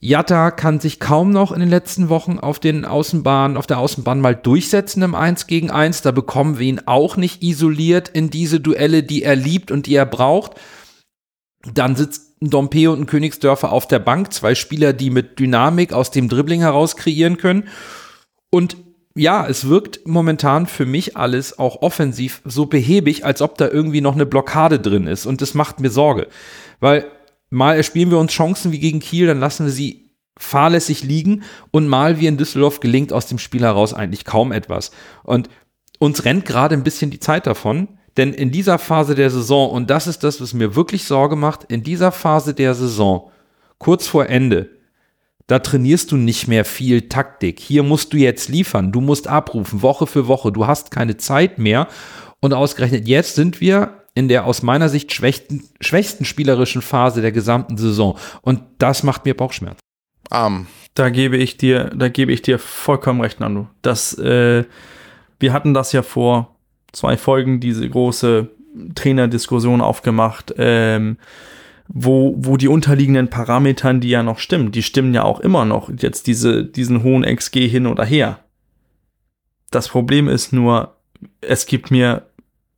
Jatta 0.00 0.52
kann 0.52 0.78
sich 0.78 1.00
kaum 1.00 1.30
noch 1.30 1.50
in 1.50 1.58
den 1.58 1.68
letzten 1.68 2.08
Wochen 2.08 2.38
auf 2.38 2.60
den 2.60 2.84
Außenbahnen, 2.84 3.56
auf 3.56 3.66
der 3.66 3.78
Außenbahn 3.78 4.20
mal 4.20 4.36
durchsetzen 4.36 5.02
im 5.02 5.16
1 5.16 5.48
gegen 5.48 5.70
1. 5.70 6.02
Da 6.02 6.12
bekommen 6.12 6.60
wir 6.60 6.66
ihn 6.68 6.82
auch 6.86 7.16
nicht 7.16 7.42
isoliert 7.42 8.08
in 8.08 8.30
diese 8.30 8.60
Duelle, 8.60 9.02
die 9.02 9.24
er 9.24 9.34
liebt 9.34 9.72
und 9.72 9.86
die 9.86 9.96
er 9.96 10.06
braucht. 10.06 10.52
Dann 11.74 11.96
sitzt 11.96 12.40
ein 12.40 12.50
Dompe 12.50 12.90
und 12.92 13.00
ein 13.00 13.06
Königsdörfer 13.06 13.72
auf 13.72 13.88
der 13.88 13.98
Bank, 13.98 14.32
zwei 14.32 14.54
Spieler, 14.54 14.92
die 14.92 15.10
mit 15.10 15.40
Dynamik 15.40 15.92
aus 15.92 16.12
dem 16.12 16.28
Dribbling 16.28 16.60
heraus 16.60 16.96
kreieren 16.96 17.36
können. 17.36 17.64
Und 18.50 18.76
ja, 19.18 19.46
es 19.46 19.68
wirkt 19.68 20.06
momentan 20.06 20.66
für 20.66 20.86
mich 20.86 21.16
alles 21.16 21.58
auch 21.58 21.82
offensiv 21.82 22.40
so 22.44 22.66
behäbig, 22.66 23.24
als 23.24 23.42
ob 23.42 23.58
da 23.58 23.68
irgendwie 23.68 24.00
noch 24.00 24.14
eine 24.14 24.26
Blockade 24.26 24.78
drin 24.78 25.06
ist. 25.06 25.26
Und 25.26 25.42
das 25.42 25.54
macht 25.54 25.80
mir 25.80 25.90
Sorge. 25.90 26.28
Weil 26.80 27.06
mal 27.50 27.76
erspielen 27.76 28.10
wir 28.10 28.18
uns 28.18 28.32
Chancen 28.32 28.72
wie 28.72 28.78
gegen 28.78 29.00
Kiel, 29.00 29.26
dann 29.26 29.40
lassen 29.40 29.66
wir 29.66 29.72
sie 29.72 30.12
fahrlässig 30.38 31.02
liegen 31.02 31.42
und 31.72 31.88
mal 31.88 32.20
wie 32.20 32.28
in 32.28 32.36
Düsseldorf 32.36 32.78
gelingt 32.80 33.12
aus 33.12 33.26
dem 33.26 33.38
Spiel 33.38 33.62
heraus 33.62 33.92
eigentlich 33.92 34.24
kaum 34.24 34.52
etwas. 34.52 34.92
Und 35.24 35.50
uns 35.98 36.24
rennt 36.24 36.44
gerade 36.44 36.76
ein 36.76 36.84
bisschen 36.84 37.10
die 37.10 37.18
Zeit 37.18 37.46
davon, 37.46 37.88
denn 38.16 38.32
in 38.32 38.52
dieser 38.52 38.78
Phase 38.78 39.16
der 39.16 39.30
Saison, 39.30 39.70
und 39.70 39.90
das 39.90 40.06
ist 40.06 40.22
das, 40.22 40.40
was 40.40 40.54
mir 40.54 40.76
wirklich 40.76 41.04
Sorge 41.04 41.34
macht, 41.34 41.64
in 41.64 41.82
dieser 41.82 42.12
Phase 42.12 42.54
der 42.54 42.74
Saison, 42.74 43.30
kurz 43.78 44.06
vor 44.06 44.26
Ende, 44.26 44.70
da 45.48 45.58
trainierst 45.58 46.12
du 46.12 46.16
nicht 46.16 46.46
mehr 46.46 46.64
viel 46.64 47.08
Taktik. 47.08 47.58
Hier 47.58 47.82
musst 47.82 48.12
du 48.12 48.18
jetzt 48.18 48.48
liefern, 48.48 48.92
du 48.92 49.00
musst 49.00 49.26
abrufen, 49.26 49.82
Woche 49.82 50.06
für 50.06 50.28
Woche, 50.28 50.52
du 50.52 50.66
hast 50.66 50.90
keine 50.92 51.16
Zeit 51.16 51.58
mehr. 51.58 51.88
Und 52.40 52.54
ausgerechnet 52.54 53.08
jetzt 53.08 53.34
sind 53.34 53.60
wir 53.60 54.04
in 54.14 54.28
der 54.28 54.44
aus 54.44 54.62
meiner 54.62 54.88
Sicht 54.88 55.12
schwächsten, 55.12 55.64
schwächsten 55.80 56.24
spielerischen 56.24 56.82
Phase 56.82 57.22
der 57.22 57.32
gesamten 57.32 57.78
Saison. 57.78 58.18
Und 58.42 58.60
das 58.78 59.02
macht 59.02 59.24
mir 59.24 59.34
Bauchschmerzen. 59.34 59.80
Um. 60.30 60.66
Da 60.94 61.10
gebe 61.10 61.36
ich 61.36 61.56
dir, 61.56 61.92
da 61.94 62.08
gebe 62.08 62.32
ich 62.32 62.42
dir 62.42 62.58
vollkommen 62.58 63.20
recht, 63.20 63.40
Nando. 63.40 63.68
Das, 63.82 64.18
äh, 64.18 64.64
wir 65.38 65.52
hatten 65.52 65.72
das 65.72 65.92
ja 65.92 66.02
vor 66.02 66.56
zwei 66.92 67.16
Folgen, 67.16 67.60
diese 67.60 67.88
große 67.88 68.50
Trainerdiskussion 68.96 69.80
aufgemacht. 69.80 70.52
Ähm, 70.58 71.16
wo, 71.88 72.34
wo 72.36 72.56
die 72.56 72.68
unterliegenden 72.68 73.30
Parametern, 73.30 74.00
die 74.00 74.10
ja 74.10 74.22
noch 74.22 74.38
stimmen, 74.38 74.72
die 74.72 74.82
stimmen 74.82 75.14
ja 75.14 75.24
auch 75.24 75.40
immer 75.40 75.64
noch, 75.64 75.90
jetzt 75.90 76.26
diese, 76.26 76.64
diesen 76.64 77.02
hohen 77.02 77.24
XG 77.24 77.66
hin 77.66 77.86
oder 77.86 78.04
her. 78.04 78.40
Das 79.70 79.88
Problem 79.88 80.28
ist 80.28 80.52
nur, 80.52 80.96
es 81.40 81.66
gibt 81.66 81.90
mir 81.90 82.26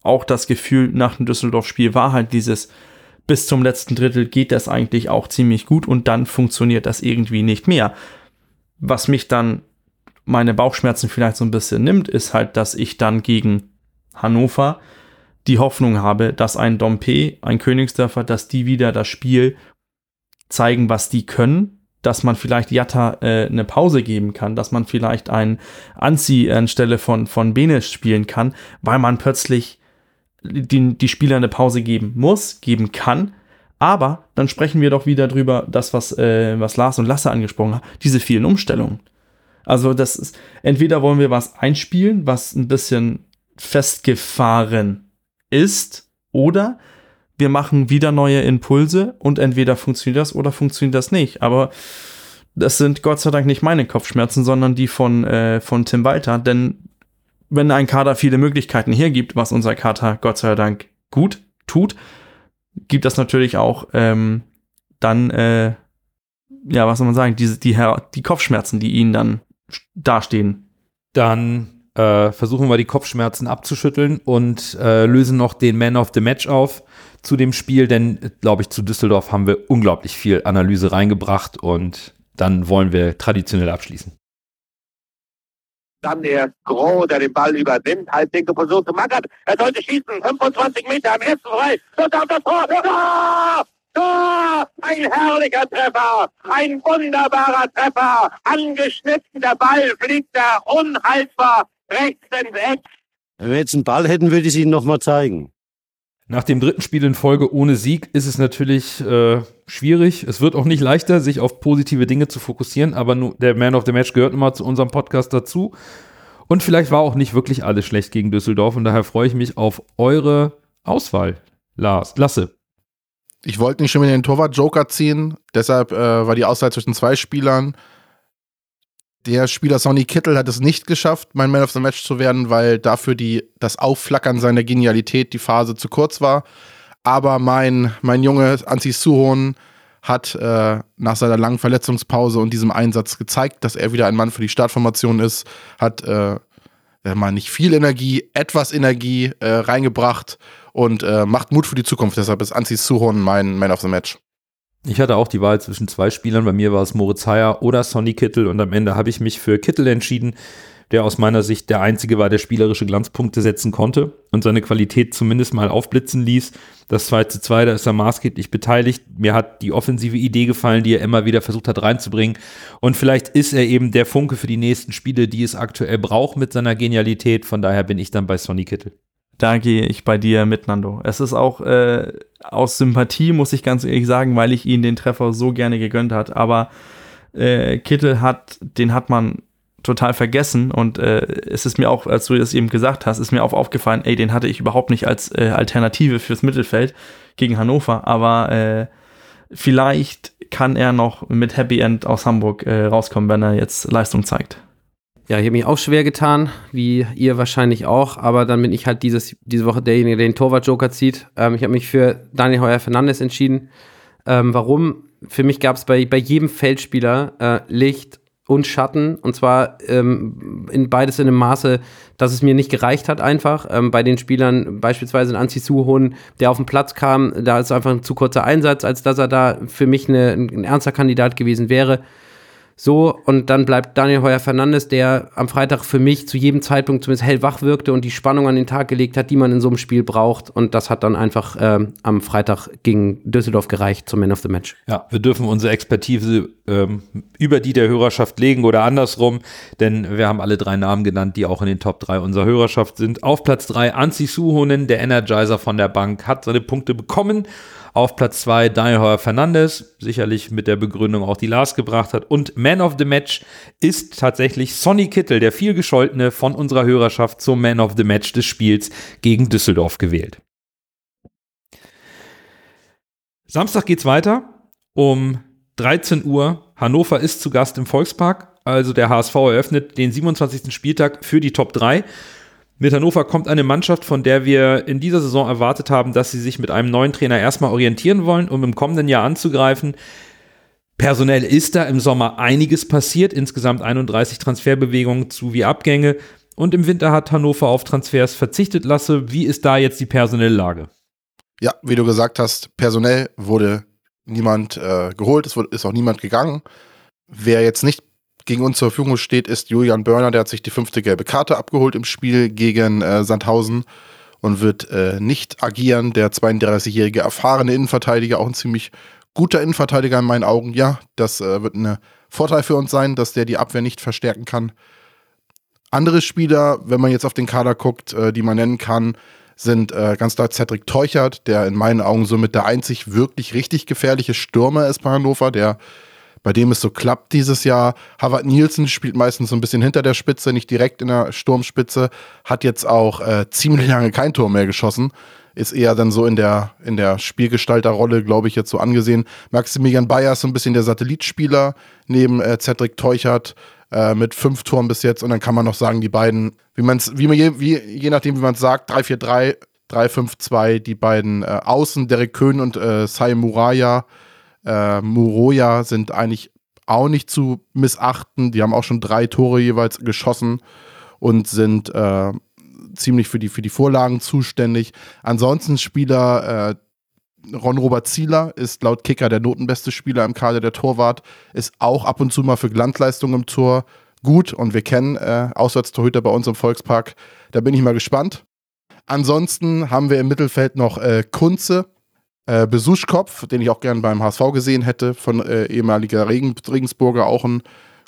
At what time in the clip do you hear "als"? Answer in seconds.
192.07-192.27, 195.07-195.35, 228.85-229.05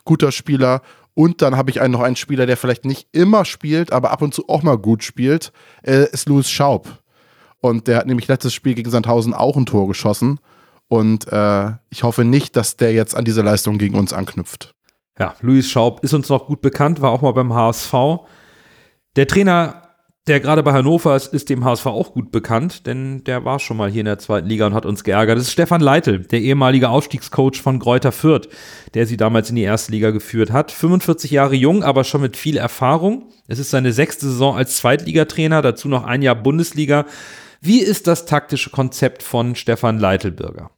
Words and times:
guter 0.04 0.32
Spieler. 0.32 0.82
Und 1.14 1.42
dann 1.42 1.56
habe 1.56 1.70
ich 1.70 1.80
einen, 1.80 1.92
noch 1.92 2.00
einen 2.00 2.16
Spieler, 2.16 2.44
der 2.44 2.56
vielleicht 2.56 2.84
nicht 2.84 3.06
immer 3.12 3.44
spielt, 3.44 3.92
aber 3.92 4.10
ab 4.10 4.20
und 4.20 4.34
zu 4.34 4.48
auch 4.48 4.64
mal 4.64 4.78
gut 4.78 5.04
spielt, 5.04 5.52
äh, 5.84 6.10
ist 6.10 6.28
Louis 6.28 6.50
Schaub. 6.50 6.88
Und 7.60 7.86
der 7.86 7.98
hat 7.98 8.06
nämlich 8.06 8.26
letztes 8.26 8.52
Spiel 8.52 8.74
gegen 8.74 8.90
Sandhausen 8.90 9.32
auch 9.32 9.56
ein 9.56 9.66
Tor 9.66 9.86
geschossen. 9.86 10.40
Und 10.88 11.32
äh, 11.32 11.70
ich 11.90 12.02
hoffe 12.02 12.24
nicht, 12.24 12.56
dass 12.56 12.76
der 12.76 12.92
jetzt 12.92 13.14
an 13.14 13.24
diese 13.24 13.42
Leistung 13.42 13.78
gegen 13.78 13.96
uns 13.96 14.12
anknüpft. 14.12 14.74
Ja, 15.20 15.36
Luis 15.40 15.70
Schaub 15.70 16.02
ist 16.02 16.14
uns 16.14 16.28
noch 16.28 16.46
gut 16.46 16.62
bekannt, 16.62 17.00
war 17.00 17.12
auch 17.12 17.22
mal 17.22 17.32
beim 17.32 17.54
HSV. 17.54 17.94
Der 19.14 19.28
Trainer 19.28 19.81
der 20.28 20.38
gerade 20.38 20.62
bei 20.62 20.72
Hannover 20.72 21.16
ist, 21.16 21.34
ist 21.34 21.50
dem 21.50 21.64
HSV 21.64 21.86
auch 21.86 22.12
gut 22.12 22.30
bekannt, 22.30 22.86
denn 22.86 23.24
der 23.24 23.44
war 23.44 23.58
schon 23.58 23.76
mal 23.76 23.90
hier 23.90 24.00
in 24.00 24.06
der 24.06 24.20
zweiten 24.20 24.48
Liga 24.48 24.66
und 24.66 24.74
hat 24.74 24.86
uns 24.86 25.02
geärgert. 25.02 25.36
Das 25.36 25.46
ist 25.46 25.52
Stefan 25.52 25.80
Leitl, 25.80 26.20
der 26.20 26.40
ehemalige 26.40 26.90
Aufstiegscoach 26.90 27.60
von 27.60 27.80
Gräuter 27.80 28.12
Fürth, 28.12 28.48
der 28.94 29.06
sie 29.06 29.16
damals 29.16 29.50
in 29.50 29.56
die 29.56 29.62
erste 29.62 29.90
Liga 29.90 30.10
geführt 30.10 30.52
hat. 30.52 30.70
45 30.70 31.32
Jahre 31.32 31.56
jung, 31.56 31.82
aber 31.82 32.04
schon 32.04 32.20
mit 32.20 32.36
viel 32.36 32.56
Erfahrung. 32.56 33.30
Es 33.48 33.58
ist 33.58 33.70
seine 33.70 33.92
sechste 33.92 34.26
Saison 34.26 34.56
als 34.56 34.76
Zweitligatrainer, 34.76 35.60
dazu 35.60 35.88
noch 35.88 36.04
ein 36.04 36.22
Jahr 36.22 36.36
Bundesliga. 36.36 37.04
Wie 37.60 37.80
ist 37.80 38.06
das 38.06 38.24
taktische 38.24 38.70
Konzept 38.70 39.24
von 39.24 39.56
Stefan 39.56 39.98
Leitelbürger? 39.98 40.70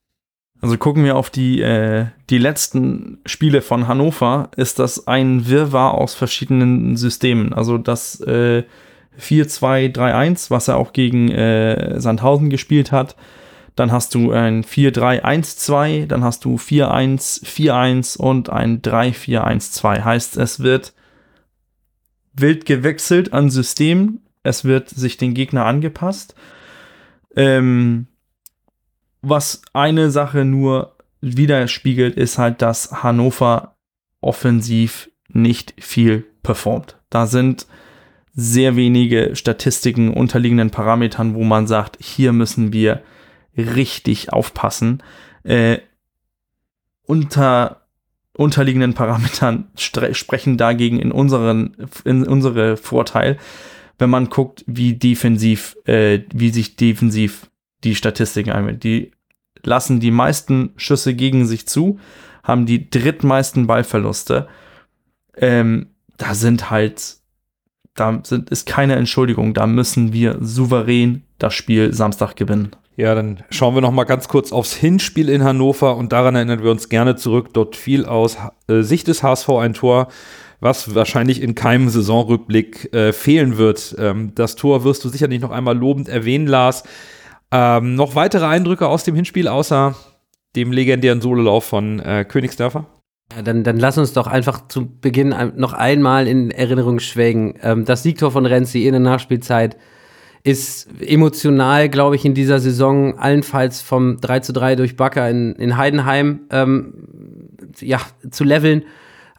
Also 0.62 0.78
gucken 0.78 1.04
wir 1.04 1.16
auf 1.16 1.28
die, 1.28 1.60
äh, 1.60 2.06
die 2.30 2.38
letzten 2.38 3.18
Spiele 3.26 3.60
von 3.60 3.88
Hannover, 3.88 4.50
ist 4.56 4.78
das 4.78 5.06
ein 5.06 5.46
Wirrwarr 5.46 5.92
aus 5.92 6.14
verschiedenen 6.14 6.96
Systemen. 6.96 7.52
Also 7.52 7.76
das 7.76 8.20
äh, 8.20 8.62
4-2-3-1, 9.20 10.50
was 10.50 10.68
er 10.68 10.76
auch 10.76 10.92
gegen 10.92 11.30
äh, 11.30 12.00
Sandhausen 12.00 12.50
gespielt 12.50 12.92
hat. 12.92 13.16
Dann 13.76 13.90
hast 13.90 14.14
du 14.14 14.30
ein 14.30 14.64
4-3-1-2, 14.64 16.06
dann 16.06 16.22
hast 16.22 16.44
du 16.44 16.56
4-1-4-1 16.56 18.16
und 18.16 18.50
ein 18.50 18.82
3-4-1-2. 18.82 20.04
Heißt, 20.04 20.36
es 20.36 20.60
wird 20.60 20.92
wild 22.34 22.66
gewechselt 22.66 23.32
an 23.32 23.50
System. 23.50 24.20
Es 24.42 24.64
wird 24.64 24.90
sich 24.90 25.16
den 25.16 25.34
Gegner 25.34 25.64
angepasst. 25.64 26.34
Ähm, 27.34 28.06
was 29.22 29.62
eine 29.72 30.10
Sache 30.10 30.44
nur 30.44 30.96
widerspiegelt, 31.20 32.16
ist 32.16 32.38
halt, 32.38 32.62
dass 32.62 33.02
Hannover 33.02 33.76
offensiv 34.20 35.10
nicht 35.28 35.74
viel 35.78 36.26
performt. 36.42 36.96
Da 37.10 37.26
sind 37.26 37.66
sehr 38.34 38.76
wenige 38.76 39.36
Statistiken 39.36 40.12
unterliegenden 40.12 40.70
Parametern, 40.70 41.34
wo 41.34 41.44
man 41.44 41.66
sagt, 41.66 41.98
hier 42.00 42.32
müssen 42.32 42.72
wir 42.72 43.02
richtig 43.56 44.32
aufpassen. 44.32 45.02
Äh, 45.44 45.78
unter 47.06 47.82
unterliegenden 48.36 48.94
Parametern 48.94 49.68
sprechen 49.76 50.56
dagegen 50.56 50.98
in 50.98 51.12
unseren 51.12 51.76
in 52.04 52.26
unsere 52.26 52.76
Vorteil, 52.76 53.38
wenn 53.98 54.10
man 54.10 54.28
guckt, 54.28 54.64
wie 54.66 54.94
defensiv, 54.94 55.76
äh, 55.84 56.20
wie 56.32 56.50
sich 56.50 56.74
defensiv 56.76 57.48
die 57.84 57.94
Statistiken 57.94 58.50
einwählen. 58.50 58.80
Die 58.80 59.12
lassen 59.62 60.00
die 60.00 60.10
meisten 60.10 60.72
Schüsse 60.76 61.14
gegen 61.14 61.46
sich 61.46 61.68
zu, 61.68 62.00
haben 62.42 62.66
die 62.66 62.90
drittmeisten 62.90 63.66
Ballverluste. 63.68 64.48
Ähm, 65.36 65.90
da 66.16 66.34
sind 66.34 66.70
halt 66.70 67.18
da 67.94 68.20
sind, 68.24 68.50
ist 68.50 68.66
keine 68.66 68.96
Entschuldigung. 68.96 69.54
Da 69.54 69.66
müssen 69.66 70.12
wir 70.12 70.38
souverän 70.40 71.22
das 71.38 71.54
Spiel 71.54 71.92
Samstag 71.92 72.36
gewinnen. 72.36 72.70
Ja, 72.96 73.14
dann 73.14 73.42
schauen 73.50 73.74
wir 73.74 73.80
noch 73.80 73.90
mal 73.90 74.04
ganz 74.04 74.28
kurz 74.28 74.52
aufs 74.52 74.74
Hinspiel 74.74 75.28
in 75.28 75.42
Hannover 75.42 75.96
und 75.96 76.12
daran 76.12 76.36
erinnern 76.36 76.62
wir 76.62 76.70
uns 76.70 76.88
gerne 76.88 77.16
zurück. 77.16 77.48
Dort 77.52 77.74
fiel 77.74 78.04
aus 78.04 78.36
äh, 78.68 78.82
Sicht 78.82 79.08
des 79.08 79.22
HSV 79.22 79.48
ein 79.50 79.74
Tor, 79.74 80.08
was 80.60 80.94
wahrscheinlich 80.94 81.42
in 81.42 81.56
keinem 81.56 81.88
Saisonrückblick 81.88 82.94
äh, 82.94 83.12
fehlen 83.12 83.56
wird. 83.56 83.96
Ähm, 83.98 84.32
das 84.36 84.54
Tor 84.54 84.84
wirst 84.84 85.04
du 85.04 85.08
sicherlich 85.08 85.40
noch 85.40 85.50
einmal 85.50 85.76
lobend 85.76 86.08
erwähnen, 86.08 86.46
Lars. 86.46 86.84
Ähm, 87.50 87.96
noch 87.96 88.14
weitere 88.14 88.46
Eindrücke 88.46 88.86
aus 88.86 89.02
dem 89.02 89.16
Hinspiel, 89.16 89.48
außer 89.48 89.96
dem 90.54 90.70
legendären 90.70 91.20
Sololauf 91.20 91.64
von 91.64 91.98
äh, 91.98 92.24
Königsdörfer? 92.24 92.86
Ja, 93.32 93.42
dann, 93.42 93.64
dann 93.64 93.78
lass 93.78 93.98
uns 93.98 94.12
doch 94.12 94.26
einfach 94.26 94.68
zu 94.68 94.86
Beginn 95.00 95.34
noch 95.56 95.72
einmal 95.72 96.28
in 96.28 96.50
Erinnerung 96.50 96.98
schwelgen. 97.00 97.54
Ähm, 97.62 97.84
das 97.84 98.02
Siegtor 98.02 98.30
von 98.30 98.46
Renzi 98.46 98.86
in 98.86 98.92
der 98.92 99.00
Nachspielzeit 99.00 99.76
ist 100.44 100.88
emotional, 101.00 101.88
glaube 101.88 102.16
ich, 102.16 102.24
in 102.24 102.34
dieser 102.34 102.60
Saison 102.60 103.18
allenfalls 103.18 103.80
vom 103.80 104.20
3 104.20 104.40
zu 104.40 104.52
3 104.52 104.76
durch 104.76 104.96
Bakker 104.96 105.28
in, 105.30 105.54
in 105.54 105.78
Heidenheim 105.78 106.40
ähm, 106.50 107.48
ja, 107.80 108.00
zu 108.30 108.44
leveln. 108.44 108.84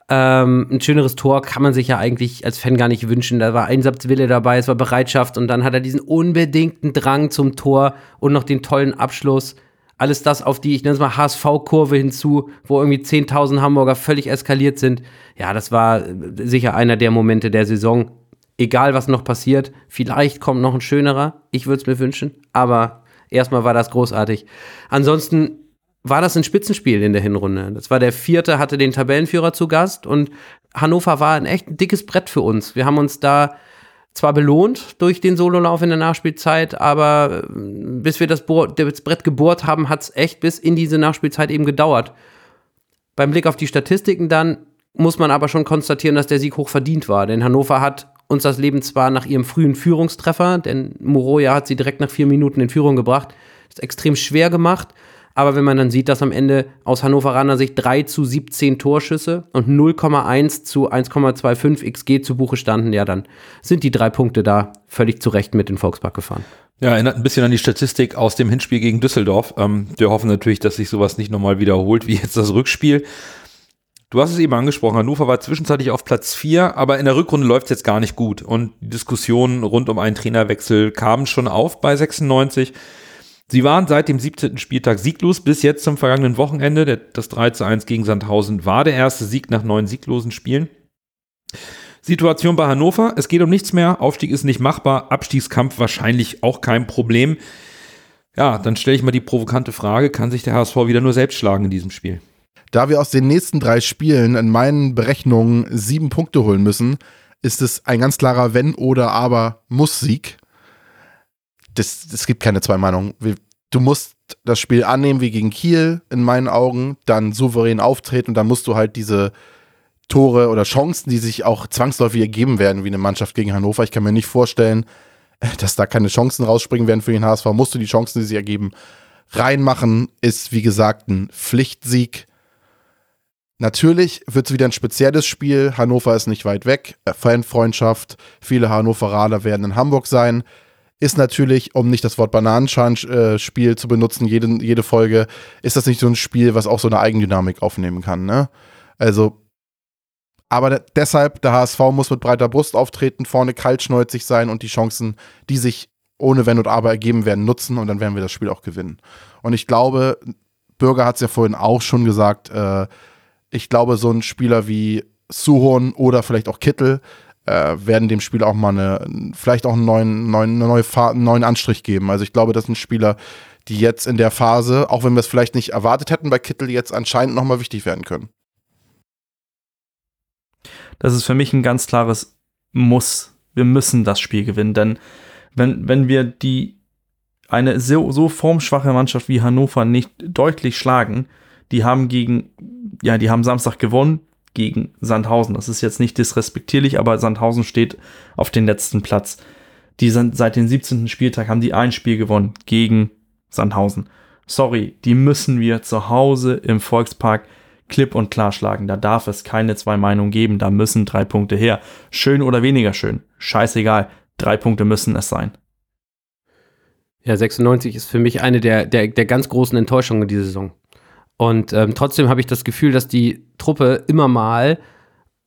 Ähm, 0.09 0.67
ein 0.71 0.81
schöneres 0.81 1.15
Tor 1.15 1.43
kann 1.43 1.61
man 1.61 1.73
sich 1.73 1.88
ja 1.88 1.99
eigentlich 1.99 2.43
als 2.43 2.57
Fan 2.57 2.77
gar 2.77 2.88
nicht 2.88 3.07
wünschen. 3.07 3.39
Da 3.39 3.53
war 3.53 3.65
Einsatzwille 3.65 4.27
dabei, 4.27 4.57
es 4.57 4.67
war 4.67 4.75
Bereitschaft 4.75 5.38
und 5.38 5.47
dann 5.47 5.63
hat 5.63 5.75
er 5.75 5.79
diesen 5.79 5.99
unbedingten 5.99 6.91
Drang 6.91 7.29
zum 7.29 7.55
Tor 7.55 7.95
und 8.19 8.33
noch 8.33 8.43
den 8.43 8.63
tollen 8.63 8.93
Abschluss 8.93 9.55
alles 9.97 10.23
das 10.23 10.41
auf 10.41 10.59
die, 10.59 10.75
ich 10.75 10.83
nenne 10.83 10.93
es 10.93 10.99
mal 10.99 11.15
HSV-Kurve 11.15 11.97
hinzu, 11.97 12.49
wo 12.65 12.79
irgendwie 12.79 13.03
10.000 13.03 13.61
Hamburger 13.61 13.95
völlig 13.95 14.27
eskaliert 14.27 14.77
sind. 14.77 15.01
Ja, 15.37 15.53
das 15.53 15.71
war 15.71 16.03
sicher 16.37 16.75
einer 16.75 16.97
der 16.97 17.11
Momente 17.11 17.49
der 17.49 17.65
Saison. 17.65 18.11
Egal, 18.57 18.93
was 18.93 19.07
noch 19.07 19.23
passiert, 19.23 19.71
vielleicht 19.87 20.39
kommt 20.39 20.61
noch 20.61 20.73
ein 20.73 20.81
schönerer. 20.81 21.41
Ich 21.51 21.67
würde 21.67 21.81
es 21.81 21.87
mir 21.87 21.99
wünschen, 21.99 22.31
aber 22.53 23.03
erstmal 23.29 23.63
war 23.63 23.73
das 23.73 23.89
großartig. 23.89 24.45
Ansonsten 24.89 25.59
war 26.03 26.21
das 26.21 26.37
ein 26.37 26.43
Spitzenspiel 26.43 27.01
in 27.01 27.13
der 27.13 27.21
Hinrunde. 27.21 27.71
Das 27.73 27.89
war 27.89 27.99
der 27.99 28.13
vierte, 28.13 28.59
hatte 28.59 28.77
den 28.77 28.91
Tabellenführer 28.91 29.53
zu 29.53 29.67
Gast 29.67 30.05
und 30.05 30.29
Hannover 30.73 31.19
war 31.19 31.35
ein 31.35 31.45
echt 31.45 31.65
dickes 31.67 32.05
Brett 32.05 32.29
für 32.29 32.41
uns. 32.41 32.75
Wir 32.75 32.85
haben 32.85 32.97
uns 32.97 33.19
da 33.19 33.55
zwar 34.16 34.34
belohnt 34.34 34.99
durch 35.01 35.22
den 35.22 35.38
Sololauf 35.38 35.82
in 35.84 35.89
der 35.89 35.97
Nachspielzeit, 35.97 36.80
aber 36.82 37.43
äh, 37.43 37.47
bis 37.51 38.20
wir 38.20 38.28
das, 38.28 38.45
Bohr, 38.45 38.68
das 38.68 39.01
Brett 39.01 39.24
gebohrt 39.24 39.66
haben, 39.66 39.89
hat 39.89 40.01
es 40.01 40.16
echt 40.16 40.39
bis 40.39 40.57
in 40.57 40.76
diese 40.76 40.97
Nachspielzeit 40.97 41.51
eben 41.51 41.66
gedauert. 41.66 42.13
Beim 43.16 43.32
Blick 43.32 43.45
auf 43.45 43.55
die 43.55 43.68
Statistiken 43.68 44.28
dann 44.30 44.66
muss 44.93 45.20
man 45.20 45.30
aber 45.30 45.49
schon 45.49 45.66
konstatieren, 45.66 46.16
dass 46.16 46.28
der 46.28 46.39
Sieg 46.39 46.55
hoch 46.55 46.70
verdient 46.70 47.09
war. 47.09 47.28
Denn 47.28 47.43
Hannover 47.43 47.82
hat 47.82 48.07
uns 48.28 48.43
das 48.43 48.57
Leben 48.57 48.82
zwar 48.82 49.09
nach 49.11 49.26
ihrem 49.26 49.43
frühen 49.43 49.76
Führungstreffer, 49.76 50.57
denn 50.57 50.95
Moroja 50.99 51.53
hat 51.53 51.68
sie 51.68 51.76
direkt 51.76 51.99
nach 51.99 52.09
vier 52.09 52.26
Minuten 52.26 52.61
in 52.61 52.70
Führung 52.70 52.95
gebracht, 52.95 53.36
ist 53.70 53.84
extrem 53.84 54.16
schwer 54.16 54.49
gemacht. 54.49 54.89
Aber 55.38 55.53
wenn 55.55 55.65
man 55.65 55.75
dann 55.75 55.91
sieht, 55.91 56.07
dass 56.07 56.21
am 56.21 56.31
Ende 56.31 56.65
aus 56.86 57.03
Hannoveraner 57.03 57.57
Sicht 57.57 57.73
3 57.75 58.03
zu 58.03 58.23
17 58.23 58.79
Torschüsse 58.79 59.43
und 59.51 59.67
0,1 59.67 60.63
zu 60.63 60.89
1,25 60.89 61.91
XG 61.91 62.21
zu 62.21 62.38
Buche 62.38 62.55
standen, 62.55 62.93
ja, 62.93 63.03
dann 63.03 63.25
sind 63.61 63.83
die 63.83 63.91
drei 63.91 64.09
Punkte 64.09 64.43
da 64.43 64.71
völlig 64.88 65.21
zurecht 65.21 65.53
mit 65.53 65.69
in 65.69 65.77
Volkspark 65.77 66.13
gefahren. 66.13 66.45
Ja, 66.79 66.91
erinnert 66.91 67.17
ein 67.17 67.23
bisschen 67.23 67.43
an 67.43 67.51
die 67.51 67.57
Statistik 67.57 68.15
aus 68.15 68.36
dem 68.38 68.49
Hinspiel 68.49 68.79
gegen 68.79 69.01
Düsseldorf. 69.01 69.53
Ähm, 69.57 69.88
wir 69.97 70.09
hoffen 70.09 70.27
natürlich, 70.27 70.59
dass 70.59 70.77
sich 70.77 70.89
sowas 70.89 71.17
nicht 71.17 71.31
nochmal 71.31 71.59
wiederholt 71.59 72.07
wie 72.07 72.15
jetzt 72.15 72.38
das 72.38 72.53
Rückspiel. 72.53 73.03
Du 74.09 74.21
hast 74.21 74.31
es 74.31 74.39
eben 74.39 74.53
angesprochen, 74.53 74.97
Hannover 74.97 75.27
war 75.27 75.41
zwischenzeitlich 75.41 75.91
auf 75.91 76.05
Platz 76.05 76.33
4, 76.33 76.77
aber 76.77 76.97
in 76.99 77.05
der 77.05 77.17
Rückrunde 77.17 77.45
läuft 77.45 77.65
es 77.65 77.71
jetzt 77.71 77.83
gar 77.83 77.99
nicht 77.99 78.15
gut. 78.15 78.41
Und 78.41 78.71
die 78.79 78.89
Diskussionen 78.89 79.63
rund 79.63 79.89
um 79.89 79.99
einen 79.99 80.15
Trainerwechsel 80.15 80.91
kamen 80.91 81.25
schon 81.25 81.49
auf 81.49 81.81
bei 81.81 81.95
96. 81.95 82.71
Sie 83.51 83.63
waren 83.63 83.85
seit 83.85 84.09
dem 84.09 84.19
17. 84.19 84.57
Spieltag 84.57 84.97
sieglos 84.97 85.41
bis 85.41 85.61
jetzt 85.61 85.83
zum 85.83 85.97
vergangenen 85.97 86.37
Wochenende. 86.37 86.97
Das 87.13 87.29
3 87.29 87.51
zu 87.51 87.63
1 87.63 87.85
gegen 87.85 88.03
Sandhausen 88.03 88.65
war 88.65 88.83
der 88.83 88.95
erste 88.95 89.25
Sieg 89.25 89.51
nach 89.51 89.63
neun 89.63 89.85
sieglosen 89.85 90.31
Spielen. 90.31 90.67
Situation 92.01 92.55
bei 92.55 92.67
Hannover, 92.67 93.13
es 93.17 93.27
geht 93.27 93.41
um 93.41 93.49
nichts 93.49 93.73
mehr, 93.73 94.01
Aufstieg 94.01 94.31
ist 94.31 94.43
nicht 94.43 94.59
machbar, 94.59 95.11
Abstiegskampf 95.11 95.79
wahrscheinlich 95.79 96.43
auch 96.43 96.61
kein 96.61 96.85
Problem. 96.85 97.37
Ja, 98.35 98.57
dann 98.57 98.75
stelle 98.75 98.95
ich 98.95 99.03
mal 99.03 99.11
die 99.11 99.21
provokante 99.21 99.71
Frage, 99.71 100.09
kann 100.09 100.29
sich 100.29 100.43
der 100.43 100.53
HSV 100.53 100.75
wieder 100.87 101.01
nur 101.01 101.13
selbst 101.13 101.37
schlagen 101.37 101.65
in 101.65 101.71
diesem 101.71 101.89
Spiel? 101.89 102.21
Da 102.71 102.89
wir 102.89 102.99
aus 102.99 103.09
den 103.09 103.27
nächsten 103.27 103.59
drei 103.59 103.79
Spielen 103.79 104.35
in 104.35 104.49
meinen 104.49 104.95
Berechnungen 104.95 105.65
sieben 105.71 106.09
Punkte 106.09 106.43
holen 106.43 106.61
müssen, 106.61 106.97
ist 107.41 107.61
es 107.61 107.85
ein 107.85 107.99
ganz 107.99 108.17
klarer 108.17 108.53
Wenn 108.53 108.75
oder 108.75 109.11
Aber 109.11 109.63
Muss-Sieg. 109.69 110.37
Das, 111.76 112.07
es 112.11 112.26
gibt 112.26 112.41
keine 112.41 112.61
zwei 112.61 112.78
Meinungen. 112.78 113.13
Du 113.69 113.80
musst 113.80 114.15
das 114.43 114.59
Spiel 114.59 114.84
annehmen 114.84 115.21
wie 115.21 115.32
gegen 115.32 115.49
Kiel 115.49 116.01
in 116.09 116.23
meinen 116.23 116.47
Augen, 116.47 116.97
dann 117.05 117.34
souverän 117.34 117.80
auftreten 117.80 118.32
und 118.32 118.36
dann 118.36 118.47
musst 118.47 118.65
du 118.67 118.76
halt 118.76 118.95
diese 118.95 119.32
Tore 120.07 120.49
oder 120.49 120.63
Chancen, 120.63 121.09
die 121.09 121.17
sich 121.17 121.45
auch 121.45 121.67
zwangsläufig 121.67 122.21
ergeben 122.21 122.59
werden 122.59 122.84
wie 122.84 122.89
eine 122.89 122.97
Mannschaft 122.97 123.36
gegen 123.36 123.53
Hannover. 123.53 123.84
Ich 123.84 123.91
kann 123.91 124.03
mir 124.03 124.11
nicht 124.11 124.28
vorstellen, 124.28 124.86
dass 125.59 125.76
da 125.76 125.86
keine 125.86 126.07
Chancen 126.07 126.45
rausspringen 126.45 126.88
werden 126.88 127.01
für 127.01 127.11
den 127.11 127.26
HSV. 127.26 127.45
Musst 127.47 127.76
du 127.76 127.80
die 127.80 127.86
Chancen, 127.86 128.19
die 128.19 128.26
sich 128.26 128.36
ergeben, 128.36 128.71
reinmachen. 129.32 130.09
Ist 130.21 130.51
wie 130.51 130.61
gesagt 130.61 131.07
ein 131.07 131.30
Pflichtsieg. 131.32 132.28
Natürlich 133.57 134.21
wird 134.28 134.47
es 134.47 134.53
wieder 134.53 134.65
ein 134.65 134.73
spezielles 134.73 135.26
Spiel. 135.26 135.73
Hannover 135.78 136.15
ist 136.15 136.28
nicht 136.28 136.45
weit 136.45 136.65
weg. 136.65 136.97
Äh, 137.05 137.13
Fanfreundschaft. 137.13 138.17
Viele 138.41 138.69
Hannoveraner 138.69 139.43
werden 139.43 139.63
in 139.63 139.76
Hamburg 139.76 140.07
sein. 140.07 140.43
Ist 140.99 141.17
natürlich, 141.17 141.75
um 141.75 141.89
nicht 141.89 142.03
das 142.03 142.17
Wort 142.17 142.31
Bananenschalen-Spiel 142.31 143.75
zu 143.75 143.87
benutzen, 143.87 144.25
jede, 144.25 144.47
jede 144.63 144.83
Folge, 144.83 145.27
ist 145.61 145.75
das 145.75 145.85
nicht 145.85 145.99
so 145.99 146.07
ein 146.07 146.15
Spiel, 146.15 146.55
was 146.55 146.67
auch 146.67 146.79
so 146.79 146.87
eine 146.87 146.99
Eigendynamik 146.99 147.61
aufnehmen 147.61 148.01
kann. 148.01 148.25
Ne? 148.25 148.49
Also, 148.97 149.41
aber 150.47 150.79
deshalb, 150.95 151.41
der 151.41 151.51
HSV 151.51 151.79
muss 151.91 152.09
mit 152.09 152.21
breiter 152.21 152.47
Brust 152.47 152.75
auftreten, 152.75 153.25
vorne 153.25 153.53
kaltschneuzig 153.53 154.25
sein 154.25 154.49
und 154.49 154.63
die 154.63 154.67
Chancen, 154.67 155.15
die 155.49 155.57
sich 155.57 155.89
ohne 156.17 156.45
Wenn 156.45 156.57
und 156.57 156.67
Aber 156.67 156.91
ergeben 156.91 157.25
werden, 157.25 157.45
nutzen 157.45 157.77
und 157.77 157.87
dann 157.87 157.99
werden 157.99 158.15
wir 158.15 158.21
das 158.21 158.31
Spiel 158.31 158.49
auch 158.49 158.61
gewinnen. 158.61 158.99
Und 159.41 159.53
ich 159.53 159.67
glaube, 159.67 160.17
Bürger 160.77 161.05
hat 161.05 161.15
es 161.15 161.21
ja 161.21 161.27
vorhin 161.27 161.55
auch 161.55 161.81
schon 161.81 162.05
gesagt, 162.05 162.49
äh, 162.49 162.87
ich 163.49 163.69
glaube, 163.69 163.97
so 163.97 164.11
ein 164.11 164.21
Spieler 164.21 164.67
wie 164.67 165.03
Suhon 165.29 165.93
oder 165.93 166.23
vielleicht 166.23 166.47
auch 166.47 166.59
Kittel 166.59 167.01
äh, 167.45 167.75
werden 167.77 168.09
dem 168.09 168.19
Spiel 168.19 168.43
auch 168.43 168.53
mal 168.53 168.69
eine, 168.69 169.31
vielleicht 169.33 169.65
auch 169.65 169.73
einen 169.73 169.85
neuen, 169.85 170.31
neuen, 170.31 170.55
eine 170.55 170.67
neue 170.67 170.83
einen 170.95 171.23
neuen 171.23 171.43
Anstrich 171.43 171.83
geben. 171.83 172.09
Also 172.09 172.23
ich 172.23 172.33
glaube, 172.33 172.53
das 172.53 172.65
sind 172.65 172.77
Spieler, 172.77 173.17
die 173.67 173.79
jetzt 173.79 174.07
in 174.07 174.17
der 174.17 174.31
Phase, 174.31 174.89
auch 174.89 175.03
wenn 175.03 175.13
wir 175.13 175.19
es 175.19 175.27
vielleicht 175.27 175.55
nicht 175.55 175.69
erwartet 175.69 176.11
hätten 176.11 176.29
bei 176.29 176.39
Kittel, 176.39 176.69
jetzt 176.69 176.93
anscheinend 176.93 177.35
nochmal 177.35 177.59
wichtig 177.59 177.85
werden 177.85 178.03
können. 178.03 178.29
Das 180.99 181.13
ist 181.13 181.23
für 181.23 181.33
mich 181.33 181.53
ein 181.53 181.63
ganz 181.63 181.87
klares 181.87 182.37
Muss. 182.71 183.35
Wir 183.53 183.65
müssen 183.65 184.03
das 184.03 184.19
Spiel 184.19 184.43
gewinnen, 184.43 184.73
denn 184.73 184.99
wenn, 185.55 185.87
wenn 185.87 186.07
wir 186.07 186.23
die 186.23 186.79
eine 187.47 187.79
so, 187.79 188.11
so 188.11 188.27
formschwache 188.27 188.91
Mannschaft 188.91 189.29
wie 189.29 189.41
Hannover 189.41 189.85
nicht 189.85 190.11
deutlich 190.17 190.77
schlagen, 190.77 191.27
die 191.71 191.83
haben 191.83 192.07
gegen, 192.07 192.49
ja, 193.01 193.17
die 193.17 193.29
haben 193.29 193.43
Samstag 193.43 193.79
gewonnen 193.79 194.21
gegen 194.55 194.93
Sandhausen. 195.01 195.53
Das 195.53 195.69
ist 195.69 195.81
jetzt 195.81 195.99
nicht 195.99 196.17
disrespektierlich, 196.17 196.97
aber 196.97 197.19
Sandhausen 197.19 197.63
steht 197.63 197.97
auf 198.35 198.49
den 198.49 198.65
letzten 198.65 199.03
Platz. 199.03 199.37
Die 199.99 200.09
sind 200.09 200.35
seit 200.35 200.55
dem 200.55 200.67
17. 200.67 201.07
Spieltag 201.07 201.47
haben 201.47 201.61
die 201.61 201.73
ein 201.73 201.91
Spiel 201.91 202.17
gewonnen 202.17 202.53
gegen 202.65 203.11
Sandhausen. 203.49 204.09
Sorry, 204.47 204.95
die 205.05 205.15
müssen 205.15 205.59
wir 205.59 205.81
zu 205.83 206.09
Hause 206.09 206.55
im 206.55 206.79
Volkspark 206.79 207.47
klipp 207.87 208.15
und 208.15 208.31
klar 208.31 208.51
schlagen. 208.51 208.87
Da 208.87 208.97
darf 208.97 209.27
es 209.27 209.43
keine 209.43 209.75
zwei 209.75 209.97
Meinungen 209.97 210.31
geben. 210.31 210.59
Da 210.59 210.69
müssen 210.69 211.05
drei 211.05 211.23
Punkte 211.25 211.55
her. 211.55 211.81
Schön 212.11 212.41
oder 212.41 212.61
weniger 212.63 212.93
schön. 212.93 213.21
Scheißegal. 213.37 214.09
Drei 214.37 214.57
Punkte 214.57 214.85
müssen 214.85 215.15
es 215.15 215.29
sein. 215.29 215.51
Ja, 217.23 217.37
96 217.37 217.95
ist 217.95 218.05
für 218.05 218.19
mich 218.19 218.41
eine 218.41 218.59
der, 218.59 218.85
der, 218.85 219.07
der 219.07 219.25
ganz 219.25 219.49
großen 219.49 219.77
Enttäuschungen 219.77 220.27
dieser 220.27 220.43
Saison. 220.43 220.73
Und 221.38 221.73
ähm, 221.73 221.95
trotzdem 221.95 222.29
habe 222.29 222.39
ich 222.39 222.45
das 222.45 222.63
Gefühl, 222.63 222.91
dass 222.91 223.07
die 223.07 223.45
Truppe 223.57 224.03
immer 224.07 224.27
mal 224.27 224.79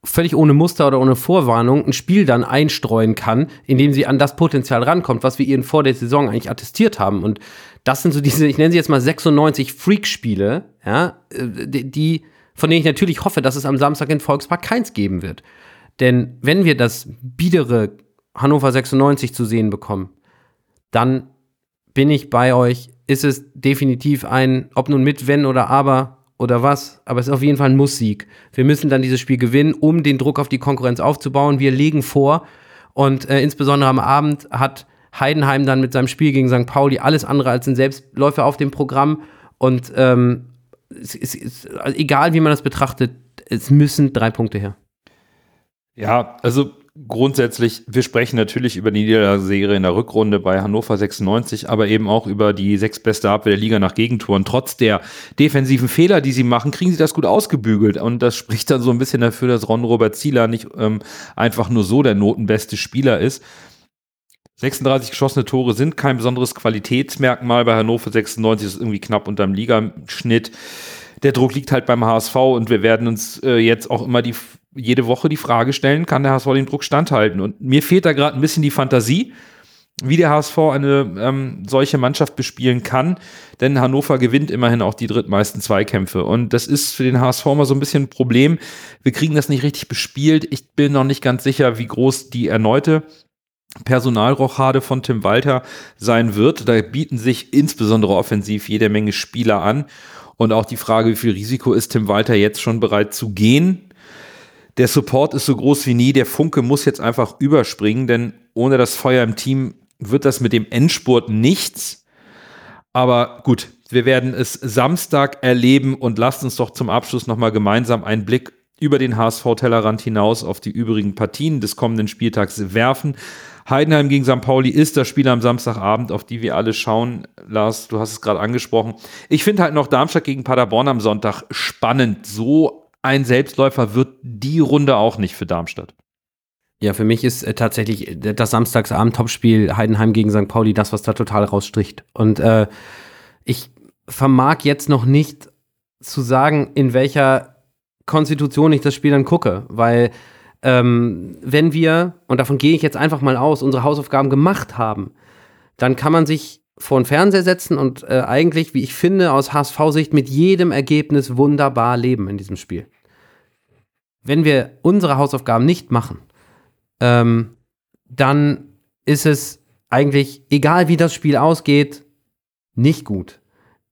völlig 0.04 0.34
ohne 0.34 0.54
Muster 0.54 0.86
oder 0.86 1.00
ohne 1.00 1.16
Vorwarnung 1.16 1.84
ein 1.84 1.92
Spiel 1.92 2.24
dann 2.24 2.44
einstreuen 2.44 3.14
kann, 3.14 3.48
indem 3.66 3.92
sie 3.92 4.06
an 4.06 4.18
das 4.18 4.36
Potenzial 4.36 4.82
rankommt, 4.82 5.22
was 5.22 5.38
wir 5.38 5.46
ihnen 5.46 5.64
vor 5.64 5.82
der 5.82 5.94
Saison 5.94 6.28
eigentlich 6.28 6.50
attestiert 6.50 6.98
haben. 6.98 7.24
Und 7.24 7.40
das 7.84 8.02
sind 8.02 8.12
so 8.12 8.20
diese, 8.20 8.46
ich 8.46 8.58
nenne 8.58 8.70
sie 8.70 8.76
jetzt 8.76 8.88
mal 8.88 9.00
96 9.00 9.72
Freak-Spiele, 9.72 10.64
ja, 10.84 11.18
äh, 11.30 11.66
die, 11.66 12.24
von 12.54 12.70
denen 12.70 12.80
ich 12.80 12.86
natürlich 12.86 13.24
hoffe, 13.24 13.42
dass 13.42 13.56
es 13.56 13.66
am 13.66 13.76
Samstag 13.76 14.10
in 14.10 14.20
Volkspark 14.20 14.62
keins 14.62 14.92
geben 14.92 15.22
wird. 15.22 15.42
Denn 16.00 16.38
wenn 16.42 16.64
wir 16.64 16.76
das 16.76 17.08
biedere 17.22 17.96
Hannover 18.34 18.70
96 18.70 19.34
zu 19.34 19.44
sehen 19.44 19.70
bekommen, 19.70 20.10
dann 20.90 21.30
bin 21.92 22.08
ich 22.08 22.30
bei 22.30 22.54
euch, 22.54 22.90
ist 23.08 23.24
es 23.24 23.44
definitiv 23.54 24.24
ein, 24.24 24.70
ob 24.74 24.88
nun 24.88 25.02
mit, 25.02 25.26
wenn 25.26 25.46
oder 25.46 25.68
aber 25.68 26.18
oder 26.38 26.62
was, 26.62 27.02
aber 27.04 27.18
es 27.18 27.26
ist 27.26 27.32
auf 27.32 27.42
jeden 27.42 27.58
Fall 27.58 27.70
ein 27.70 27.76
Muss-Sieg. 27.76 28.28
Wir 28.52 28.64
müssen 28.64 28.88
dann 28.88 29.02
dieses 29.02 29.18
Spiel 29.18 29.38
gewinnen, 29.38 29.74
um 29.74 30.04
den 30.04 30.18
Druck 30.18 30.38
auf 30.38 30.48
die 30.48 30.58
Konkurrenz 30.58 31.00
aufzubauen. 31.00 31.58
Wir 31.58 31.72
legen 31.72 32.02
vor 32.02 32.46
und 32.94 33.28
äh, 33.28 33.42
insbesondere 33.42 33.90
am 33.90 33.98
Abend 33.98 34.46
hat 34.52 34.86
Heidenheim 35.18 35.66
dann 35.66 35.80
mit 35.80 35.92
seinem 35.92 36.06
Spiel 36.06 36.30
gegen 36.30 36.48
St. 36.48 36.66
Pauli 36.66 36.98
alles 36.98 37.24
andere 37.24 37.50
als 37.50 37.66
ein 37.66 37.74
Selbstläufer 37.74 38.44
auf 38.44 38.56
dem 38.56 38.70
Programm 38.70 39.22
und 39.56 39.92
ähm, 39.96 40.50
es, 40.90 41.16
es, 41.16 41.34
es, 41.34 41.68
egal 41.94 42.34
wie 42.34 42.40
man 42.40 42.52
das 42.52 42.62
betrachtet, 42.62 43.12
es 43.46 43.70
müssen 43.70 44.12
drei 44.12 44.30
Punkte 44.30 44.58
her. 44.58 44.76
Ja, 45.96 46.36
also 46.42 46.72
grundsätzlich, 47.06 47.82
wir 47.86 48.02
sprechen 48.02 48.36
natürlich 48.36 48.76
über 48.76 48.90
die 48.90 49.04
Niederlagenserie 49.04 49.76
in 49.76 49.82
der 49.82 49.94
Rückrunde 49.94 50.40
bei 50.40 50.60
Hannover 50.60 50.96
96, 50.96 51.68
aber 51.68 51.86
eben 51.86 52.08
auch 52.08 52.26
über 52.26 52.52
die 52.52 52.76
sechs 52.76 52.98
beste 52.98 53.30
Abwehr 53.30 53.52
der 53.52 53.60
Liga 53.60 53.78
nach 53.78 53.94
Gegentoren. 53.94 54.44
Trotz 54.44 54.76
der 54.76 55.00
defensiven 55.38 55.88
Fehler, 55.88 56.20
die 56.20 56.32
sie 56.32 56.42
machen, 56.42 56.70
kriegen 56.70 56.90
sie 56.90 56.96
das 56.96 57.14
gut 57.14 57.26
ausgebügelt. 57.26 57.98
Und 57.98 58.20
das 58.20 58.36
spricht 58.36 58.70
dann 58.70 58.80
so 58.80 58.90
ein 58.90 58.98
bisschen 58.98 59.20
dafür, 59.20 59.48
dass 59.48 59.68
Ron 59.68 59.84
Robert 59.84 60.16
Zieler 60.16 60.48
nicht 60.48 60.66
ähm, 60.76 61.00
einfach 61.36 61.68
nur 61.68 61.84
so 61.84 62.02
der 62.02 62.14
notenbeste 62.14 62.76
Spieler 62.76 63.20
ist. 63.20 63.42
36 64.56 65.10
geschossene 65.10 65.44
Tore 65.44 65.74
sind 65.74 65.96
kein 65.96 66.16
besonderes 66.16 66.54
Qualitätsmerkmal. 66.54 67.64
Bei 67.64 67.76
Hannover 67.76 68.10
96 68.10 68.66
ist 68.66 68.74
es 68.74 68.80
irgendwie 68.80 69.00
knapp 69.00 69.28
unterm 69.28 69.54
Ligaschnitt. 69.54 70.50
Der 71.22 71.32
Druck 71.32 71.54
liegt 71.54 71.70
halt 71.70 71.86
beim 71.86 72.04
HSV 72.04 72.34
und 72.34 72.70
wir 72.70 72.82
werden 72.82 73.06
uns 73.06 73.40
äh, 73.42 73.56
jetzt 73.58 73.90
auch 73.90 74.04
immer 74.04 74.22
die 74.22 74.34
jede 74.78 75.06
Woche 75.06 75.28
die 75.28 75.36
Frage 75.36 75.72
stellen, 75.72 76.06
kann 76.06 76.22
der 76.22 76.32
HSV 76.32 76.52
dem 76.54 76.66
Druck 76.66 76.84
standhalten? 76.84 77.40
Und 77.40 77.60
mir 77.60 77.82
fehlt 77.82 78.04
da 78.04 78.12
gerade 78.12 78.36
ein 78.36 78.40
bisschen 78.40 78.62
die 78.62 78.70
Fantasie, 78.70 79.32
wie 80.02 80.16
der 80.16 80.30
HSV 80.30 80.58
eine 80.58 81.14
ähm, 81.18 81.64
solche 81.66 81.98
Mannschaft 81.98 82.36
bespielen 82.36 82.82
kann, 82.82 83.18
denn 83.60 83.80
Hannover 83.80 84.18
gewinnt 84.18 84.50
immerhin 84.50 84.82
auch 84.82 84.94
die 84.94 85.08
drittmeisten 85.08 85.60
Zweikämpfe. 85.60 86.24
Und 86.24 86.52
das 86.52 86.66
ist 86.66 86.94
für 86.94 87.02
den 87.02 87.20
HSV 87.20 87.44
mal 87.46 87.64
so 87.64 87.74
ein 87.74 87.80
bisschen 87.80 88.04
ein 88.04 88.10
Problem. 88.10 88.58
Wir 89.02 89.12
kriegen 89.12 89.34
das 89.34 89.48
nicht 89.48 89.64
richtig 89.64 89.88
bespielt. 89.88 90.46
Ich 90.50 90.70
bin 90.70 90.92
noch 90.92 91.04
nicht 91.04 91.22
ganz 91.22 91.42
sicher, 91.42 91.78
wie 91.78 91.86
groß 91.86 92.30
die 92.30 92.48
erneute 92.48 93.02
Personalrochade 93.84 94.80
von 94.80 95.02
Tim 95.02 95.24
Walter 95.24 95.62
sein 95.96 96.36
wird. 96.36 96.68
Da 96.68 96.80
bieten 96.80 97.18
sich 97.18 97.52
insbesondere 97.52 98.14
offensiv 98.14 98.68
jede 98.68 98.88
Menge 98.88 99.12
Spieler 99.12 99.62
an. 99.62 99.86
Und 100.36 100.52
auch 100.52 100.64
die 100.64 100.76
Frage, 100.76 101.10
wie 101.10 101.16
viel 101.16 101.32
Risiko 101.32 101.72
ist 101.72 101.88
Tim 101.88 102.06
Walter 102.06 102.34
jetzt 102.34 102.62
schon 102.62 102.78
bereit 102.78 103.12
zu 103.12 103.30
gehen? 103.30 103.87
Der 104.78 104.88
Support 104.88 105.34
ist 105.34 105.46
so 105.46 105.56
groß 105.56 105.86
wie 105.86 105.94
nie. 105.94 106.12
Der 106.12 106.26
Funke 106.26 106.62
muss 106.62 106.84
jetzt 106.84 107.00
einfach 107.00 107.40
überspringen, 107.40 108.06
denn 108.06 108.32
ohne 108.54 108.78
das 108.78 108.94
Feuer 108.94 109.24
im 109.24 109.36
Team 109.36 109.74
wird 109.98 110.24
das 110.24 110.40
mit 110.40 110.52
dem 110.52 110.66
Endspurt 110.70 111.28
nichts. 111.28 112.06
Aber 112.92 113.42
gut, 113.44 113.68
wir 113.90 114.04
werden 114.04 114.34
es 114.34 114.52
Samstag 114.52 115.38
erleben 115.42 115.94
und 115.94 116.18
lasst 116.18 116.44
uns 116.44 116.56
doch 116.56 116.70
zum 116.70 116.90
Abschluss 116.90 117.26
nochmal 117.26 117.52
gemeinsam 117.52 118.04
einen 118.04 118.24
Blick 118.24 118.52
über 118.80 118.98
den 118.98 119.16
HSV-Tellerrand 119.16 120.00
hinaus 120.00 120.44
auf 120.44 120.60
die 120.60 120.70
übrigen 120.70 121.16
Partien 121.16 121.60
des 121.60 121.74
kommenden 121.74 122.06
Spieltags 122.06 122.74
werfen. 122.74 123.16
Heidenheim 123.68 124.08
gegen 124.08 124.24
St. 124.24 124.40
Pauli 124.40 124.70
ist 124.70 124.96
das 124.96 125.08
Spiel 125.08 125.26
am 125.28 125.42
Samstagabend, 125.42 126.12
auf 126.12 126.24
die 126.24 126.40
wir 126.40 126.56
alle 126.56 126.72
schauen. 126.72 127.26
Lars, 127.48 127.88
du 127.88 127.98
hast 127.98 128.12
es 128.12 128.20
gerade 128.20 128.40
angesprochen. 128.40 128.94
Ich 129.28 129.42
finde 129.42 129.64
halt 129.64 129.74
noch 129.74 129.88
Darmstadt 129.88 130.24
gegen 130.24 130.44
Paderborn 130.44 130.88
am 130.88 131.00
Sonntag 131.00 131.42
spannend. 131.50 132.24
So 132.24 132.87
ein 133.02 133.24
Selbstläufer 133.24 133.94
wird 133.94 134.16
die 134.22 134.60
Runde 134.60 134.96
auch 134.96 135.18
nicht 135.18 135.34
für 135.34 135.46
Darmstadt. 135.46 135.94
Ja, 136.80 136.94
für 136.94 137.04
mich 137.04 137.24
ist 137.24 137.42
äh, 137.42 137.54
tatsächlich 137.54 138.08
äh, 138.08 138.34
das 138.34 138.50
Samstagsabend-Topspiel 138.50 139.76
Heidenheim 139.76 140.12
gegen 140.12 140.30
St. 140.30 140.48
Pauli 140.48 140.74
das, 140.74 140.92
was 140.92 141.02
da 141.02 141.12
total 141.12 141.44
rausstricht. 141.44 142.04
Und 142.12 142.38
äh, 142.38 142.66
ich 143.44 143.70
vermag 144.08 144.58
jetzt 144.62 144.88
noch 144.88 145.04
nicht 145.04 145.48
zu 146.00 146.22
sagen, 146.22 146.70
in 146.74 146.92
welcher 146.92 147.56
Konstitution 148.06 148.72
ich 148.72 148.80
das 148.80 148.94
Spiel 148.94 149.10
dann 149.10 149.24
gucke, 149.24 149.66
weil 149.68 150.12
ähm, 150.62 151.36
wenn 151.42 151.72
wir, 151.72 152.14
und 152.26 152.38
davon 152.38 152.58
gehe 152.58 152.74
ich 152.74 152.82
jetzt 152.82 152.96
einfach 152.96 153.20
mal 153.20 153.36
aus, 153.36 153.62
unsere 153.62 153.82
Hausaufgaben 153.82 154.30
gemacht 154.30 154.78
haben, 154.78 155.12
dann 155.76 155.96
kann 155.96 156.12
man 156.12 156.26
sich 156.26 156.57
vor 156.78 157.00
den 157.00 157.04
Fernseher 157.04 157.42
setzen 157.42 157.76
und 157.76 158.04
äh, 158.04 158.22
eigentlich, 158.26 158.72
wie 158.74 158.82
ich 158.82 158.94
finde, 158.94 159.32
aus 159.32 159.52
HSV-Sicht 159.52 160.12
mit 160.12 160.28
jedem 160.28 160.72
Ergebnis 160.72 161.36
wunderbar 161.36 161.96
leben 161.96 162.28
in 162.28 162.38
diesem 162.38 162.56
Spiel. 162.56 162.86
Wenn 164.22 164.44
wir 164.44 164.78
unsere 164.82 165.16
Hausaufgaben 165.16 165.64
nicht 165.64 165.90
machen, 165.90 166.18
ähm, 167.00 167.56
dann 168.08 168.74
ist 169.04 169.26
es 169.26 169.60
eigentlich, 169.90 170.42
egal 170.50 170.88
wie 170.88 170.96
das 170.96 171.14
Spiel 171.14 171.36
ausgeht, 171.36 172.04
nicht 172.74 173.04
gut. 173.04 173.40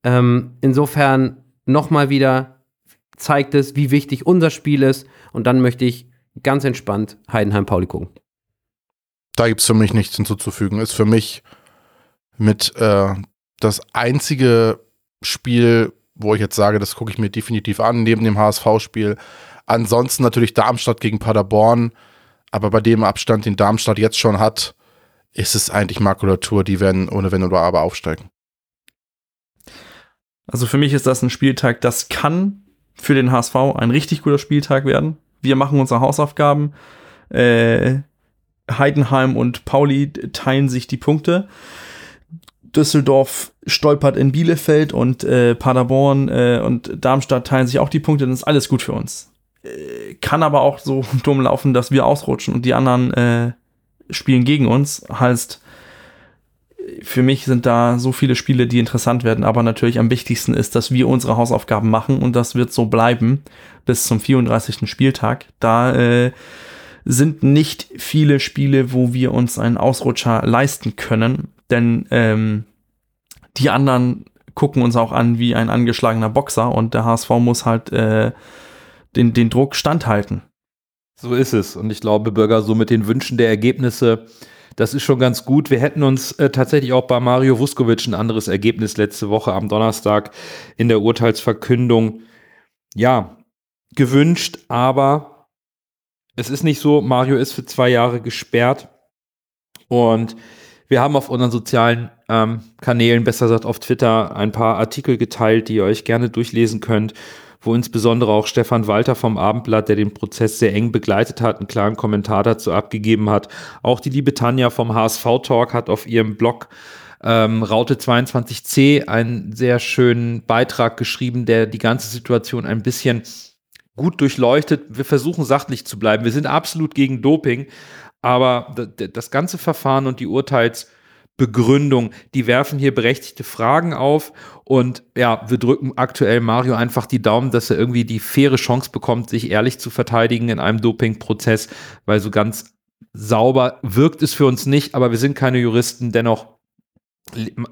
Ähm, 0.04 0.52
insofern 0.60 1.44
nochmal 1.64 2.10
wieder 2.10 2.60
zeigt 3.16 3.54
es, 3.54 3.76
wie 3.76 3.90
wichtig 3.90 4.26
unser 4.26 4.50
Spiel 4.50 4.82
ist. 4.82 5.06
Und 5.32 5.46
dann 5.46 5.60
möchte 5.60 5.84
ich 5.84 6.08
ganz 6.42 6.64
entspannt 6.64 7.18
Heidenheim-Pauli 7.32 7.86
gucken. 7.86 8.10
Da 9.36 9.48
gibt 9.48 9.60
es 9.60 9.66
für 9.66 9.74
mich 9.74 9.92
nichts 9.92 10.16
hinzuzufügen. 10.16 10.78
Ist 10.78 10.92
für 10.92 11.04
mich 11.04 11.42
mit 12.38 12.74
äh, 12.76 13.14
das 13.60 13.80
einzige 13.92 14.80
Spiel, 15.22 15.92
wo 16.14 16.34
ich 16.34 16.40
jetzt 16.40 16.56
sage, 16.56 16.78
das 16.78 16.94
gucke 16.96 17.12
ich 17.12 17.18
mir 17.18 17.30
definitiv 17.30 17.80
an, 17.80 18.02
neben 18.02 18.24
dem 18.24 18.38
HSV-Spiel. 18.38 19.16
Ansonsten 19.66 20.22
natürlich 20.22 20.54
Darmstadt 20.54 21.00
gegen 21.00 21.18
Paderborn. 21.18 21.92
Aber 22.50 22.70
bei 22.70 22.80
dem 22.80 23.04
Abstand, 23.04 23.44
den 23.44 23.56
Darmstadt 23.56 23.98
jetzt 23.98 24.18
schon 24.18 24.38
hat, 24.38 24.74
ist 25.32 25.54
es 25.54 25.68
eigentlich 25.68 26.00
Makulatur, 26.00 26.64
die 26.64 26.80
werden 26.80 27.08
ohne 27.08 27.32
Wenn 27.32 27.42
oder 27.42 27.60
Aber 27.60 27.82
aufsteigen. 27.82 28.30
Also 30.46 30.66
für 30.66 30.78
mich 30.78 30.92
ist 30.92 31.06
das 31.06 31.22
ein 31.22 31.30
Spieltag, 31.30 31.80
das 31.80 32.08
kann 32.08 32.62
für 32.94 33.14
den 33.14 33.30
HSV 33.30 33.54
ein 33.76 33.90
richtig 33.90 34.22
guter 34.22 34.38
Spieltag 34.38 34.84
werden. 34.84 35.18
Wir 35.42 35.56
machen 35.56 35.80
unsere 35.80 36.00
Hausaufgaben. 36.00 36.72
Äh, 37.28 37.98
Heidenheim 38.70 39.36
und 39.36 39.64
Pauli 39.64 40.12
teilen 40.12 40.68
sich 40.68 40.86
die 40.86 40.96
Punkte. 40.96 41.48
Düsseldorf 42.76 43.52
stolpert 43.66 44.16
in 44.16 44.32
Bielefeld 44.32 44.92
und 44.92 45.24
äh, 45.24 45.54
Paderborn 45.54 46.28
äh, 46.28 46.60
und 46.64 46.92
Darmstadt 47.04 47.46
teilen 47.46 47.66
sich 47.66 47.78
auch 47.78 47.88
die 47.88 48.00
Punkte, 48.00 48.24
dann 48.24 48.34
ist 48.34 48.44
alles 48.44 48.68
gut 48.68 48.82
für 48.82 48.92
uns. 48.92 49.32
Äh, 49.62 50.14
kann 50.20 50.42
aber 50.42 50.60
auch 50.60 50.78
so 50.78 51.04
dumm 51.22 51.40
laufen, 51.40 51.74
dass 51.74 51.90
wir 51.90 52.06
ausrutschen 52.06 52.54
und 52.54 52.64
die 52.64 52.74
anderen 52.74 53.12
äh, 53.14 53.52
spielen 54.10 54.44
gegen 54.44 54.66
uns. 54.66 55.04
Heißt, 55.12 55.60
für 57.02 57.22
mich 57.22 57.44
sind 57.44 57.66
da 57.66 57.98
so 57.98 58.12
viele 58.12 58.36
Spiele, 58.36 58.66
die 58.66 58.78
interessant 58.78 59.24
werden, 59.24 59.44
aber 59.44 59.62
natürlich 59.62 59.98
am 59.98 60.10
wichtigsten 60.10 60.54
ist, 60.54 60.74
dass 60.76 60.92
wir 60.92 61.08
unsere 61.08 61.36
Hausaufgaben 61.36 61.90
machen 61.90 62.18
und 62.18 62.36
das 62.36 62.54
wird 62.54 62.72
so 62.72 62.86
bleiben 62.86 63.42
bis 63.84 64.04
zum 64.04 64.20
34. 64.20 64.88
Spieltag. 64.88 65.46
Da 65.58 65.94
äh, 65.94 66.32
sind 67.04 67.42
nicht 67.42 67.88
viele 67.96 68.40
Spiele, 68.40 68.92
wo 68.92 69.12
wir 69.12 69.32
uns 69.32 69.58
einen 69.58 69.78
Ausrutscher 69.78 70.42
leisten 70.44 70.96
können, 70.96 71.48
denn 71.70 72.06
ähm, 72.10 72.64
die 73.56 73.70
anderen 73.70 74.24
gucken 74.54 74.82
uns 74.82 74.96
auch 74.96 75.12
an 75.12 75.38
wie 75.38 75.54
ein 75.54 75.70
angeschlagener 75.70 76.30
Boxer 76.30 76.72
und 76.72 76.94
der 76.94 77.04
HSV 77.04 77.30
muss 77.30 77.64
halt 77.64 77.92
äh, 77.92 78.32
den, 79.14 79.32
den 79.32 79.50
Druck 79.50 79.76
standhalten. 79.76 80.42
So 81.20 81.34
ist 81.34 81.54
es. 81.54 81.76
Und 81.76 81.90
ich 81.90 82.00
glaube, 82.00 82.32
Bürger, 82.32 82.62
so 82.62 82.74
mit 82.74 82.90
den 82.90 83.06
Wünschen 83.06 83.38
der 83.38 83.48
Ergebnisse, 83.48 84.26
das 84.76 84.92
ist 84.92 85.02
schon 85.02 85.18
ganz 85.18 85.44
gut. 85.46 85.70
Wir 85.70 85.80
hätten 85.80 86.02
uns 86.02 86.32
äh, 86.32 86.50
tatsächlich 86.50 86.92
auch 86.92 87.06
bei 87.06 87.18
Mario 87.20 87.58
Vuskovic 87.58 88.06
ein 88.06 88.14
anderes 88.14 88.48
Ergebnis 88.48 88.98
letzte 88.98 89.30
Woche 89.30 89.54
am 89.54 89.68
Donnerstag 89.68 90.30
in 90.76 90.88
der 90.88 91.00
Urteilsverkündung, 91.00 92.20
ja, 92.94 93.38
gewünscht. 93.94 94.58
Aber 94.68 95.48
es 96.36 96.50
ist 96.50 96.62
nicht 96.62 96.80
so. 96.80 97.00
Mario 97.00 97.36
ist 97.36 97.52
für 97.52 97.64
zwei 97.64 97.88
Jahre 97.88 98.20
gesperrt. 98.20 98.88
Und 99.88 100.36
wir 100.88 101.00
haben 101.00 101.16
auf 101.16 101.28
unseren 101.28 101.50
sozialen 101.50 102.10
ähm, 102.28 102.60
Kanälen, 102.80 103.24
besser 103.24 103.46
gesagt 103.46 103.66
auf 103.66 103.78
Twitter, 103.80 104.36
ein 104.36 104.52
paar 104.52 104.76
Artikel 104.76 105.16
geteilt, 105.16 105.68
die 105.68 105.76
ihr 105.76 105.84
euch 105.84 106.04
gerne 106.04 106.30
durchlesen 106.30 106.80
könnt 106.80 107.14
wo 107.66 107.74
insbesondere 107.74 108.30
auch 108.30 108.46
Stefan 108.46 108.86
Walter 108.86 109.14
vom 109.14 109.36
Abendblatt, 109.36 109.88
der 109.88 109.96
den 109.96 110.14
Prozess 110.14 110.58
sehr 110.58 110.72
eng 110.72 110.92
begleitet 110.92 111.40
hat, 111.40 111.58
einen 111.58 111.66
klaren 111.66 111.96
Kommentar 111.96 112.42
dazu 112.42 112.72
abgegeben 112.72 113.28
hat. 113.28 113.48
Auch 113.82 114.00
die 114.00 114.10
liebe 114.10 114.32
Tanja 114.32 114.70
vom 114.70 114.94
HSV 114.94 115.24
Talk 115.42 115.74
hat 115.74 115.90
auf 115.90 116.06
ihrem 116.06 116.36
Blog 116.36 116.68
ähm, 117.22 117.62
Raute 117.62 117.94
22c 117.94 119.08
einen 119.08 119.52
sehr 119.54 119.78
schönen 119.78 120.44
Beitrag 120.46 120.96
geschrieben, 120.96 121.44
der 121.44 121.66
die 121.66 121.78
ganze 121.78 122.08
Situation 122.08 122.66
ein 122.66 122.82
bisschen 122.82 123.22
gut 123.96 124.20
durchleuchtet. 124.20 124.84
Wir 124.90 125.04
versuchen 125.04 125.44
sachlich 125.44 125.86
zu 125.86 125.98
bleiben. 125.98 126.24
Wir 126.24 126.32
sind 126.32 126.46
absolut 126.46 126.94
gegen 126.94 127.22
Doping, 127.22 127.66
aber 128.22 128.74
das 128.96 129.30
ganze 129.30 129.58
Verfahren 129.58 130.06
und 130.06 130.20
die 130.20 130.26
Urteils 130.26 130.88
Begründung. 131.36 132.10
Die 132.34 132.46
werfen 132.46 132.78
hier 132.78 132.94
berechtigte 132.94 133.44
Fragen 133.44 133.92
auf. 133.92 134.32
Und 134.64 135.02
ja, 135.16 135.44
wir 135.48 135.58
drücken 135.58 135.92
aktuell 135.96 136.40
Mario 136.40 136.74
einfach 136.74 137.06
die 137.06 137.20
Daumen, 137.20 137.50
dass 137.50 137.70
er 137.70 137.78
irgendwie 137.78 138.04
die 138.04 138.20
faire 138.20 138.56
Chance 138.56 138.90
bekommt, 138.90 139.30
sich 139.30 139.50
ehrlich 139.50 139.78
zu 139.78 139.90
verteidigen 139.90 140.48
in 140.48 140.60
einem 140.60 140.80
Dopingprozess, 140.80 141.68
weil 142.06 142.20
so 142.20 142.30
ganz 142.30 142.74
sauber 143.12 143.80
wirkt 143.82 144.22
es 144.22 144.34
für 144.34 144.46
uns 144.46 144.66
nicht, 144.66 144.94
aber 144.94 145.10
wir 145.10 145.18
sind 145.18 145.34
keine 145.34 145.58
Juristen, 145.58 146.12
dennoch 146.12 146.56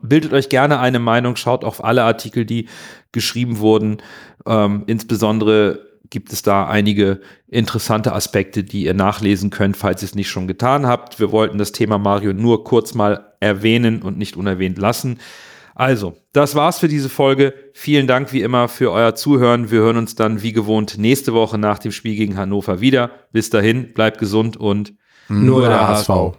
bildet 0.03 0.33
euch 0.33 0.49
gerne 0.49 0.81
eine 0.81 0.99
Meinung, 0.99 1.37
schaut 1.37 1.65
auf 1.65 1.85
alle 1.85 2.03
Artikel, 2.03 2.45
die 2.45 2.69
geschrieben 3.13 3.59
wurden, 3.59 3.99
ähm, 4.47 4.85
insbesondere 4.87 5.94
gibt 6.15 6.33
es 6.33 6.43
da 6.43 6.69
einige 6.69 7.21
interessante 7.49 8.13
Aspekte, 8.13 8.63
die 8.63 8.85
ihr 8.85 8.95
nachlesen 8.95 9.51
könnt, 9.51 9.77
falls 9.77 10.01
ihr 10.01 10.07
es 10.07 10.15
nicht 10.15 10.31
schon 10.31 10.47
getan 10.47 10.87
habt. 10.87 11.19
Wir 11.19 11.33
wollten 11.33 11.59
das 11.59 11.73
Thema 11.73 11.99
Mario 11.99 12.33
nur 12.33 12.63
kurz 12.63 12.95
mal 12.95 13.33
erwähnen 13.41 14.01
und 14.01 14.17
nicht 14.17 14.37
unerwähnt 14.37 14.79
lassen. 14.79 15.19
Also, 15.75 16.15
das 16.33 16.55
war's 16.55 16.79
für 16.79 16.87
diese 16.87 17.09
Folge. 17.09 17.53
Vielen 17.73 18.07
Dank 18.07 18.33
wie 18.33 18.43
immer 18.43 18.69
für 18.69 18.93
euer 18.93 19.17
Zuhören. 19.17 19.73
Wir 19.73 19.81
hören 19.81 19.97
uns 19.97 20.15
dann 20.15 20.41
wie 20.41 20.53
gewohnt 20.53 20.99
nächste 20.99 21.35
Woche 21.35 21.59
nach 21.59 21.81
dem 21.81 21.91
Spiel 21.91 22.15
gegen 22.15 22.37
Hannover 22.37 22.81
wieder. 22.81 23.11
Bis 23.33 23.51
dahin, 23.51 23.93
bleibt 23.93 24.19
gesund 24.19 24.57
und 24.57 24.95
nur 25.29 25.63
der 25.63 25.89
HSV. 25.89 26.39